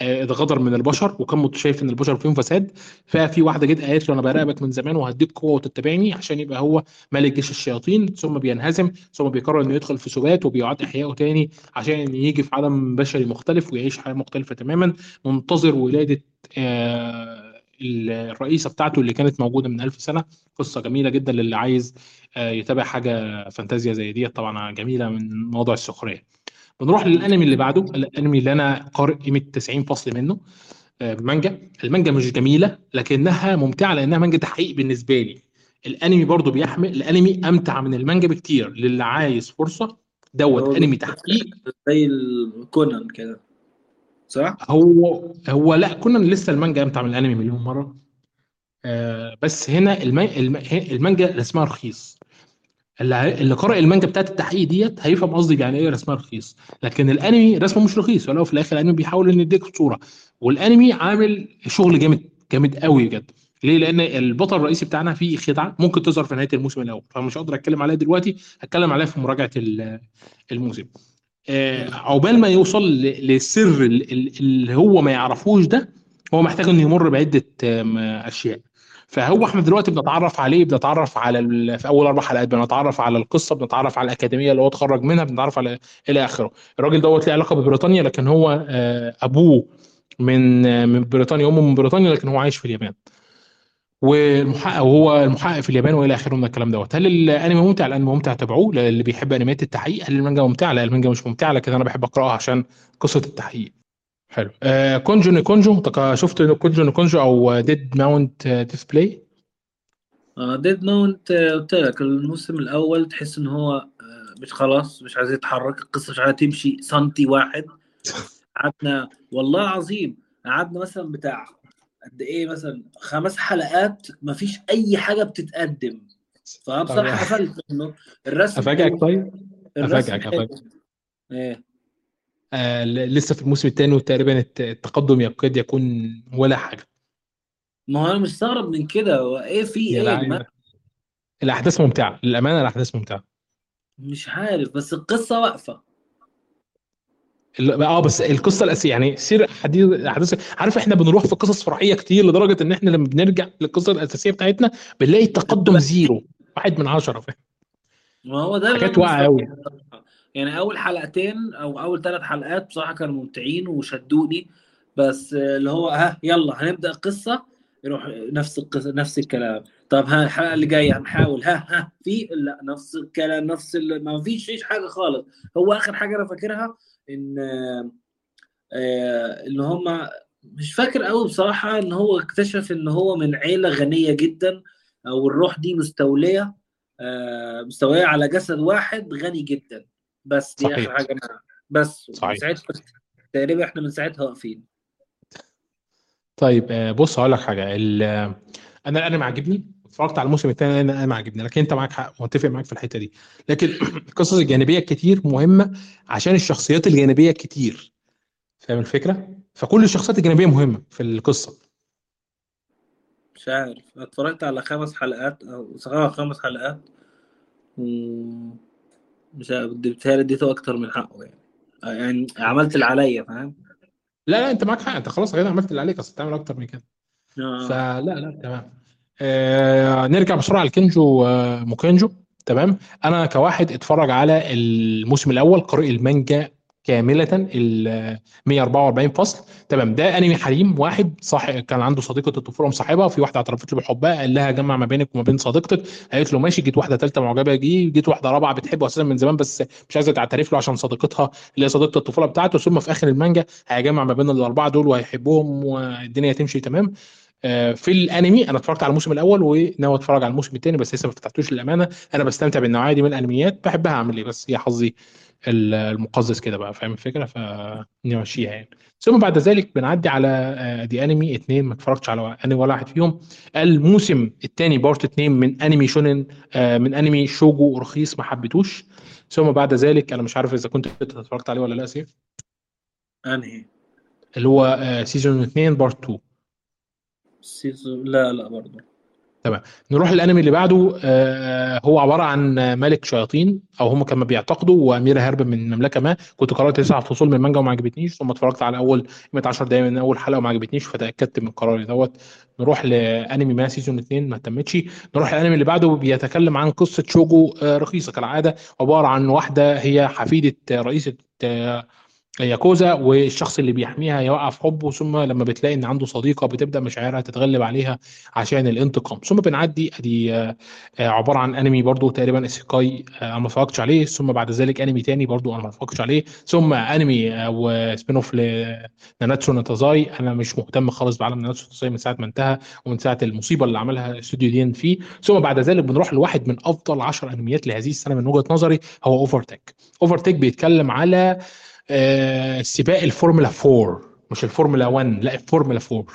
آه، 0.01 0.23
اتغدر 0.23 0.59
من 0.59 0.73
البشر 0.73 1.15
وكان 1.19 1.53
شايف 1.53 1.83
إن 1.83 1.89
البشر 1.89 2.15
فيهم 2.15 2.33
فساد 2.33 2.71
ففي 3.05 3.41
واحدة 3.41 3.67
جت 3.67 3.81
قالت 3.81 4.09
له 4.09 4.13
أنا 4.13 4.21
براقبك 4.21 4.61
من 4.61 4.71
زمان 4.71 4.95
وهديك 4.95 5.31
قوة 5.31 5.51
وتتبعني 5.51 6.13
عشان 6.13 6.39
يبقى 6.39 6.59
هو 6.59 6.83
ملك 7.11 7.33
جيش 7.33 7.49
الشياطين 7.51 8.07
ثم 8.07 8.37
بينهزم 8.39 8.91
ثم 9.13 9.29
بيقرر 9.29 9.61
إنه 9.61 9.73
يدخل 9.75 9.97
في 9.97 10.09
سبات 10.09 10.45
وبيعاد 10.45 10.81
إحيائه 10.81 11.13
تاني 11.13 11.49
عشان 11.75 12.15
يجي 12.15 12.43
في 12.43 12.49
عالم 12.53 12.95
بشري 12.95 13.25
مختلف 13.25 13.73
ويعيش 13.73 13.97
حياة 13.97 14.13
مختلفة 14.13 14.55
تماما. 14.55 14.93
منتظر 15.25 15.75
ولادة 15.75 16.21
آه، 16.57 17.44
الرئيسة 17.81 18.69
بتاعته 18.69 18.99
اللي 18.99 19.13
كانت 19.13 19.39
موجودة 19.39 19.69
من 19.69 19.81
ألف 19.81 20.01
سنة. 20.01 20.23
قصة 20.55 20.81
جميلة 20.81 21.09
جدا 21.09 21.31
للي 21.31 21.55
عايز 21.55 21.93
آه، 22.37 22.49
يتابع 22.49 22.83
حاجة 22.83 23.49
فانتازيا 23.49 23.93
زي 23.93 24.11
دي 24.11 24.27
طبعا 24.27 24.71
جميلة 24.71 25.09
من 25.09 25.49
موضوع 25.51 25.73
السخرية. 25.73 26.23
بنروح 26.79 27.07
للأنمي 27.07 27.45
اللي 27.45 27.55
بعده. 27.55 27.81
الأنمي 27.81 28.39
اللي 28.39 28.51
أنا 28.51 28.89
قارئ 28.93 29.13
قيمة 29.13 29.39
90 29.39 29.83
فصل 29.83 30.13
منه 30.15 30.37
آه، 31.01 31.17
مانجا. 31.21 31.59
المانجا 31.83 32.11
مش 32.11 32.31
جميلة 32.31 32.77
لكنها 32.93 33.55
ممتعة 33.55 33.93
لأنها 33.93 34.17
مانجا 34.17 34.37
تحقيق 34.37 34.75
بالنسبة 34.75 35.21
لي. 35.21 35.41
الأنمي 35.87 36.25
برضو 36.25 36.51
بيحمل. 36.51 36.89
الأنمي 36.89 37.41
أمتع 37.49 37.81
من 37.81 37.93
المانجا 37.93 38.27
بكتير. 38.27 38.69
للي 38.73 39.03
عايز 39.03 39.49
فرصة 39.49 39.97
دوت. 40.33 40.75
أنمي 40.77 40.95
تحقيق. 40.95 41.45
زي 41.87 42.05
الكونان 42.05 43.07
كده. 43.07 43.44
صح؟ 44.27 44.57
هو 44.69 45.23
هو 45.49 45.73
لا 45.75 45.93
كنا 45.93 46.17
لسه 46.17 46.53
المانجا 46.53 46.85
من 46.85 46.91
الانمي 47.09 47.35
مليون 47.35 47.61
مرة؟ 47.63 47.95
آه 48.85 49.37
بس 49.41 49.69
هنا 49.69 50.03
الم- 50.03 50.19
الم- 50.19 50.55
المانجا 50.91 51.27
رسمها 51.35 51.63
رخيص. 51.63 52.17
اللي 53.01 53.41
اللي 53.41 53.53
قرأ 53.55 53.77
المانجا 53.79 54.07
بتاعت 54.07 54.29
التحقيق 54.29 54.67
ديت 54.67 54.99
هيفهم 54.99 55.29
قصدي 55.33 55.59
يعني 55.59 55.79
إيه 55.79 55.89
رسمها 55.89 56.15
رخيص. 56.15 56.55
لكن 56.83 57.09
الانمي 57.09 57.57
رسمه 57.57 57.83
مش 57.83 57.97
رخيص 57.97 58.29
ولو 58.29 58.45
في 58.45 58.53
الآخر 58.53 58.75
الانمي 58.75 58.93
بيحاول 58.93 59.29
إنه 59.29 59.41
يديك 59.41 59.77
صورة. 59.77 59.99
والانمي 60.41 60.93
عامل 60.93 61.47
شغل 61.67 61.99
جامد 61.99 62.21
جامد 62.51 62.75
قوي 62.75 63.05
بجد. 63.07 63.31
ليه؟ 63.63 63.77
لأن 63.77 63.99
البطل 63.99 64.55
الرئيسي 64.55 64.85
بتاعنا 64.85 65.13
فيه 65.13 65.37
خدعة 65.37 65.75
ممكن 65.79 66.01
تظهر 66.01 66.23
في 66.25 66.35
نهاية 66.35 66.47
الموسم 66.53 66.81
الأول. 66.81 67.01
فمش 67.09 67.37
هقدر 67.37 67.55
أتكلم 67.55 67.81
عليها 67.81 67.95
دلوقتي 67.95 68.35
هتكلم 68.59 68.93
عليها 68.93 69.05
في 69.05 69.19
مراجعة 69.19 69.49
ال- 69.57 69.99
الموسم. 70.51 70.83
عقبال 71.93 72.39
ما 72.39 72.47
يوصل 72.47 72.83
للسر 73.01 73.61
ال- 73.83 74.11
ال- 74.13 74.31
اللي 74.39 74.75
هو 74.75 75.01
ما 75.01 75.11
يعرفوش 75.11 75.65
ده 75.65 75.89
هو 76.33 76.41
محتاج 76.41 76.69
إنه 76.69 76.81
يمر 76.81 77.09
بعدة 77.09 77.43
أشياء 78.27 78.59
فهو 79.07 79.45
إحنا 79.45 79.61
دلوقتي 79.61 79.91
بنتعرف 79.91 80.39
عليه 80.39 80.65
بنتعرف 80.65 81.17
على. 81.17 81.39
في 81.79 81.87
أول 81.87 82.05
أربع 82.07 82.21
حلقات 82.21 82.47
بنتعرف 82.47 83.01
على 83.01 83.17
القصة 83.17 83.55
بنتعرف 83.55 83.97
على 83.99 84.05
الأكاديمية 84.05 84.51
اللي 84.51 84.61
هو 84.61 84.67
اتخرج 84.67 85.01
منها 85.03 85.23
بنتعرف 85.23 85.57
على 85.57 85.79
إلى 86.09 86.25
آخره 86.25 86.51
الراجل 86.79 87.01
دوت 87.01 87.25
ليه 87.27 87.33
علاقة 87.33 87.55
ببريطانيا 87.55 88.03
لكن 88.03 88.27
هو 88.27 88.65
آه، 88.69 89.15
أبوه 89.21 89.65
من 90.19 90.65
آه، 90.65 90.85
من 90.85 91.03
بريطانيا 91.09 91.47
أمه 91.47 91.61
من 91.61 91.75
بريطانيا 91.75 92.11
لكن 92.13 92.27
هو 92.27 92.37
عايش 92.37 92.57
في 92.57 92.65
اليابان 92.65 92.93
والمحقق 94.01 94.81
وهو 94.81 95.23
المحقق 95.23 95.59
في 95.59 95.69
اليابان 95.69 95.93
والى 95.93 96.13
آخره 96.13 96.35
من 96.35 96.45
الكلام 96.45 96.71
دوت. 96.71 96.95
هل 96.95 97.05
الأنمي 97.07 97.61
ممتع؟ 97.61 97.85
الانمي 97.85 98.05
ممتع 98.05 98.33
تابعوه 98.33 98.87
اللي 98.87 99.03
بيحب 99.03 99.33
أنميات 99.33 99.63
التحقيق 99.63 100.09
هل 100.09 100.15
المانجا 100.15 100.41
ممتعة؟ 100.41 100.73
لا 100.73 100.83
المانجا 100.83 101.09
مش 101.09 101.27
ممتعة 101.27 101.51
لكن 101.51 101.73
أنا 101.73 101.83
بحب 101.83 102.03
أقرأها 102.03 102.31
عشان 102.31 102.63
قصة 102.99 103.21
التحقيق. 103.25 103.71
حلو. 104.31 104.49
آه 104.63 104.97
كونجو 104.97 105.31
نيكونجو 105.31 105.83
شفت 106.13 106.41
كونجو 106.41 106.83
نيكونجو 106.83 107.19
أو 107.19 107.59
ديد 107.59 107.97
ماونت 107.97 108.47
ديسبلاي 108.47 109.25
ديد 110.37 110.83
نوت 110.83 111.31
قلت 111.31 111.73
لك 111.73 112.01
الموسم 112.01 112.55
الأول 112.55 113.07
تحس 113.07 113.37
إن 113.37 113.47
هو 113.47 113.73
آه، 113.75 114.41
مش 114.41 114.53
خلاص 114.53 115.03
مش 115.03 115.17
عايز 115.17 115.31
يتحرك 115.31 115.81
القصة 115.81 116.11
مش 116.11 116.19
عايزة 116.19 116.35
تمشي 116.35 116.77
سنتي 116.81 117.25
واحد. 117.25 117.65
قعدنا 118.57 119.09
والله 119.31 119.61
العظيم 119.61 120.17
قعدنا 120.45 120.79
مثلا 120.79 121.11
بتاع 121.11 121.45
قد 122.05 122.21
إيه 122.21 122.47
مثلا 122.47 122.83
خمس 122.99 123.37
حلقات 123.37 124.07
ما 124.21 124.33
فيش 124.33 124.59
أي 124.69 124.97
حاجة 124.97 125.23
بتتقدم. 125.23 126.01
فانا 126.63 126.83
بصراحه 126.83 127.23
قفلت 127.23 127.61
منه 127.69 127.93
الرسم 128.27 128.59
أفاجئك 128.59 129.01
طيب؟ 129.01 129.31
حلو. 129.75 129.85
أفاجئك. 129.85 130.49
إيه. 131.31 131.63
آه 132.53 132.83
لسه 132.85 133.35
في 133.35 133.41
الموسم 133.41 133.67
الثاني 133.67 133.93
وتقريبا 133.93 134.39
الت- 134.39 134.61
التقدم 134.61 135.21
يكاد 135.21 135.57
يكون 135.57 135.83
ولا 136.33 136.55
حاجة. 136.57 136.83
ما 137.87 137.99
هو 137.99 138.11
أنا 138.11 138.19
مستغرب 138.19 138.69
من 138.69 138.87
كده. 138.87 139.19
هو 139.19 139.37
إيه 139.39 139.63
في 139.63 139.79
إيه؟ 139.79 140.45
الأحداث 141.43 141.81
ممتعة. 141.81 142.19
للأمانة 142.23 142.61
الأحداث 142.61 142.95
ممتعة. 142.95 143.23
مش 143.97 144.29
عارف 144.29 144.69
بس 144.69 144.93
القصة 144.93 145.39
واقفة. 145.41 145.81
ال- 147.59 147.83
آه 147.83 147.99
بس 147.99 148.21
القصة 148.21 148.63
الاساسيه 148.63 148.89
يعني 148.89 149.17
سير 149.17 149.47
حديث 149.47 149.85
الاحداث 149.85 150.53
عارف 150.59 150.77
إحنا 150.77 150.95
بنروح 150.95 151.25
في 151.27 151.35
قصص 151.35 151.63
فرعية 151.63 151.95
كتير 151.95 152.25
لدرجة 152.25 152.63
إن 152.63 152.71
إحنا 152.71 152.89
لما 152.89 153.07
بنرجع 153.07 153.47
للقصة 153.61 153.91
الأساسية 153.91 154.31
بتاعتنا 154.31 154.71
بنلاقي 154.99 155.23
التقدم 155.23 155.79
زيرو 155.79 156.23
واحد 156.57 156.79
من 156.79 156.87
عشرة 156.87 157.19
فاهم؟ 157.19 157.35
ما 158.25 158.41
هو 158.41 158.57
ده 158.57 158.67
اللي 158.67 158.79
حاجات 158.79 158.97
واقعة. 158.97 159.23
قوي 159.23 159.47
يعني 160.35 160.57
أول 160.59 160.77
حلقتين 160.77 161.53
أو 161.53 161.79
أول 161.79 162.01
ثلاث 162.01 162.21
حلقات 162.21 162.67
بصراحة 162.67 162.93
كانوا 162.93 163.13
ممتعين 163.13 163.67
وشدوني 163.67 164.47
بس 164.97 165.33
اللي 165.33 165.71
هو 165.71 165.89
ها 165.89 166.19
يلا 166.23 166.63
هنبدأ 166.63 166.89
القصة 166.89 167.45
يروح 167.83 168.07
نفس 168.31 168.59
القصة 168.59 168.91
نفس 168.91 169.19
الكلام. 169.19 169.63
طب 169.89 170.05
ها 170.05 170.23
الحلقة 170.23 170.53
اللي 170.53 170.65
جاية 170.65 170.97
هنحاول. 170.97 171.43
ها 171.43 171.65
ها 171.69 171.91
في 172.03 172.27
لا 172.31 172.59
نفس 172.63 172.95
الكلام 172.95 173.43
نفس 173.43 173.75
ال... 173.75 174.03
ما 174.03 174.21
فيش 174.21 174.45
فيش 174.45 174.63
حاجة 174.63 174.87
خالص. 174.87 175.25
هو 175.57 175.73
آخر 175.73 175.93
حاجة 175.93 176.15
أنا 176.15 176.25
فاكرها 176.27 176.75
إن 177.09 177.35
آه، 178.73 179.47
إن 179.47 179.59
هم 179.59 180.07
مش 180.43 180.73
فاكر 180.73 181.03
قوي 181.03 181.25
بصراحة 181.25 181.79
إن 181.79 181.93
هو 181.93 182.19
اكتشف 182.19 182.71
إن 182.71 182.87
هو 182.87 183.15
من 183.15 183.35
عيلة 183.35 183.69
غنية 183.69 184.11
جدا 184.11 184.63
أو 185.07 185.27
الروح 185.27 185.59
دي 185.59 185.73
مستولية 185.73 186.55
آه، 186.99 187.61
مستولية 187.61 188.05
على 188.05 188.27
جسد 188.27 188.59
واحد 188.59 189.13
غني 189.13 189.41
جدا 189.41 189.85
بس 190.25 190.55
دي 190.55 190.63
صحيح. 190.65 190.77
اخر 190.77 190.93
حاجة 190.97 191.07
معاه 191.23 191.39
بس 191.69 192.11
صحيح. 192.13 192.37
ساعتها 192.37 192.63
تقريبا 193.33 193.63
إحنا 193.63 193.81
من 193.81 193.89
ساعتها 193.89 194.23
واقفين 194.23 194.63
طيب 196.37 196.67
آه، 196.71 196.91
بص 196.91 197.19
هقول 197.19 197.31
لك 197.31 197.39
حاجة 197.39 197.75
ال- 197.75 198.03
أنا 198.85 198.99
الانمي 199.07 199.23
عاجبني 199.25 199.71
اتفرجت 199.95 200.19
على 200.19 200.25
الموسم 200.25 200.49
الثاني 200.49 200.81
أنا 200.81 200.93
الانمي 200.93 201.15
عاجبني 201.15 201.43
لكن 201.43 201.61
أنت 201.61 201.73
معاك 201.73 201.91
حق 201.91 202.21
متفق 202.21 202.49
معاك 202.49 202.65
في 202.65 202.73
الحتة 202.73 202.99
دي. 202.99 203.11
لكن 203.49 203.67
القصص 204.07 204.33
الجانبية 204.33 204.79
كتير 204.79 205.21
مهمة 205.25 205.77
عشان 206.07 206.35
الشخصيات 206.35 206.87
الجانبية 206.87 207.31
كتير. 207.31 207.93
فاهم 208.59 208.79
الفكرة؟ 208.79 209.29
فكل 209.53 209.83
الشخصيات 209.83 210.17
الجانبية 210.17 210.45
مهمة 210.45 210.81
في 210.89 211.03
القصة. 211.03 211.57
مش 213.35 213.47
عارف. 213.47 213.83
اتفرجت 213.97 214.43
على 214.43 214.61
خمس 214.61 214.93
حلقات 214.93 215.43
أو 215.43 215.77
خمس 216.09 216.39
حلقات. 216.39 216.89
مش 219.37 219.51
عارف 219.51 219.71
بتهيألي 219.71 220.21
اديته 220.21 220.51
أكتر 220.51 220.77
من 220.77 220.91
حقه 220.91 221.23
يعني. 221.23 221.39
آه، 221.83 221.93
يعني 221.93 222.27
عملت 222.37 222.75
اللي 222.75 222.85
عليا 222.85 223.23
فاهم؟ 223.23 223.55
لا 224.27 224.41
لا 224.41 224.51
أنت 224.51 224.63
معاك 224.63 224.81
حق. 224.81 224.95
أنت 224.95 225.09
خلاص 225.09 225.35
كده 225.35 225.49
عملت 225.49 225.69
اللي 225.71 225.81
عليك 225.81 225.99
أصل 225.99 226.15
تعمل 226.15 226.33
أكتر 226.33 226.57
من 226.57 226.65
كده. 226.65 226.83
آه. 227.39 227.67
فلا 227.67 228.01
لا 228.01 228.39
تمام. 228.43 228.84
آه 229.21 230.07
نرجع 230.07 230.35
بسرعة 230.35 230.63
لكنجو 230.63 231.25
موكانجو 231.65 232.09
تمام؟ 232.45 232.77
أنا 233.05 233.25
كواحد 233.25 233.71
اتفرج 233.71 234.09
على 234.09 234.53
الموسم 234.53 235.31
الأول 235.31 235.59
قارئ 235.59 235.89
المانجا 235.89 236.49
كاملة 236.83 237.27
ال 237.33 238.19
144 238.45 239.09
فصل. 239.09 239.45
تمام؟ 239.69 239.95
ده 239.95 240.17
أنمي 240.17 240.35
حريم 240.35 240.79
واحد. 240.79 241.13
صح 241.21 241.51
كان 241.59 241.81
عنده 241.81 242.01
صديقة 242.01 242.29
الطفوله 242.37 242.69
مصاحبها 242.69 243.07
في 243.07 243.21
واحدة 243.21 243.37
اعترفت 243.37 243.73
له 243.73 243.79
بحبها 243.79 244.15
قال 244.15 244.33
لها 244.33 244.51
جمع 244.51 244.77
ما 244.77 244.85
بينك 244.85 245.09
وما 245.15 245.23
بين 245.23 245.37
صديقتك. 245.37 245.81
قالت 246.13 246.33
له 246.33 246.39
ماشي 246.39 246.61
جيت 246.61 246.77
واحدة 246.77 246.97
ثالثه 246.97 247.21
معجبة 247.21 247.55
بيه 247.55 247.91
جيت 247.91 248.07
واحدة 248.09 248.31
رابعة 248.31 248.53
بتحبه 248.53 248.85
أساسا 248.85 249.03
من 249.03 249.17
زمان 249.17 249.35
بس 249.35 249.63
مش 249.89 249.95
عايزه 249.97 250.11
تعترف 250.11 250.51
له 250.51 250.57
عشان 250.57 250.75
صديقتها 250.75 251.31
اللي 251.55 251.65
هي 251.65 251.69
صديقة 251.69 251.97
الطفولة 251.97 252.27
بتاعته. 252.27 252.59
ثم 252.59 252.79
في 252.79 252.91
آخر 252.91 253.07
المانجا 253.07 253.45
هيجمع 253.67 254.03
ما 254.03 254.13
بين 254.13 254.29
الأربعة 254.29 254.69
دول 254.69 254.87
وهيحبهم 254.87 255.65
والدنيا 255.65 256.33
تمشي 256.33 256.59
تمام. 256.59 256.93
في 257.75 257.87
الانمي 257.91 258.49
أنا 258.49 258.57
اتفرجت 258.57 258.83
على 258.83 258.89
الموسم 258.89 259.11
الأول 259.11 259.41
وناوي 259.43 259.95
اتفرج 259.95 260.23
على 260.23 260.31
الموسم 260.31 260.55
الثاني 260.55 260.77
بس 260.77 260.93
لسه 260.95 261.07
ما 261.07 261.13
فتحتوش 261.13 261.53
للامانة. 261.53 261.89
أنا 262.13 262.23
بستمتع 262.23 262.59
بالنوعية 262.59 262.93
دي 262.93 263.01
من 263.01 263.07
الانميات 263.07 263.59
بحبها 263.65 263.91
اعمل 263.93 264.17
إيه 264.17 264.23
بس؟ 264.23 264.45
هي 264.49 264.57
حظي 264.57 264.95
ال- 265.47 265.73
المقزز 265.73 266.39
كده 266.39 266.57
بقى 266.57 266.73
فاهم 266.73 266.91
الفكرة؟ 266.91 267.25
فنمشيها 267.25 268.51
يعني. 268.51 268.69
ثم 268.99 269.19
بعد 269.19 269.37
ذلك 269.37 269.71
بنعدي 269.75 270.09
على 270.09 270.27
آه، 270.57 270.85
دي 270.85 271.03
انمي 271.03 271.35
اتنين 271.35 271.65
ما 271.65 271.73
اتفرجتش 271.73 272.09
على 272.09 272.37
انمي 272.45 272.55
ولا 272.55 272.73
واحد 272.73 272.87
فيهم. 272.87 273.19
الموسم 273.55 274.29
الثاني 274.43 274.77
part 274.77 275.05
اتنين 275.05 275.31
من 275.31 275.61
انمي 275.61 275.87
shonen 275.87 276.25
آه، 276.53 276.77
من 276.77 276.93
انمي 276.93 277.27
shoujo 277.27 277.77
رخيص 277.77 278.17
ما 278.17 278.23
حبيتوش. 278.23 278.85
ثم 279.29 279.51
بعد 279.51 279.73
ذلك 279.73 280.13
أنا 280.13 280.21
مش 280.23 280.37
عارف 280.37 280.53
إذا 280.53 280.69
كنت 280.69 280.87
اتفرجت 281.01 281.49
عليه 281.49 281.61
ولا 281.61 281.73
لا 281.75 281.85
سيف. 281.85 282.15
أنهي؟ 283.25 283.65
اللي 284.37 284.47
هو 284.47 284.79
season 285.05 285.41
2 285.41 285.73
بارت 285.75 286.03
2 286.03 286.19
سيزون 287.45 288.03
لا 288.03 288.33
لا 288.33 288.47
برضه. 288.47 288.95
نروح 289.91 290.11
للانمي 290.11 290.39
اللي 290.39 290.51
بعده. 290.51 290.99
آه، 291.03 291.81
هو 291.85 291.99
عبارة 291.99 292.23
عن 292.23 292.55
ملك 292.79 293.05
شياطين 293.05 293.59
أو 293.81 293.87
هم 293.87 294.03
كما 294.03 294.25
بيعتقدوا 294.25 294.89
وأميرة 294.89 295.19
هرب 295.19 295.41
من 295.41 295.69
مملكة 295.69 295.99
ما. 295.99 296.17
كنت 296.37 296.53
قرات 296.53 296.77
تسع 296.77 296.99
فصول 296.99 297.27
من 297.27 297.33
المانجا 297.33 297.59
وما 297.59 297.71
عجبتنيش 297.71 298.15
ثم 298.15 298.31
اتفرجت 298.31 298.61
على 298.61 298.77
أول 298.77 299.07
10 299.45 299.65
دقايق 299.65 299.85
من 299.85 299.97
أول 299.97 300.17
حلقة 300.17 300.37
وما 300.37 300.49
عجبتنيش 300.49 300.85
فتأكدت 300.85 301.39
من 301.39 301.49
قراري 301.51 301.85
دوت. 301.85 302.11
نروح 302.59 302.85
لأنمي 302.85 303.53
ما 303.53 303.67
سيزون 303.67 303.99
2 303.99 304.29
ما 304.29 304.35
اهتمتش. 304.35 304.77
نروح 305.15 305.33
للانمي 305.33 305.53
اللي 305.53 305.65
بعده 305.65 305.87
بيتكلم 305.87 306.57
عن 306.57 306.71
قصة 306.71 307.03
shoujo 307.07 307.53
آه، 307.61 307.77
رخيصة 307.77 308.11
كالعادة 308.11 308.55
عبارة 308.81 309.07
عن 309.07 309.27
واحدة 309.29 309.79
هي 309.79 310.07
حفيدة 310.07 310.55
آه، 310.71 310.81
رئيسة 310.81 311.13
آه، 311.43 311.87
ياكوزا 312.39 312.93
والشخص 312.93 313.59
اللي 313.59 313.71
بيحميها 313.71 314.21
يوقع 314.21 314.49
في 314.49 314.61
حبه 314.61 314.91
ثم 314.91 315.17
لما 315.17 315.43
بتلاقي 315.43 315.75
إن 315.75 315.85
عنده 315.85 316.05
صديقة 316.05 316.47
بتبدأ 316.47 316.79
مشاعرها 316.79 317.21
تتغلب 317.21 317.61
عليها 317.61 317.99
عشان 318.35 318.67
الانتقام. 318.67 319.19
ثم 319.23 319.35
بنعدي 319.35 319.91
أدي 319.99 320.35
آه، 320.35 320.55
عبارة 320.99 321.39
عن 321.39 321.55
انمي 321.55 321.81
برضو 321.81 322.09
تقريبا 322.09 322.45
إيسيكاي 322.45 323.05
آه، 323.21 323.25
أنا 323.25 323.39
ما 323.39 323.47
اتفرجتش 323.47 323.79
عليه. 323.79 324.05
ثم 324.05 324.33
بعد 324.33 324.51
ذلك 324.51 324.81
انمي 324.81 325.01
تاني 325.01 325.25
برضو 325.25 325.53
أنا 325.55 325.63
ما 325.63 325.69
اتفرجتش 325.69 326.01
عليه. 326.01 326.23
ثم 326.45 326.73
انمي 326.73 327.33
آه، 327.33 327.49
و 327.49 327.62
spin 327.62 328.15
off 328.15 328.33
لناناتسو 328.33 329.53
ناتازاي. 329.53 330.03
أنا 330.19 330.33
مش 330.33 330.57
مهتم 330.57 330.89
خالص 330.89 331.17
بعالم 331.17 331.39
ناناتسو 331.39 331.63
ناتازاي 331.63 331.89
من 331.89 331.97
ساعة 331.97 332.15
ما 332.19 332.25
انتهى 332.25 332.57
ومن 332.85 332.97
ساعة 332.97 333.17
المصيبة 333.23 333.65
اللي 333.65 333.79
عملها 333.79 334.19
استوديو 334.19 334.51
دين 334.51 334.73
فيه 334.73 334.97
ثم 335.23 335.39
بعد 335.39 335.59
ذلك 335.59 335.83
بنروح 335.83 336.13
لواحد 336.13 336.47
من 336.47 336.55
أفضل 336.65 337.01
10 337.01 337.33
أنميات 337.33 337.67
لهذه 337.67 337.89
السنة 337.89 338.15
من 338.15 338.27
وجهة 338.27 338.43
نظري 338.49 338.79
هو 339.03 339.19
Overtake 339.19 339.75
Overtake 340.01 340.35
بيتكلم 340.35 340.91
على 340.91 341.39
آه، 341.89 342.61
سباق 342.61 343.01
الفورمولا 343.01 343.49
4 343.65 344.01
مش 344.31 344.43
الفورمولا 344.43 344.87
1 344.87 345.23
لا 345.23 345.33
الفورمولا 345.33 345.79
4 345.91 346.05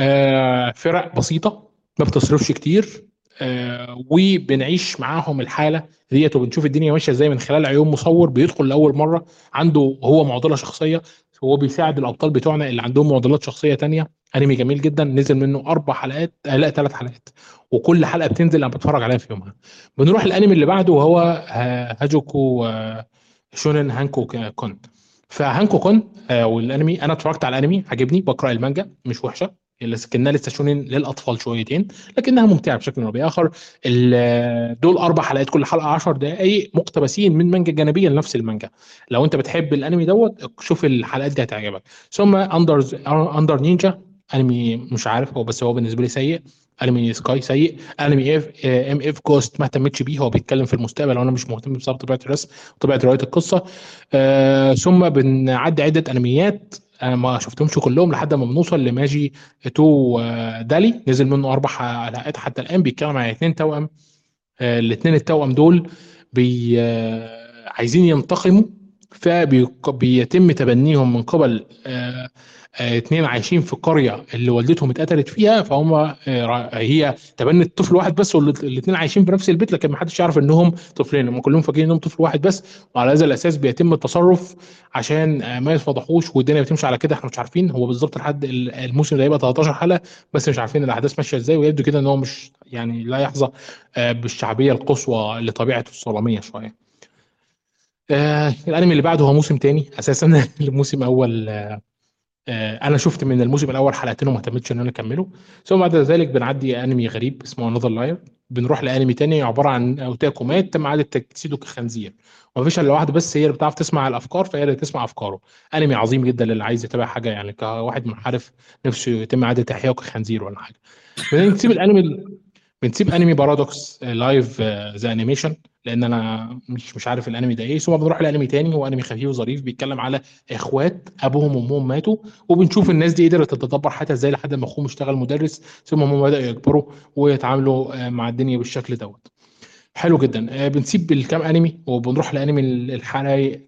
آه، 0.00 0.72
فرق 0.76 1.16
بسيطة 1.16 1.68
ما 1.98 2.04
بتصرفش 2.04 2.52
كتير 2.52 3.04
آه، 3.40 4.04
وبنعيش 4.10 5.00
معاهم 5.00 5.40
الحالة 5.40 5.82
ديت 6.10 6.36
وبنشوف 6.36 6.66
الدنيا 6.66 6.92
ماشية 6.92 7.12
إزاي 7.12 7.28
من 7.28 7.38
خلال 7.38 7.66
عيون 7.66 7.88
مصور 7.88 8.30
بيدخل 8.30 8.68
لأول 8.68 8.96
مرة 8.96 9.24
عنده 9.54 9.98
هو 10.04 10.24
معضلة 10.24 10.56
شخصية. 10.56 11.02
هو 11.44 11.56
بيساعد 11.56 11.98
الأبطال 11.98 12.30
بتوعنا 12.30 12.68
اللي 12.68 12.82
عندهم 12.82 13.08
معضلات 13.10 13.42
شخصية 13.42 13.74
تانية. 13.74 14.10
أنمي 14.36 14.54
جميل 14.54 14.80
جدا 14.80 15.04
نزل 15.04 15.34
منه 15.34 15.58
أربع 15.66 15.94
حلقات 15.94 16.34
آه 16.46 16.56
لا 16.56 16.70
ثلاث 16.70 16.92
حلقات. 16.92 17.28
وكل 17.70 18.06
حلقة 18.06 18.28
بتنزل 18.28 18.64
أنا 18.64 18.68
بتفرج 18.74 19.02
عليها 19.02 19.18
في 19.18 19.26
يومها. 19.32 19.54
بنروح 19.98 20.24
الأنمي 20.24 20.52
اللي 20.52 20.66
بعده 20.66 20.92
وهو 20.92 21.18
ها- 21.48 22.02
هاجوكو 22.02 22.66
آه، 22.66 23.06
شونن 23.54 23.90
هانكو 23.90 24.26
كون 24.26 24.78
فهانكو 25.28 25.78
كون 25.78 26.02
آه، 26.30 26.46
والانمي 26.46 27.02
أنا 27.02 27.12
اتفرجت 27.12 27.44
على 27.44 27.58
الانمي 27.58 27.84
عجبني 27.88 28.20
بقرأ 28.20 28.50
المانجا 28.52 28.90
مش 29.04 29.24
وحشة 29.24 29.62
لكنها 29.82 30.32
لسه 30.32 30.50
شونين 30.50 30.80
للأطفال 30.82 31.40
شويتين 31.42 31.88
لكنها 32.18 32.46
ممتعة 32.46 32.76
بشكل 32.76 33.02
أو 33.02 33.10
بآخر. 33.10 33.50
ال- 33.86 34.80
دول 34.80 34.96
أربع 34.98 35.22
حلقات 35.22 35.50
كل 35.50 35.64
حلقة 35.64 35.86
10 35.86 36.12
دقائق 36.12 36.70
مقتبسين 36.74 37.32
من 37.36 37.50
مانجا 37.50 37.72
جانبية 37.72 38.08
لنفس 38.08 38.36
المانجا. 38.36 38.70
لو 39.10 39.24
أنت 39.24 39.36
بتحب 39.36 39.74
الانمي 39.74 40.04
دوت 40.04 40.50
شوف 40.60 40.84
الحلقات 40.84 41.32
دي 41.32 41.42
هتعجبك. 41.42 41.82
ثم 42.10 42.36
اندر 42.36 42.84
اندر 43.38 43.60
نينجا 43.60 43.98
انمي 44.34 44.76
مش 44.76 45.06
عارف 45.06 45.34
هو 45.36 45.44
بس 45.44 45.62
هو 45.62 45.72
بالنسبة 45.72 46.02
لي 46.02 46.08
سيء. 46.08 46.42
انمي 46.82 47.12
سكاي 47.12 47.40
سيء. 47.40 47.76
انمي 48.00 48.36
إف 48.36 48.66
إم 48.66 49.00
إف 49.02 49.18
كوست 49.20 49.60
ما 49.60 49.66
اهتمتش 49.66 50.02
بيه. 50.02 50.18
هو 50.18 50.30
بيتكلم 50.30 50.64
في 50.64 50.74
المستقبل 50.74 51.18
وأنا 51.18 51.30
مش 51.30 51.46
مهتم 51.50 51.72
بسبب 51.72 51.96
طبيعه 51.96 52.18
الرسم 52.26 52.48
وطبيعه 52.76 53.00
رواية 53.04 53.18
القصة. 53.22 53.62
آه 54.12 54.74
ثم 54.74 55.08
بنعدي 55.08 55.82
عدة 55.82 56.12
أنميات 56.12 56.74
أنا 57.02 57.16
ما 57.16 57.38
شفتهمش 57.38 57.74
كلهم 57.74 58.12
لحد 58.12 58.34
ما 58.34 58.44
بنوصل 58.44 58.80
لماجي 58.84 59.32
تو 59.74 60.18
آه، 60.20 60.62
دالي. 60.62 61.00
نزل 61.08 61.26
منه 61.26 61.52
أربع 61.52 61.68
حلقات 61.68 62.36
حتى 62.36 62.62
الآن 62.62 62.82
بيتكلم 62.82 63.16
عن 63.16 63.28
اتنين 63.30 63.54
توأم 63.54 63.88
الاثنين 64.60 65.14
التوأم 65.14 65.52
دول 65.52 65.88
بي 66.32 66.80
آه، 66.80 67.42
عايزين 67.66 68.04
ينتقموا 68.04 68.62
فبيتم 69.10 70.52
تبنيهم 70.52 71.12
من 71.16 71.22
قبل 71.22 71.64
آه، 71.86 71.88
آه، 71.88 72.28
اتنين 72.80 73.24
عايشين 73.24 73.60
في 73.60 73.72
القريه 73.72 74.24
اللي 74.34 74.50
والدتهم 74.50 74.90
اتقتلت 74.90 75.28
فيها 75.28 75.62
فهم 75.62 75.92
آه، 75.94 76.16
هي 76.72 77.14
تبنت 77.36 77.78
طفل 77.78 77.96
واحد 77.96 78.14
بس 78.14 78.34
والاثنين 78.34 78.96
عايشين 78.96 79.24
في 79.24 79.32
نفس 79.32 79.50
البيت 79.50 79.72
لكن 79.72 79.90
ما 79.90 79.96
حدش 79.96 80.20
يعرف 80.20 80.38
إنهم 80.38 80.70
طفلين 80.96 81.28
هم 81.28 81.40
كلهم 81.40 81.62
فاكرين 81.62 81.84
إنهم 81.84 81.98
طفل 81.98 82.22
واحد 82.22 82.40
بس 82.40 82.62
وعلى 82.94 83.12
هذا 83.12 83.24
الأساس 83.24 83.56
بيتم 83.56 83.92
التصرف 83.92 84.54
عشان 84.94 85.42
آه، 85.42 85.60
ما 85.60 85.72
يتفضحوش 85.74 86.36
والدنيا 86.36 86.62
بتمشي 86.62 86.86
على 86.86 86.98
كده 86.98 87.14
إحنا 87.14 87.30
مش 87.30 87.38
عارفين 87.38 87.70
هو 87.70 87.86
بالظبط 87.86 88.18
لحد 88.18 88.44
ال- 88.44 88.74
الموسم 88.74 89.16
ده 89.16 89.22
هيبقى 89.24 89.38
13 89.38 89.74
حلقة 89.74 90.00
بس 90.34 90.48
مش 90.48 90.58
عارفين 90.58 90.84
الأحداث 90.84 91.14
ماشية 91.18 91.36
إزاي 91.36 91.56
ويبدو 91.56 91.82
كده 91.82 91.98
إن 91.98 92.06
هو 92.06 92.16
مش 92.16 92.52
يعني 92.66 93.04
لا 93.04 93.18
يحظى 93.18 93.48
آه، 93.96 94.12
بالشعبية 94.12 94.72
القصوى 94.72 95.40
لطبيعته 95.40 95.90
الظلاميه 95.90 96.40
شوية. 96.40 96.74
آه 98.10 98.54
الأنمي 98.68 98.90
اللي 98.90 99.02
بعده 99.02 99.24
هو 99.24 99.32
موسم 99.32 99.56
تاني 99.56 99.90
أساسا 99.98 100.26
الموسم 100.60 101.02
أول 101.02 101.48
آه 101.48 101.52
آه 101.52 101.80
أنا 102.48 102.96
شفت 102.96 103.24
من 103.24 103.42
الموسم 103.42 103.70
الأول 103.70 103.94
حلقتين 103.94 104.28
وما 104.28 104.38
اهتمتش 104.38 104.72
إن 104.72 104.80
أنا 104.80 104.90
أكمله. 104.90 105.28
ثم 105.64 105.78
بعد 105.78 105.96
ذلك 105.96 106.28
بنعدي 106.28 106.84
أنمي 106.84 107.08
غريب 107.08 107.42
اسمه 107.42 107.68
Under 107.68 107.88
لاير 107.88 108.18
بنروح 108.50 108.82
لأنمي 108.82 109.14
تاني 109.14 109.42
عبارة 109.42 109.68
عن 109.68 109.98
اوتاكومات 109.98 110.72
تم 110.72 110.86
إعادة 110.86 111.02
تجسيده 111.02 111.56
كخنزير. 111.56 112.14
ومفيش 112.56 112.78
إلا 112.78 112.92
واحدة 112.92 113.12
بس 113.12 113.36
هي 113.36 113.44
اللي 113.44 113.54
بتعرف 113.56 113.74
تسمع 113.74 114.08
الأفكار 114.08 114.44
فهي 114.44 114.62
اللي 114.62 114.74
تسمع 114.74 115.04
أفكاره. 115.04 115.40
أنمي 115.74 115.94
عظيم 115.94 116.24
جدا 116.24 116.44
للي 116.44 116.64
عايز 116.64 116.84
يتابع 116.84 117.06
حاجة 117.06 117.28
يعني 117.28 117.52
كواحد 117.52 118.06
منحرف 118.06 118.52
نفسه 118.86 119.12
يتم 119.12 119.44
إعادة 119.44 119.74
احيائه 119.74 119.94
كخنزير 119.94 120.44
ولا 120.44 120.58
حاجة. 120.58 120.76
بنسيب 121.32 121.70
الأنمي 121.70 122.24
بنسيب 122.82 123.10
انمي 123.10 123.34
Paradox 123.34 124.02
Live 124.02 124.60
The 124.96 125.12
Animation 125.12 125.54
لأن 125.84 126.04
أنا 126.04 126.48
مش 126.68 126.96
مش 126.96 127.08
عارف 127.08 127.28
الأنمي 127.28 127.54
ده 127.54 127.64
إيه. 127.64 127.78
ثم 127.78 127.96
بنروح 127.96 128.22
لأنمي 128.22 128.46
تاني 128.46 128.74
هو 128.74 128.86
أنمي 128.86 129.02
خفيف 129.02 129.28
وظريف 129.28 129.62
بيتكلم 129.62 130.00
على 130.00 130.20
إخوات 130.50 131.08
أبوهم 131.22 131.56
وأمهم 131.56 131.88
ماتوا 131.88 132.16
وبنشوف 132.48 132.90
الناس 132.90 133.12
دي 133.12 133.28
قدرت 133.28 133.54
تتدبر 133.54 133.90
حياتها 133.90 134.14
إزاي 134.14 134.30
لحد 134.30 134.54
ما 134.54 134.64
أخوهم 134.64 134.84
اشتغل 134.84 135.16
مدرس 135.16 135.62
ثم 135.84 136.02
هم 136.02 136.22
بدأوا 136.22 136.42
يكبروا 136.42 136.84
ويتعاملوا 137.16 138.06
آه، 138.06 138.10
مع 138.10 138.28
الدنيا 138.28 138.58
بالشكل 138.58 138.96
دوت. 138.96 139.26
حلو 139.94 140.18
جدا. 140.18 140.46
آه، 140.50 140.68
بنسيب 140.68 141.12
الكام 141.12 141.42
أنمي 141.42 141.78
وبنروح 141.86 142.34
لأنمي 142.34 142.60
الحلقة 142.94 143.60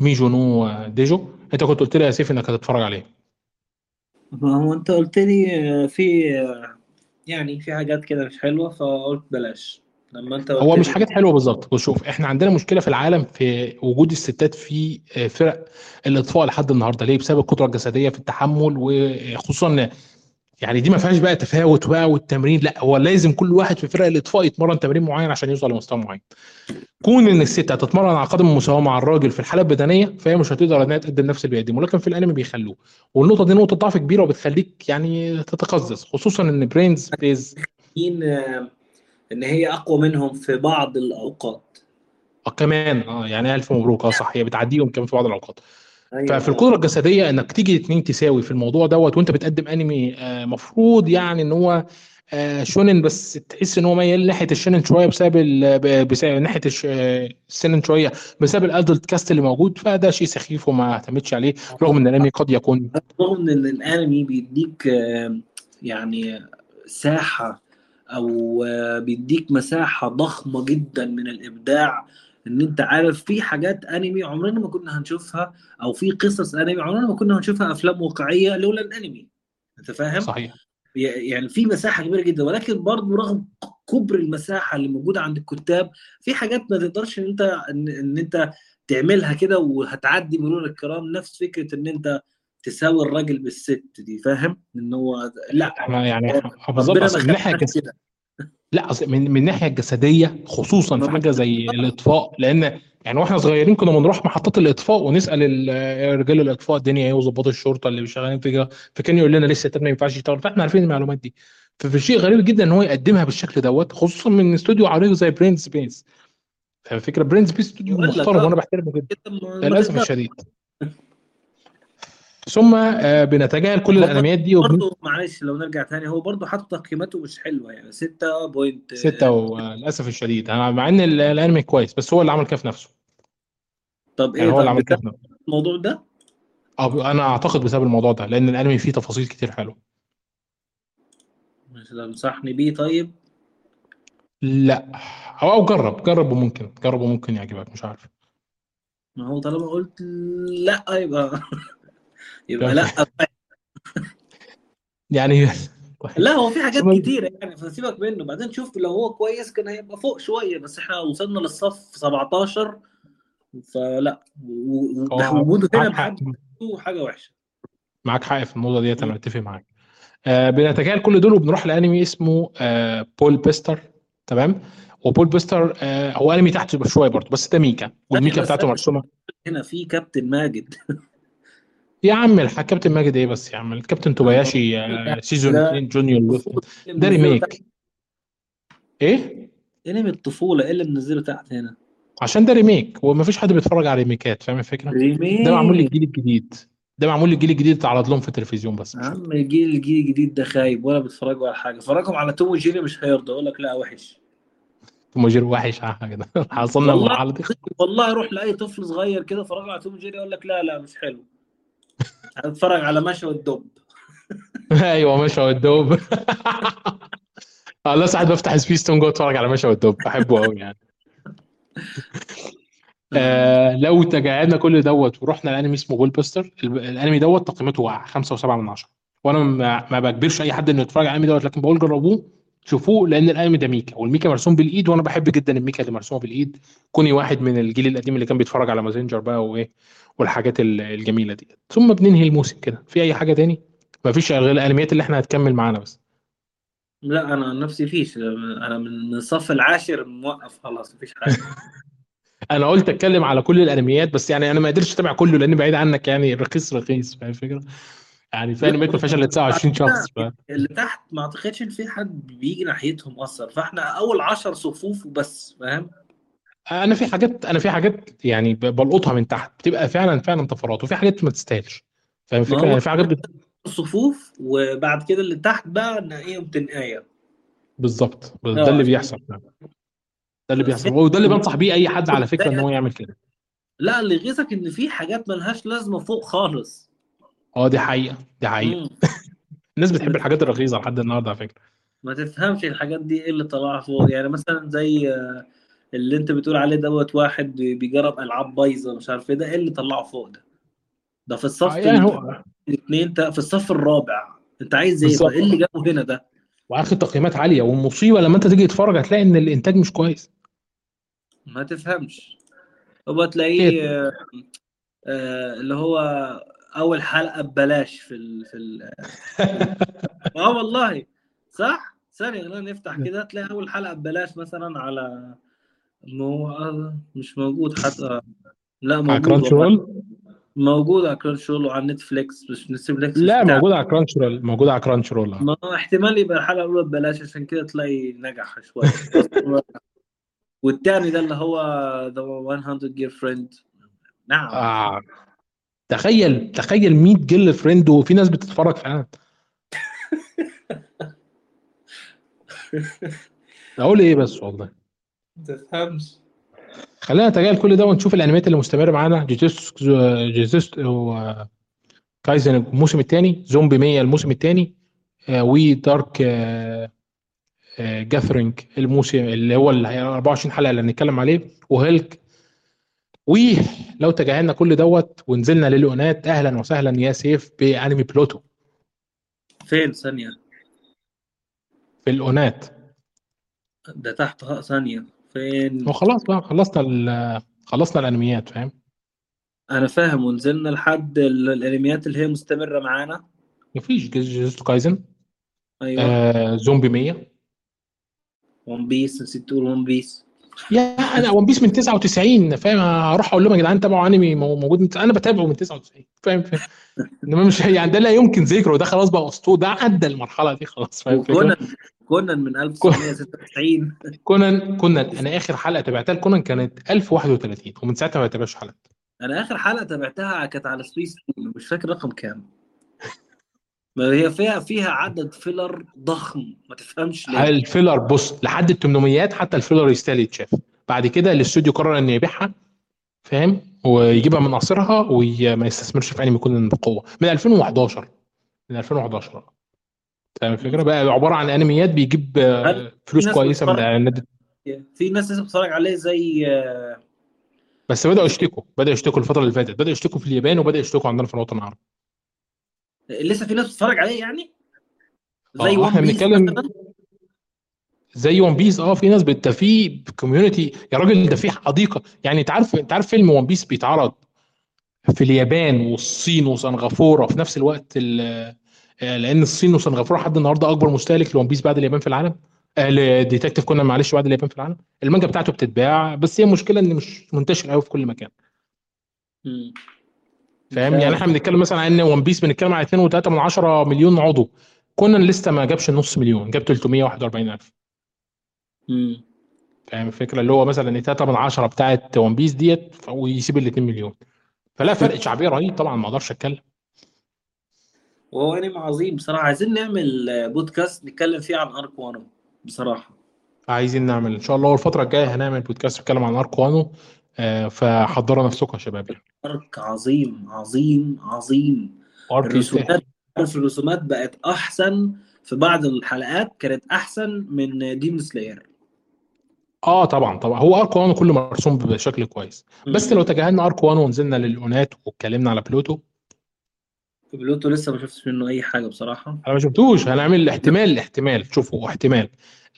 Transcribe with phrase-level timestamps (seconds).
[0.00, 1.24] ميجو نو آه، ديجو.
[1.52, 3.06] أنت كنت قلت لي يا سيف إنك هتتفرج عليه.
[4.32, 6.34] ما هو أنت قلت لي في
[7.30, 9.82] يعني في حاجات كده مش حلوة فقلت بلاش.
[10.12, 11.74] لما انت هو مش حاجات حلوة بالظبط.
[11.74, 15.64] بص شوف إحنا عندنا مشكلة في العالم في وجود الستات في آه، فرق
[16.06, 17.06] الاطفاء لحد النهارده.
[17.06, 19.90] ليه؟ بسبب القدره الجسدية في التحمل وخصوصا
[20.60, 24.06] يعني دي ما فيهاش بقى تفاوت بقى والتمرين لا هو لازم كل واحد في فرق
[24.06, 26.20] الاطفاء يتمرن تمرين معين عشان يوصل لمستوى معين.
[27.02, 30.82] كون إن الست هتتمرن على قدم المساواة مع الراجل في الحالة البدنية فهي مش هتقدر
[30.82, 32.76] إنها تقدم نفس اللي بيقدمه لكن في الأنمي بيخلوه.
[33.14, 37.54] والنقطة دي نقطة ضعف كبيرة وبتخليك يعني تتقزز خصوصا إن برينز بليز
[38.22, 38.68] آه،
[39.32, 41.78] إن هي أقوى منهم في بعض الأوقات.
[42.46, 45.60] آه كمان آه يعني ألف مبروك آه صح هي بتعديهم كمان في بعض الأوقات.
[46.14, 46.38] أيوه.
[46.38, 51.08] ففي القدرة الجسدية إنك تيجي اتنين تساوي في الموضوع دوت وأنت بتقدم أنمي آه، مفروض
[51.08, 51.84] يعني إن هو
[52.32, 55.36] آه، شونن بس تحس إن هو ميال ناحية الشونن شوية بسبب
[56.08, 61.34] بسبب ناحية آه، السنن شوية بسبب الادلت كاست اللي موجود فده شيء سخيف وما اعتمدش
[61.34, 62.90] عليه رغم إن الأنمي قد يكون.
[63.20, 64.88] رغم إن الأنمي بيديك
[65.82, 66.40] يعني
[66.86, 67.62] ساحة
[68.10, 68.64] أو
[69.00, 72.06] بيديك مساحة ضخمة جدا من الإبداع
[72.46, 77.06] إن أنت عارف في حاجات انمي عمرنا ما كنا هنشوفها أو في قصص انمي عمرنا
[77.06, 79.28] ما كنا هنشوفها أفلام واقعية لولا الانمي
[79.78, 80.54] أنت فاهم؟ صحيح.
[80.94, 83.44] يعني في مساحة كبيرة جدا ولكن برضه رغم
[83.90, 88.50] كبر المساحة اللي موجودة عند الكتاب في حاجات ما تقدرش إن أنت ان, إن أنت
[88.88, 92.22] تعملها كده وهتعدي مرور الكرام نفس فكرة إن أنت
[92.62, 95.66] تساوي الراجل بالست دي فاهم؟ إن هو لا.
[95.78, 96.32] إحنا يعني
[96.68, 96.96] بالظبط
[97.56, 97.92] الجس- كده.
[98.72, 102.32] لا أصل من من الناحية الجسدية خصوصا في حاجة زي الإطفاء.
[102.38, 107.46] لأن يعني وإحنا صغيرين كنا بنروح محطات الإطفاء ونسأل ال- رجال الإطفاء الدنيا إيه وظباط
[107.46, 110.38] الشرطة اللي شغالين فيها فكان يقول لنا لسه ما ينفعش يشتغل.
[110.40, 111.34] فإحنا عارفين المعلومات دي.
[111.78, 115.56] ففي شيء غريب جدا إن هو يقدمها بالشكل دوت خصوصا من استوديو عريق زي برين
[115.56, 116.04] سبيس.
[116.84, 118.44] فكره برين سبيس استوديو محترم آه.
[118.44, 119.16] وأنا بحترمه جدا.
[119.68, 120.00] للاسف.
[120.00, 120.30] الشديد
[122.50, 124.54] ثم آه، بنتجاهل كل الأنميات دي.
[124.54, 129.30] برضه معلش لو نرجع تاني هو برضه حط تقييماته مش حلوة يعني 6 point ستة
[129.30, 132.90] وللاسف الشديد أنا مع إن ال- الأنمي كويس بس هو اللي عمل كده في نفسه.
[134.16, 135.18] طب يعني إيه هو اللي عمل كده في نفسه.
[135.48, 136.02] الموضوع ده؟
[137.10, 139.76] أنا أعتقد بسبب الموضوع ده لأن الأنمي فيه تفاصيل كتير حلوة.
[141.72, 143.10] مش تنصحني بيه طيب.
[144.42, 144.86] لا
[145.42, 148.06] أو أو جرب جرب وممكن جرب وممكن يعجبك مش عارف.
[149.16, 150.00] ما هو طالما قلت
[150.64, 151.40] لا يبقى
[152.50, 152.86] يبقى لا
[155.10, 155.46] يعني
[156.16, 158.24] لا هو في حاجات كتيرة يعني فسيبك منه.
[158.24, 162.78] بعدين شوف لو هو كويس كان هيبقى فوق شوية بس إحنا وصلنا للصف 17
[163.72, 164.22] فلا.
[165.32, 166.18] وجوده هنا بحد
[166.78, 167.32] حاجة وحشة.
[168.04, 169.66] معاك حق في النقطه ديت أنا اتفق معاك.
[170.26, 173.80] آه بنتجاهل كل دول وبنروح لأنمي اسمه آه بول بيستر.
[174.26, 174.60] تمام؟
[175.04, 179.02] وبول بيستر آه هو أنمي تحت شوية برضه بس ده ميكا والميكا بتاعته مرسومة.
[179.46, 180.74] هنا في كابتن ماجد.
[182.02, 185.68] يا عم الح- كابتن ماجد إيه بس يا عم؟ الكابتن توباياشي آه season لا.
[185.68, 186.42] 2 junior
[186.88, 187.64] ده remake؟
[189.02, 189.50] إيه؟
[189.86, 191.76] انمي الطفولة إيه اللي منزله تحت هنا؟
[192.22, 196.54] عشان ده remake ومفيش حد بيتفرج على remakeات فاهم الفكرة؟ remake ده معمول للجيل الجديد.
[196.98, 200.44] ده معمول للجيل الجديد اتعرض لهم في التلفزيون بس يا عم الجيل الجيل الجديد ده
[200.44, 201.78] خايب ولا بيتفرجوا على حاجة.
[201.80, 204.20] فرجهم على توم وجيري مش هيرضى يقول لك لا وحش.
[205.16, 207.42] مجير وحش آه كده حصلنا المرحلة دي.
[207.78, 210.96] والله روح لأي طفل صغير كده فرجوا على توم وجيري يقول لك لا لا مش
[210.96, 211.24] حلو.
[212.36, 213.62] هتتفرج على ماشا والدب
[214.72, 216.00] أيوه ماشا والدب
[217.86, 220.78] الله ساعات بفتح سبيستون جوه اتفرج على ماشا والدب بحبه قوي يعني.
[223.12, 223.76] آه.
[223.76, 228.88] لو تجاهلنا كل دوت ورحنا لانمي اسمه بول بوستر الأنمي دوت تقييمته 5.7 من 10
[229.24, 232.24] وأنا ما, ما بجبرش أي حد إنه يتفرج على الأنمي دوت لكن بقول جربوه
[232.64, 236.56] شوفوه لأن الأنمي ده ميكا والميكا مرسوم بالإيد وأنا بحب جدا الميكا اللي مرسومة بالإيد.
[236.92, 239.70] كوني واحد من الجيل القديم اللي كان بيتفرج على مازنجر بقى وإيه.
[240.18, 242.82] والحاجات ال- الجميلة دي ثم بننهي الموسم كده.
[242.86, 243.60] في أي حاجة تاني؟
[244.04, 246.00] ما فيش غير الانميات اللي إحنا هتكمل معانا بس.
[247.02, 248.16] لا أنا عن نفسي فيش.
[248.16, 251.36] أنا من الصف العاشر موقف خلاص مفيش حاجة.
[252.50, 255.74] أنا قلت أتكلم على كل الانميات بس يعني أنا ما قدرتش أتابع كله لأن بعيد
[255.74, 256.34] عنك يعني.
[256.34, 257.14] رخيص رخيص.
[257.14, 257.60] فاهم الفكرة؟
[258.32, 260.32] يعني في انميات ما فيهاش إلا 29 شخص ف...
[260.50, 263.48] اللي تحت ما أعتقدش إن في حد بيجي ناحيتهم أصلا.
[263.50, 265.90] فإحنا أول عشر صفوف وبس فاهم؟
[266.72, 270.84] أنا في حاجات أنا في حاجات يعني ب- بلقطها من تحت بتبقى فعلا فعلا طفرات
[270.84, 271.84] وفي حاجات ما تستاهلش.
[272.26, 273.26] فاهم الفكرة؟ هو- يعني في حاجات بت...
[273.66, 277.04] صفوف وبعد كده اللي تحت بقى نلاقيهم تنقايه
[277.78, 278.34] بالظبط.
[278.46, 278.54] آه.
[278.54, 279.40] ده اللي بيحصل فعلا.
[279.60, 279.68] ده
[280.50, 280.88] اللي بيحصل.
[280.92, 283.16] وده اللي بنصح بيه أي حد على فكرة إن هو يعمل كده.
[283.78, 286.90] لا اللي يغيظك إن في حاجات ملهاش لازمة فوق خالص.
[287.56, 288.90] آه دي حقيقة دي حقيقة.
[289.76, 291.62] الناس بتحب الحاجات الرخيصة لحد النهارده على فكرة.
[292.02, 294.10] ما تفهمش الحاجات دي إيه اللي طلعها فوق.
[294.10, 295.46] يعني مثلا زي آه،
[295.94, 299.70] اللي انت بتقول عليه دوت واحد بيجرب ألعاب بايظة مش عارف إيه ده إيه اللي
[299.70, 300.44] طلعه فوق ده؟
[301.26, 304.28] ده في الصف آه، يعني هو الاثنين في الصف الرابع.
[304.62, 306.24] انت عايز إيه؟ إيه اللي جابه هنا ده؟
[306.68, 310.30] واخد تقييمات عالية والمصيبة لما انت تيجي تتفرج هتلاقي إن الإنتاج مش كويس.
[311.46, 312.38] ما تفهمش.
[313.08, 314.12] هو تلاقيه آه،
[315.06, 315.98] آه، اللي هو
[316.76, 318.90] أول حلقة ببلاش في ال في ال
[320.36, 321.04] آه والله.
[321.50, 323.24] صح؟ ثانية أنا نفتح كده.
[323.24, 325.34] تلاقي أول حلقة ببلاش مثلا على
[326.04, 326.48] مو...
[326.48, 328.20] آه، مش موجود حتى
[328.82, 330.02] لا على موجود Crunchyroll
[330.56, 333.50] موجود على Crunchyroll وعلى نتفليكس مش نتفليكس لا مش.
[333.50, 335.42] موجود على Crunchyroll موجود على Crunchyroll آه.
[335.42, 338.90] ما احتمال يبقى الحلقة الأولى ببلاش عشان كده تلاقي نجح شوية
[340.62, 341.60] والتاني ده اللي هو
[342.14, 342.22] the
[342.66, 343.54] 100 girlfriend
[344.28, 345.00] نعم آه.
[345.88, 349.06] تخيل تخيل 100 girlfriend وفي ناس بتتفرج فعلا
[353.78, 354.79] أقول إيه بس والله ما
[355.46, 356.16] تفهمش.
[357.00, 359.24] خلينا نتجاهل كل ده ونشوف الانميات اللي مستمرة معانا.
[359.24, 359.74] جيجيتسو
[360.26, 361.16] جيجيتسو
[362.22, 364.74] كايزن الموسم الثاني زومبي 100 الموسم الثاني
[365.28, 366.22] و Dark
[367.80, 372.20] Gathering الموسم اللي هو ال 24 حلقة اللي هنتكلم عليه وهيلك.
[373.26, 378.40] ولو تجاهلنا كل دوت ونزلنا للاونات أهلا وسهلا يا سيف بأنمي بلوتو.
[379.66, 380.30] فين؟ ثانية.
[382.04, 382.66] في الاونات
[383.96, 385.19] ده تحت ثانية.
[385.32, 388.72] فين؟ وخلاص بقى خلصنا ال- خلصنا الانميات فاهم؟
[389.70, 393.24] أنا فاهم ونزلنا لحد ال- الانميات اللي هي مستمرة معانا.
[393.76, 394.10] مفيش.
[394.10, 394.98] جيجيتسو كايزن.
[395.82, 396.02] أيوه.
[396.02, 397.26] آه زومبي 100
[398.66, 400.24] ون بيس نسيت تقول ون بيس.
[400.70, 400.80] يا
[401.18, 404.80] أنا ون بيس من 99 فاهم؟ هروح أقول لهم يا جدعان تابعوا أنمي مو- موجود
[404.80, 406.60] من أنا بتابعه من 99 فاهم؟ فاهم؟
[407.28, 410.66] إنما مش يعني ده لا يمكن ذكره ده خلاص بقى أسطورة ده عدى المرحلة دي
[410.66, 411.56] خلاص فاهم؟ وكونان
[412.04, 418.26] كونان من 1996 كونان كونان أنا آخر حلقة تابعتها لكونان كانت 1031 ومن ساعتها ما
[418.26, 418.74] بتابعش حلقة.
[419.22, 422.42] أنا آخر حلقة تابعتها كانت على سبيس تون، مش فاكر رقم كام.
[423.96, 427.48] ما هي فيها فيها عدد filler ضخم ما تفهمش ليه.
[427.48, 430.54] الفيلر بص لحد ال 800 حتى ال filler يستاهل يتشاف.
[430.88, 432.52] بعد كده الاستوديو قرر انه يبيعها
[433.22, 438.08] فاهم؟ ويجيبها من قصرها وما يستثمرش في أنمي كونان بقوه من 2011
[438.70, 439.44] من 2011
[440.40, 444.14] فاهم الفكرة؟ بقى عبارة عن أنميات بيجيب آه، فلوس كويسة من؟ اعلانات
[444.94, 446.96] في ناس لسه بتتفرج عليه زي آه،
[447.88, 449.74] بس بدأوا يشتكوا بدأوا يشتكوا الفترة اللي فاتت.
[449.74, 451.78] بدأوا يشتكوا في اليابان وبدأوا يشتكوا عندنا في الوطن العربي.
[453.10, 454.50] لسه في ناس بتتفرج عليه يعني؟
[455.54, 456.54] زي آه إحنا بيس بنتكلم
[458.14, 459.88] زي ون بيس آه في ناس بت في
[460.20, 462.02] community يا راجل ده في حديقة.
[462.24, 464.12] يعني أنت عارف أنت عارف فيلم ون بيس بيتعرض
[465.14, 468.54] في اليابان والصين وسنغافورة في نفس الوقت ال-
[469.02, 472.34] آه، لأن الصين وسنغافورة لحد النهارده أكبر مستهلك لون بيس بعد اليابان في العالم.
[472.78, 474.76] آه، لديتكتيف كونان معلش بعد اليابان في العالم.
[475.02, 478.28] المانجا بتاعته بتتباع بس هي المشكلة إن مش منتشر قوي في كل مكان.
[480.70, 481.14] فاهم؟ يعني.
[481.14, 484.50] إحنا بنتكلم مثلا عن إن ون بيس بنتكلم على 2.3 من 10 مليون عضو.
[484.94, 487.72] كونان لسه ما جابش نص مليون جاب 341 ألف.
[488.88, 489.24] مم.
[489.86, 493.86] فاهم الفكرة؟ اللي هو مثلا 3 من 10 بتاعت ون بيس ديت ويسيب ال 2
[493.86, 494.12] مليون.
[494.74, 496.58] فلا فرق شعبية رهيب طبعا ما أقدرش أتكلم.
[498.32, 499.42] وهو أنمي عظيم بصراحة.
[499.42, 502.22] عايزين نعمل بودكاست نتكلم فيه عن arc وانو
[502.64, 503.10] بصراحة.
[503.68, 506.92] عايزين نعمل إن شاء الله الفترة الجاية هنعمل بودكاست نتكلم عن arc وانو
[507.70, 509.10] فحضروا نفسكم يا شباب.
[509.10, 511.18] يعني arc عظيم عظيم.
[511.22, 512.00] عظيم
[512.32, 513.02] arc الرسومات
[513.38, 515.12] عارف الرسومات بقت أحسن
[515.44, 518.66] في بعض الحلقات كانت أحسن من ديمون سلاير
[519.86, 520.60] آه طبعا طبعا.
[520.60, 522.64] هو arc 1 كله مرسوم بشكل كويس.
[522.86, 525.98] بس لو تجاهلنا arc 1 ونزلنا للأونات واتكلمنا على بلوتو.
[527.32, 529.30] بلوتو لسه ما شفتش منه أي حاجة بصراحة.
[529.46, 530.08] أنا ما شفتوش.
[530.08, 531.54] هنعمل احتمال احتمال.
[531.54, 532.28] شوفوا احتمال.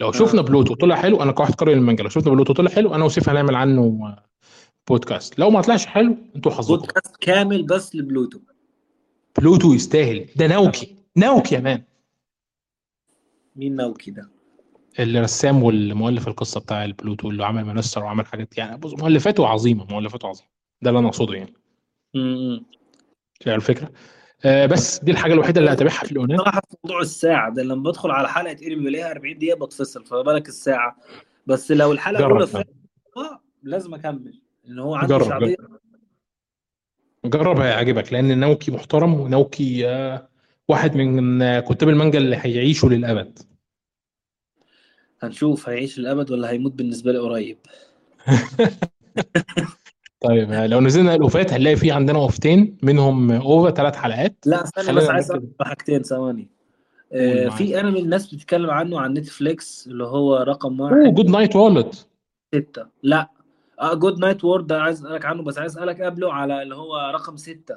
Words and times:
لو 0.00 0.12
شفنا 0.12 0.42
بلوتو 0.42 0.74
طلع 0.74 0.96
حلو 0.96 1.22
أنا 1.22 1.32
كواحد 1.32 1.54
قارئ 1.54 1.72
المانجا. 1.72 2.02
لو 2.02 2.08
شفنا 2.08 2.32
بلوتو 2.32 2.52
طلع 2.52 2.70
حلو 2.70 2.94
أنا 2.94 3.04
وسيف 3.04 3.28
هنعمل 3.28 3.54
عنه 3.54 4.16
بودكاست. 4.88 5.38
لو 5.38 5.50
ما 5.50 5.60
طلعش 5.60 5.86
حلو 5.86 6.16
أنتوا 6.36 6.52
حظكم. 6.52 6.76
بودكاست 6.76 7.16
كامل 7.16 7.62
بس 7.62 7.96
لبلوتو. 7.96 8.40
بلوتو 9.38 9.72
يستاهل. 9.72 10.26
ده 10.36 10.46
ناوكي. 10.46 10.96
ناوكي 11.16 11.54
يا 11.54 11.60
man. 11.60 11.82
مين 13.56 13.76
ناوكي 13.76 14.10
ده؟ 14.10 14.30
الرسام 15.00 15.62
والمؤلف 15.62 16.28
القصة 16.28 16.60
بتاع 16.60 16.84
البلوتو 16.84 17.30
اللي 17.30 17.44
عمل 17.44 17.64
منستر 17.64 18.04
وعمل 18.04 18.26
حاجات 18.26 18.58
يعني 18.58 18.76
بص 18.76 18.94
مؤلفاته 18.94 19.46
عظيمة 19.46 19.86
مؤلفاته 19.90 20.28
عظيمة. 20.28 20.48
ده 20.82 20.90
اللي 20.90 20.98
أنا 21.00 21.08
أقصده 21.08 21.34
يعني. 21.34 21.54
امم 22.16 22.64
الفكرة؟ 23.46 23.92
آه 24.44 24.66
بس 24.66 25.04
دي 25.04 25.10
الحاجة 25.10 25.32
الوحيدة 25.32 25.60
اللي 25.60 25.72
هتابعها 25.72 26.04
في 26.04 26.12
الأونات. 26.12 26.40
صراحة 26.40 26.60
في 26.70 26.76
موضوع 26.84 27.00
الساعة 27.00 27.54
ده 27.54 27.62
لما 27.62 27.82
بدخل 27.82 28.10
على 28.10 28.28
حلقة 28.28 28.66
انمي 28.66 28.84
بلاقيها 28.84 29.10
40 29.10 29.38
دقيقة 29.38 29.66
بتفصل 29.66 30.04
فما 30.04 30.22
بالك 30.22 30.48
الساعة. 30.48 30.96
بس 31.46 31.72
لو 31.72 31.92
الحلقة 31.92 32.26
الأولى. 32.26 32.46
فيها 32.46 32.64
لازم 33.62 33.94
أكمل. 33.94 34.42
إن 34.68 34.78
هو 34.78 34.94
عنده 34.94 35.18
جرب. 35.18 35.28
شعبية. 35.28 35.56
جرب 37.24 37.60
هيعجبك 37.60 38.12
لأن 38.12 38.38
ناوكي 38.38 38.70
محترم 38.70 39.14
وناوكي 39.14 39.88
آه 39.88 40.28
واحد 40.68 40.96
من 40.96 41.60
كتاب 41.60 41.88
المانجا 41.88 42.18
اللي 42.18 42.36
هيعيشوا 42.40 42.88
للأبد. 42.88 43.38
هنشوف 45.22 45.68
هيعيش 45.68 45.98
للأبد 45.98 46.30
ولا 46.30 46.50
هيموت 46.50 46.72
بالنسبة 46.72 47.12
لي 47.12 47.18
قريب. 47.18 47.58
طيب 50.20 50.52
آه، 50.52 50.66
لو 50.66 50.80
نزلنا 50.80 51.14
الاوفات 51.14 51.52
هنلاقي 51.52 51.76
في 51.76 51.90
عندنا 51.90 52.18
اوفتين 52.18 52.76
منهم 52.82 53.32
OVA 53.32 53.70
ثلاث 53.70 53.96
حلقات. 53.96 54.36
لا 54.46 54.64
استنى 54.64 54.96
بس 54.96 55.08
عايز 55.08 55.32
حاجتين 55.60 56.02
ثواني. 56.02 56.48
آه، 57.12 57.46
معاك. 57.46 57.58
في 57.58 57.80
انمي 57.80 58.00
الناس 58.00 58.34
بتتكلم 58.34 58.70
عنه 58.70 59.00
على 59.00 59.12
نتفليكس 59.12 59.86
اللي 59.86 60.04
هو 60.04 60.36
رقم 60.36 60.80
أوه 60.82 61.00
واحد. 61.00 61.14
جود 61.14 61.30
نايت 61.30 61.56
وولت 61.56 62.08
ستة. 62.54 62.86
لا. 63.02 63.30
Good 63.82 64.18
Night 64.18 64.44
World 64.44 64.66
ده 64.66 64.82
عايز 64.82 65.04
أسألك 65.06 65.24
عنه 65.24 65.42
بس 65.42 65.58
عايز 65.58 65.78
أسألك 65.78 66.02
قبله 66.02 66.32
على 66.32 66.62
اللي 66.62 66.74
هو 66.74 67.10
رقم 67.14 67.36
ستة 67.36 67.74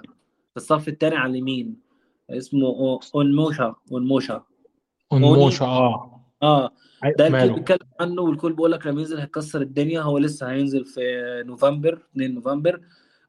في 0.51 0.57
الصف 0.57 0.87
الثاني 0.87 1.15
على 1.15 1.31
اليمين. 1.31 1.75
اسمه 2.29 2.99
أونموشا 3.15 3.75
أونموشا. 3.91 4.43
أونموشا 5.11 5.65
آه. 5.65 6.21
آه. 6.43 6.71
ده 7.17 7.27
الكل 7.27 7.53
بيتكلم 7.53 7.87
عنه 7.99 8.21
والكل 8.21 8.53
بيقول 8.53 8.71
لك 8.71 8.87
لما 8.87 8.99
ينزل 9.01 9.19
هيكسر 9.19 9.61
الدنيا 9.61 10.01
هو 10.01 10.17
لسه 10.17 10.51
هينزل 10.51 10.85
في 10.85 11.01
نوفمبر 11.45 12.03
2 12.11 12.33
نوفمبر. 12.33 12.81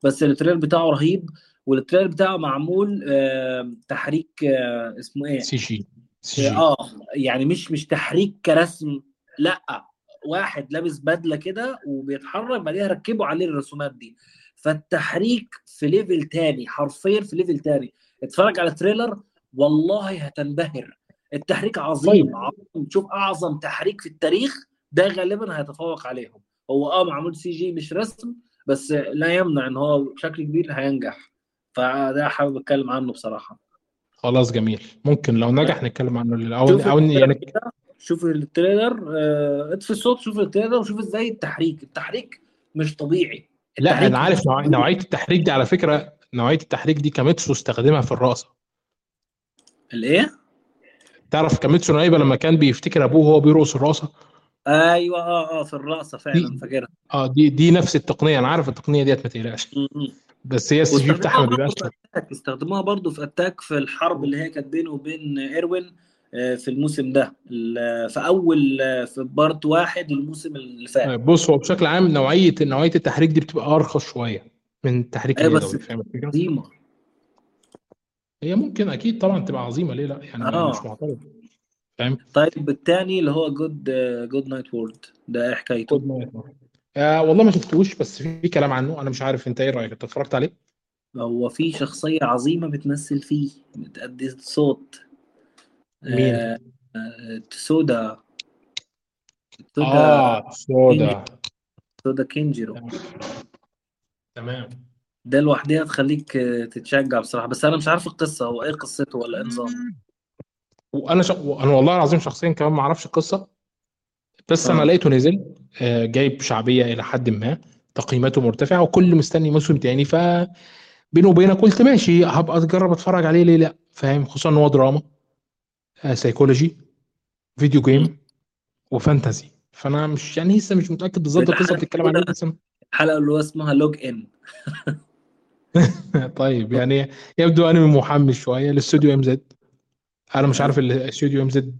بس 0.03 0.23
ال 0.23 0.27
trailer 0.27 0.57
بتاعه 0.57 0.90
رهيب 0.90 1.31
وال 1.66 1.75
trailer 1.75 2.07
بتاعه 2.07 2.36
معمول 2.36 3.05
آه 3.09 3.73
تحريك 3.89 4.44
آه 4.44 4.94
اسمه 4.98 5.27
إيه؟ 5.27 5.40
سي 5.40 5.57
جي. 5.57 5.86
سي 6.23 6.43
جي. 6.43 6.51
آه 6.57 6.77
يعني 7.15 7.44
مش 7.44 7.70
مش 7.73 7.86
تحريك 7.86 8.35
كرسم 8.47 9.01
لأ. 9.39 9.86
واحد 10.27 10.73
لابس 10.73 10.98
بدلة 10.98 11.36
كده 11.36 11.78
وبيتحرك 11.86 12.61
بعديها 12.61 12.86
ركبوا 12.86 13.27
عليه 13.27 13.47
الرسومات 13.47 13.94
دي. 13.94 14.16
فالتحريك 14.57 15.55
في 15.66 15.86
level 15.87 16.23
تاني 16.23 16.69
حرفيا 16.69 17.20
في 17.20 17.36
level 17.37 17.59
تاني. 17.59 17.94
اتفرج 18.23 18.61
على 18.61 18.70
ال 18.70 18.77
trailer 18.77 19.20
والله 19.55 20.19
هتنبهر. 20.19 20.98
التحريك 21.35 21.78
عظيم 21.78 22.24
طيب. 22.24 22.36
عظيم. 22.36 22.85
تشوف 22.85 23.07
أعظم 23.12 23.59
تحريك 23.59 24.01
في 24.01 24.09
التاريخ 24.09 24.55
ده 24.93 25.09
غالبا 25.09 25.59
هيتفوق 25.59 26.07
عليهم. 26.07 26.40
هو 26.70 26.90
آه 26.90 27.05
معمول 27.05 27.36
CG 27.37 27.73
مش 27.73 27.93
رسم 27.93 28.35
بس 28.66 28.90
لا 28.93 29.35
يمنع 29.35 29.66
إن 29.66 29.77
هو 29.77 30.05
بشكل 30.05 30.43
كبير 30.43 30.73
هينجح. 30.73 31.32
فده 31.73 32.28
حابب 32.28 32.57
أتكلم 32.57 32.90
عنه 32.90 33.12
بصراحة. 33.12 33.59
خلاص 34.11 34.53
جميل. 34.53 34.82
ممكن 35.05 35.35
لو 35.35 35.53
نجح 35.53 35.82
نتكلم 35.82 36.19
عنه 36.19 36.59
أو 36.59 36.66
شوف 36.66 36.86
أو 36.86 36.98
يعني 36.98 37.53
شوف 37.98 38.24
ال 38.24 38.35
trailer 38.35 39.05
آه، 39.18 39.73
اطفي 39.73 39.90
الصوت 39.90 40.20
شوف 40.20 40.39
ال 40.39 40.43
trailer 40.43 40.74
وشوف 40.74 40.98
إزاي 40.98 41.28
التحريك. 41.28 41.82
التحريك 41.82 42.40
مش 42.74 42.97
طبيعي. 42.97 43.48
لا 43.78 44.06
أنا 44.06 44.18
عارف 44.18 44.47
نوع- 44.47 44.66
نوعية 44.66 44.97
التحريك 44.98 45.40
دي 45.40 45.51
على 45.51 45.66
فكرة 45.66 46.12
نوعية 46.35 46.59
التحريك 46.62 46.97
دي 46.97 47.10
كاميتسو 47.10 47.52
استخدمها 47.52 48.01
في 48.01 48.12
الرقصة. 48.12 48.48
الايه؟ 49.94 50.31
تعرف 51.31 51.59
كاميتسو 51.59 51.97
نايبا 51.97 52.16
لما 52.16 52.36
كان 52.36 52.56
بيفتكر 52.56 53.05
أبوه 53.05 53.27
وهو 53.27 53.40
بيرقص 53.40 53.74
الرقصة؟ 53.77 54.12
أيوه 54.68 55.18
آه 55.18 55.60
آه 55.60 55.64
في 55.64 55.74
الرقصة 55.74 56.18
فعلا 56.18 56.59
فاكرها. 56.60 56.89
آه 57.14 57.27
دي 57.27 57.48
دي 57.48 57.70
نفس 57.70 57.97
التقنية 57.97 58.39
أنا 58.39 58.48
عارف 58.48 58.68
التقنية 58.68 59.02
ديت 59.02 59.18
ما 59.24 59.28
تقلقش. 59.28 59.68
بس 60.44 60.73
هي 60.73 60.82
ال 60.83 61.05
CG 61.05 61.12
بتاعها 61.12 61.40
ما 61.40 61.47
بيبقاش 61.47 61.73
في 62.14 62.32
استخدموها 62.32 62.81
برضه 62.81 63.10
في 63.10 63.23
Attack 63.23 63.61
في 63.60 63.78
الحرب 63.78 64.24
اللي 64.24 64.36
هي 64.36 64.48
كانت 64.51 64.66
بينه 64.66 64.90
وبين 64.90 65.39
إيروين. 65.39 65.97
في 66.31 66.69
الموسم 66.69 67.12
ده 67.12 67.36
في 68.09 68.23
أول 68.27 68.81
آه، 68.81 69.05
في 69.05 69.24
part 69.24 69.66
واحد 69.66 70.11
الموسم 70.11 70.57
اللي 70.57 70.89
فات 70.89 71.20
بص 71.20 71.51
هو 71.51 71.59
بشكل 71.59 71.86
عام 71.86 72.09
نوعية 72.09 72.55
نوعية 72.61 72.90
التحريك 72.94 73.31
دي 73.31 73.40
بتبقى 73.40 73.66
أرخص 73.66 74.05
شوية 74.05 74.44
من 74.85 75.01
التحريك 75.01 75.40
أيوه 75.40 75.53
بس؟ 75.53 75.78
عظيمة 76.24 76.65
هي 78.43 78.55
ممكن 78.55 78.89
أكيد 78.89 79.19
طبعا 79.19 79.44
تبقى 79.44 79.65
عظيمة 79.65 79.94
ليه 79.94 80.07
لأ 80.07 80.24
يعني 80.24 80.44
آه. 80.44 80.70
مش 80.70 80.77
معترض 80.85 81.19
فاهم؟ 81.98 82.19
طيب 82.35 82.70
الثاني 82.70 83.19
اللي 83.19 83.31
هو 83.31 83.55
Good 83.55 83.91
Good 84.28 84.49
Night 84.49 84.74
World 84.74 85.07
ده 85.28 85.48
إيه 85.48 85.55
حكايته؟ 85.55 85.97
Good 85.97 86.07
Night 86.07 86.31
آه 86.97 87.23
والله 87.23 87.44
ما 87.44 87.51
شفتوش 87.51 87.94
بس 87.94 88.23
في 88.23 88.48
كلام 88.48 88.73
عنه 88.73 89.01
أنا 89.01 89.11
مش 89.11 89.23
عارف 89.23 89.48
أنت 89.48 89.61
إيه 89.61 89.70
رأيك 89.70 89.93
أنت 89.93 90.05
اتفرجت 90.05 90.35
عليه؟ 90.35 90.53
هو 91.16 91.48
في 91.48 91.73
شخصية 91.73 92.19
عظيمة 92.23 92.69
بتمثل 92.69 93.20
فيه 93.23 93.51
بتأدي 93.77 94.31
صوت 94.31 95.01
مين؟ 96.02 96.35
آه، 96.35 96.59
تسودا. 97.51 98.18
تسودا 99.74 99.89
آه 99.89 100.51
سودا 100.51 101.24
تسودا 101.98 102.24
كينجيرو. 102.24 102.89
تمام. 104.36 104.68
ده 105.24 105.40
لوحدها 105.40 105.85
تخليك 105.85 106.36
آه، 106.36 106.64
تتشجع 106.64 107.20
بصراحة. 107.20 107.47
بس 107.47 107.64
أنا 107.64 107.77
مش 107.77 107.89
عارف 107.89 108.06
القصة 108.06 108.47
هو 108.47 108.62
إيه 108.62 108.73
قصته 108.73 109.18
ولا 109.18 109.39
إيه 109.39 109.44
نظامه 109.44 109.94
وأنا 110.93 111.23
ش... 111.23 111.31
أنا 111.31 111.73
والله 111.73 111.97
العظيم 111.97 112.20
شخصيا 112.20 112.52
كمان 112.52 112.73
ما 112.73 112.81
أعرفش 112.81 113.06
القصة. 113.06 113.48
بس 114.48 114.70
أنا 114.70 114.82
آه. 114.82 114.85
لقيته 114.85 115.10
نزل 115.10 115.55
جايب 115.82 116.40
شعبية 116.43 116.85
إلى 116.85 117.05
حد 117.05 117.31
ما. 117.31 117.59
تقييماته 117.94 118.40
مرتفعة 118.40 118.82
وكل 118.82 119.14
مستني 119.14 119.51
موسم 119.51 119.77
تاني. 119.77 120.05
ف 120.05 120.16
بيني 121.12 121.27
وبينك 121.28 121.60
قلت 121.60 121.82
ماشي 121.82 122.24
هبقى 122.24 122.56
اجرب 122.56 122.93
أتفرج 122.93 123.27
عليه 123.27 123.43
ليه 123.43 123.56
لأ؟ 123.56 123.74
فاهم؟ 123.93 124.24
خصوصا 124.24 124.48
إن 124.48 124.55
هو 124.56 124.68
دراما. 124.68 125.02
psychology 126.15 126.77
video 127.57 127.83
game 127.83 128.16
و 128.91 128.98
fantasy 128.98 129.51
فأنا 129.73 130.06
مش 130.06 130.36
يعني 130.36 130.56
لسه 130.56 130.77
مش 130.77 130.90
متأكد 130.90 131.23
بالظبط 131.23 131.51
القصة 131.51 131.74
بتتكلم 131.74 132.06
عن 132.06 132.16
إيه 132.16 132.24
بس 132.24 132.44
الحلقة 132.93 133.18
اللي 133.18 133.32
هو 133.32 133.40
اسمها 133.40 133.74
log 133.74 134.05
in 134.05 134.27
طيب 136.36 136.73
يعني 136.73 137.10
يبدو 137.39 137.70
أنمي 137.70 137.97
محمس 137.97 138.35
شوية 138.35 138.70
للاستوديو 138.70 139.14
MZ 139.15 139.53
أنا 140.35 140.47
مش 140.47 140.60
عارف 140.60 140.78
الاستوديو 140.78 141.43
MZ 141.43 141.77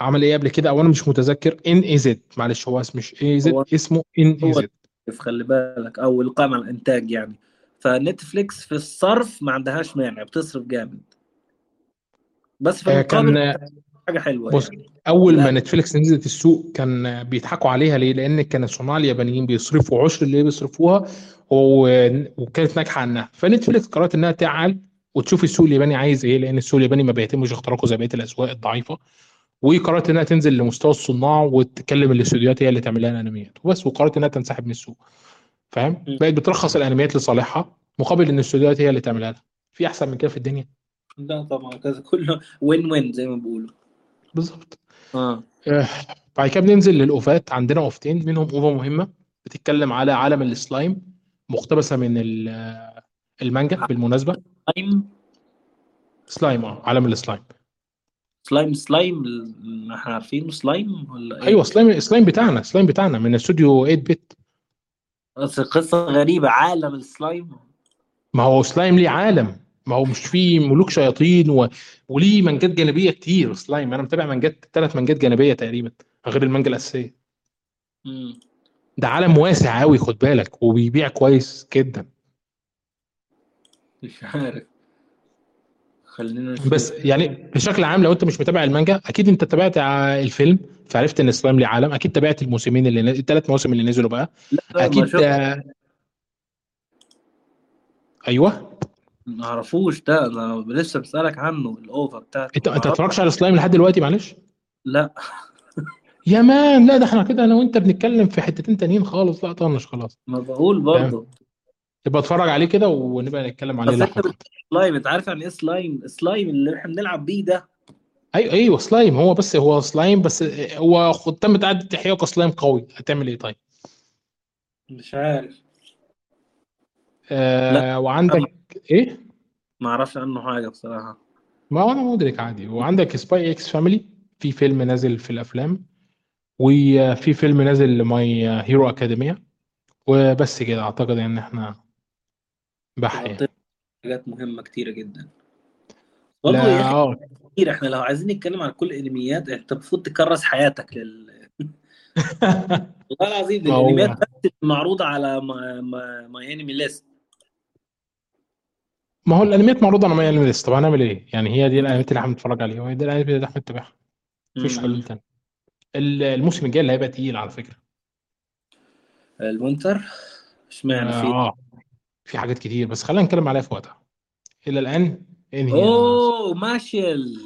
عمل 0.00 0.22
إيه 0.22 0.36
قبل 0.36 0.48
كده 0.48 0.70
أو 0.70 0.80
أنا 0.80 0.88
مش 0.88 1.08
متذكر. 1.08 1.56
NAZ 1.66 2.20
معلش 2.36 2.68
هو 2.68 2.80
اسمه 2.80 2.98
مش 2.98 3.22
AZ 3.22 3.64
اسمه 3.74 4.02
NAZ. 4.18 4.70
خلي 5.18 5.44
بالك 5.44 5.98
أو 5.98 6.22
القائمة 6.22 6.54
على 6.56 6.64
الإنتاج 6.64 7.10
يعني. 7.10 7.34
ف 7.78 7.88
Netflix 7.88 8.60
في 8.60 8.72
الصرف 8.72 9.42
ما 9.42 9.52
عندهاش 9.52 9.96
مانع 9.96 10.22
بتصرف 10.22 10.66
جامد. 10.66 11.02
بس 12.60 12.82
في 12.82 12.90
آه، 12.90 13.02
كان 13.02 13.54
حاجة 14.06 14.18
حلوة 14.18 14.50
بص 14.50 14.70
يعني. 14.72 14.86
أول 15.08 15.36
لا. 15.36 15.44
ما 15.44 15.50
Netflix 15.50 15.96
نزلت 15.96 16.26
السوق 16.26 16.72
كان 16.74 17.24
بيضحكوا 17.24 17.70
عليها 17.70 17.98
ليه؟ 17.98 18.12
لأن 18.12 18.42
كان 18.42 18.64
الصناع 18.64 18.96
اليابانيين 18.96 19.46
بيصرفوا 19.46 20.04
عشر 20.04 20.26
اللي 20.26 20.42
بيصرفوها 20.42 21.06
وكانت 21.50 22.76
ناجحة 22.76 23.00
عنها. 23.00 23.28
فنتفليكس 23.32 23.86
قررت 23.86 24.14
إنها 24.14 24.30
تعال 24.32 24.78
وتشوف 25.14 25.44
السوق 25.44 25.66
الياباني 25.66 25.94
عايز 25.94 26.24
إيه 26.24 26.38
لأن 26.38 26.58
السوق 26.58 26.78
الياباني 26.78 27.02
ما 27.02 27.12
بيتمش 27.12 27.52
اختراقه 27.52 27.86
زي 27.86 27.96
بقية 27.96 28.08
الأسواق 28.14 28.50
الضعيفة. 28.50 28.98
وقررت 29.62 30.10
إنها 30.10 30.22
تنزل 30.22 30.56
لمستوى 30.56 30.90
الصناع 30.90 31.42
وتكلم 31.42 32.12
الاستوديوهات 32.12 32.62
هي 32.62 32.68
اللي 32.68 32.80
تعمل 32.80 33.02
لها 33.02 33.10
الأنميات. 33.10 33.52
وبس 33.64 33.86
وقررت 33.86 34.16
إنها 34.16 34.28
تنسحب 34.28 34.64
من 34.64 34.70
السوق. 34.70 34.96
فاهم. 35.70 36.04
بقت 36.20 36.32
بترخص 36.32 36.76
الأنميات 36.76 37.16
لصالحها 37.16 37.76
مقابل 37.98 38.28
إن 38.28 38.34
الاستوديوهات 38.34 38.80
هي 38.80 38.88
اللي 38.88 39.00
تعملها 39.00 39.32
لها. 39.32 39.42
في 39.72 39.86
أحسن 39.86 40.08
من 40.08 40.16
كده 40.16 40.28
في 40.28 40.36
الدنيا؟ 40.36 40.68
لا 41.18 41.42
طبعا 41.42 41.70
كذا 41.76 42.00
كله 42.00 42.40
وين 42.60 42.92
وين 42.92 43.12
زي 43.12 43.26
ما 43.26 43.36
بيقولوا. 43.36 43.70
بالظبط. 44.34 44.78
آه. 45.14 45.42
آه، 45.68 45.88
بعد 46.36 46.50
كده 46.50 46.60
بننزل 46.60 46.94
للأوفات. 46.94 47.52
عندنا 47.52 47.80
أوفتين 47.80 48.26
منهم 48.26 48.48
أوفا 48.50 48.70
مهمة 48.76 49.08
بتتكلم 49.44 49.92
على 49.92 50.12
عالم 50.12 50.42
السلايم 50.42 51.02
مقتبسة 51.48 51.96
من 51.96 52.18
ال- 52.18 52.92
المانجا 53.42 53.76
بالمناسبة. 53.86 54.36
سلايم؟ 54.70 55.08
سلايم 56.26 56.64
آه 56.64 56.82
عالم 56.84 57.06
السلايم. 57.06 57.42
سلايم 58.42 58.74
سلايم 58.74 59.24
إحنا 59.94 60.14
عارفينه 60.14 60.50
سلايم 60.50 61.10
ولا 61.10 61.36
إيه؟ 61.36 61.42
أيوه 61.48 61.62
slime 61.62 62.00
slime 62.00 62.24
بتاعنا 62.24 62.62
سلايم 62.62 62.86
بتاعنا 62.86 63.18
من 63.18 63.34
استوديو 63.34 63.84
8 63.86 64.02
bit 64.02 64.32
بس 65.36 65.60
قصة 65.60 66.04
غريبة 66.04 66.48
عالم 66.48 66.94
السلايم. 66.94 67.50
ما 68.34 68.42
هو 68.42 68.62
سلايم 68.62 68.98
ليه 68.98 69.08
عالم. 69.08 69.56
ما 69.88 69.96
هو 69.96 70.04
مش 70.04 70.26
فيه 70.26 70.60
ملوك 70.60 70.90
شياطين 70.90 71.50
و... 71.50 71.68
وليه 72.08 72.42
مانجات 72.42 72.70
جانبية 72.70 73.10
كتير 73.10 73.54
سلايم. 73.54 73.94
أنا 73.94 74.02
متابع 74.02 74.26
مانجات 74.26 74.64
ثلاث 74.72 74.96
مانجات 74.96 75.18
جانبية 75.18 75.52
تقريبا 75.52 75.90
غير 76.26 76.42
المانجا 76.42 76.70
الأساسية. 76.70 77.14
مم. 78.04 78.40
ده 78.98 79.08
عالم 79.08 79.38
واسع 79.38 79.80
قوي 79.80 79.98
خد 79.98 80.18
بالك 80.18 80.62
وبيبيع 80.62 81.08
كويس 81.08 81.66
جدا. 81.76 82.06
مش 84.02 84.24
عارف. 84.24 84.62
خلينا 86.04 86.52
نشوف. 86.52 86.68
بس 86.68 86.90
يعني 86.90 87.28
بشكل 87.28 87.84
عام 87.84 88.02
لو 88.02 88.12
أنت 88.12 88.24
مش 88.24 88.40
متابع 88.40 88.64
المانجا 88.64 89.00
أكيد 89.06 89.28
أنت 89.28 89.44
تابعت 89.44 89.78
الفيلم 90.24 90.58
فعرفت 90.88 91.20
إن 91.20 91.32
سلايم 91.32 91.58
ليه 91.58 91.66
عالم. 91.66 91.92
أكيد 91.92 92.12
تابعت 92.12 92.42
الموسمين 92.42 92.86
اللي 92.86 93.02
نزل 93.02 93.20
الثلاث 93.20 93.50
مواسم 93.50 93.72
اللي 93.72 93.82
نزلوا 93.82 94.10
بقى. 94.10 94.30
لا 94.52 94.86
أكيد 94.86 95.16
آه، 95.16 95.62
أيوه. 98.28 98.78
ما 99.36 99.44
اعرفوش 99.44 100.00
ده 100.00 100.26
أنا 100.26 100.64
لسه 100.68 101.00
بسألك 101.00 101.38
عنه 101.38 101.78
ال 101.84 101.93
OVA 101.93 102.18
بتاعته. 102.18 102.56
انت 102.56 102.68
ما 102.68 102.76
انت 102.76 102.86
ما 102.86 102.92
اتفرجتش 102.92 103.20
على 103.20 103.30
سلايم 103.30 103.56
لحد 103.56 103.70
دلوقتي؟ 103.70 104.00
معلش. 104.00 104.34
لا. 104.84 105.14
يا 106.26 106.42
man 106.42 106.86
لا 106.86 106.96
ده 106.96 107.04
إحنا 107.04 107.22
كده 107.22 107.44
أنا 107.44 107.54
وانت 107.54 107.78
بنتكلم 107.78 108.28
في 108.28 108.42
حتتين 108.42 108.76
تانيين 108.76 109.04
خالص. 109.04 109.44
لا 109.44 109.52
طنش 109.52 109.86
خلاص. 109.86 110.18
ما 110.26 110.40
بقول 110.40 110.80
برضه. 110.80 111.26
يبقى 112.06 112.20
اتفرج 112.20 112.48
عليه 112.48 112.66
كده 112.66 112.88
ونبقى 112.88 113.48
نتكلم 113.48 113.80
عليه 113.80 113.92
بس 113.96 114.02
انت 114.02 114.26
سلايم 114.70 114.94
انت 114.94 115.06
عارف 115.06 115.26
يعني 115.26 115.42
إيه 115.42 115.48
slime؟ 115.48 116.00
slime 116.06 116.48
اللي 116.48 116.76
إحنا 116.76 116.92
بنلعب 116.92 117.26
بيه 117.26 117.44
ده. 117.44 117.68
أيوه 118.34 118.52
أيوه 118.52 118.78
سلايم. 118.78 119.16
هو 119.16 119.34
بس 119.34 119.56
هو 119.56 119.80
سلايم 119.80 120.22
بس 120.22 120.42
هو 120.76 121.12
تم 121.40 121.56
تعدي 121.56 121.82
التحيه 121.82 122.12
كسلايم 122.12 122.50
قوي. 122.50 122.86
هتعمل 122.96 123.28
إيه 123.28 123.38
طيب؟ 123.38 123.56
مش 124.90 125.14
عارف. 125.14 125.62
آه 127.30 127.98
وعندك 128.00 128.57
إيه؟ 128.90 129.20
ما 129.80 129.88
أعرفش 129.90 130.16
عنه 130.16 130.42
حاجة 130.42 130.68
بصراحة. 130.68 131.18
ما 131.70 131.80
هو 131.80 131.92
أنا 131.92 132.02
مدرك 132.02 132.40
عادي. 132.40 132.68
وعندك 132.68 133.16
Spy 133.16 133.50
x 133.50 133.68
Family 133.68 134.06
في 134.38 134.52
فيلم 134.52 134.82
نازل 134.82 135.18
في 135.18 135.30
الأفلام 135.30 135.86
وفي 136.58 137.32
فيلم 137.34 137.62
نازل 137.62 137.98
ل 137.98 138.15
My 138.15 138.48
Hero 138.48 138.88
Academia 138.88 139.42
وبس 140.06 140.62
كده 140.62 140.82
أعتقد 140.82 141.18
إن 141.18 141.38
إحنا 141.38 141.74
بح 142.96 143.14
يعني 143.22 143.48
حاجات 144.04 144.28
مهمة 144.28 144.62
كتيرة 144.62 144.90
جدا. 144.90 145.28
يا 146.46 146.50
لا 146.50 146.80
أخي 146.80 146.94
آه. 146.94 147.16
كتير 147.52 147.70
إحنا 147.70 147.88
لو 147.88 148.00
عايزين 148.00 148.28
نتكلم 148.36 148.62
عن 148.62 148.70
كل 148.70 148.86
الأنميات 148.86 149.48
انت 149.48 149.72
المفروض 149.72 150.02
تكرس 150.02 150.42
حياتك 150.42 150.96
لل 150.96 151.28
والله 153.10 153.38
العظيم 153.38 153.66
الأنميات 153.66 154.10
بس 154.10 154.50
المعروضة 154.62 155.04
على 155.04 155.40
ما 155.40 155.80
ما 155.80 156.26
My 156.28 156.52
Anime 156.52 156.72
List 156.72 157.04
ما 159.28 159.36
هو 159.36 159.42
الانميات 159.42 159.82
معروضة 159.82 160.06
على 160.06 160.16
My 160.16 160.28
Anime 160.28 160.52
طب 160.52 160.72
هنعمل 160.72 161.00
إيه؟ 161.00 161.26
يعني 161.32 161.50
هي 161.50 161.68
دي 161.68 161.80
الانميات 161.80 162.08
اللي 162.08 162.20
إحنا 162.20 162.28
بنتفرج 162.30 162.62
عليها 162.62 162.82
وهي 162.82 162.94
دي 162.94 163.04
الانميات 163.04 163.28
اللي 163.28 163.44
إحنا 163.44 163.54
بنتابعها. 163.54 163.92
مفيش 164.56 164.78
حلول 164.78 165.02
تاني 165.02 165.20
ال- 165.96 166.22
الموسم 166.22 166.66
الجاي 166.66 166.80
اللي 166.80 166.92
هيبقى 166.92 167.08
تقيل 167.08 167.36
على 167.36 167.50
فكرة. 167.50 167.76
ال 169.40 169.49
winter 169.49 170.02
اشمعنى؟ 170.70 171.10
آه. 171.10 171.50
في 172.24 172.30
في 172.30 172.38
حاجات 172.38 172.58
كتير 172.58 172.86
بس 172.86 173.02
خلينا 173.02 173.22
نتكلم 173.22 173.48
عليها 173.48 173.62
في 173.62 173.74
وقتها. 173.74 174.02
إلى 174.68 174.80
الآن 174.80 175.22
إنهي؟ 175.54 175.72
أوه 175.82 176.54
Mashle. 176.54 177.40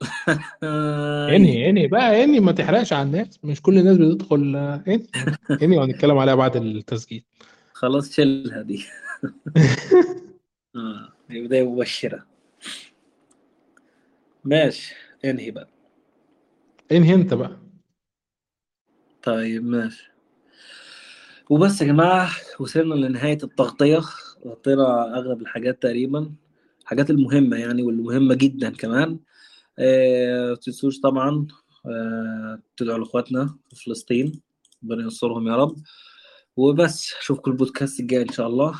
إنهي 1.36 1.70
إنهي 1.70 1.86
بقى 1.86 2.24
إنهي؟ 2.24 2.40
ما 2.40 2.52
تحرقش 2.52 2.92
على 2.92 3.02
الناس. 3.02 3.40
مش 3.44 3.62
كل 3.62 3.78
الناس 3.78 3.96
بتدخل 3.96 4.56
آه، 4.56 4.84
إنهي. 4.88 5.06
إنهي 5.62 5.78
وهنتكلم 5.78 6.18
عليها 6.18 6.34
بعد 6.34 6.56
التسجيل. 6.56 7.24
خلاص 7.72 8.12
شيلها 8.12 8.62
دي. 8.62 8.84
آه 10.76 11.12
هي 11.30 11.40
بداية 11.40 11.70
مبشرة 11.70 12.26
ماشي 14.44 14.94
انهي 15.24 15.50
بقى؟ 15.50 15.68
انهي 16.92 17.14
انت 17.14 17.34
بقى؟ 17.34 17.58
طيب 19.22 19.64
ماشي. 19.64 20.10
وبس 21.50 21.80
يا 21.80 21.86
جماعة 21.86 22.30
وصلنا 22.60 22.94
لنهاية 22.94 23.38
التغطية. 23.42 24.00
غطينا 24.46 25.16
أغلب 25.18 25.40
الحاجات 25.42 25.82
تقريبا 25.82 26.32
الحاجات 26.82 27.10
المهمة 27.10 27.56
يعني 27.56 27.82
والمهمة 27.82 28.34
جدا 28.34 28.70
كمان. 28.70 29.18
آه، 29.78 30.48
ما 30.50 30.54
تنسوش 30.56 31.00
طبعا 31.00 31.46
آه، 31.86 32.62
تدعوا 32.76 32.98
لإخواتنا 32.98 33.56
في 33.70 33.84
فلسطين. 33.84 34.40
ربنا 34.84 35.02
ينصرهم 35.02 35.48
يا 35.48 35.56
رب. 35.56 35.76
وبس 36.56 37.14
أشوفكم 37.20 37.50
البودكاست 37.50 38.00
الجاي 38.00 38.22
إن 38.22 38.28
شاء 38.32 38.46
الله. 38.46 38.74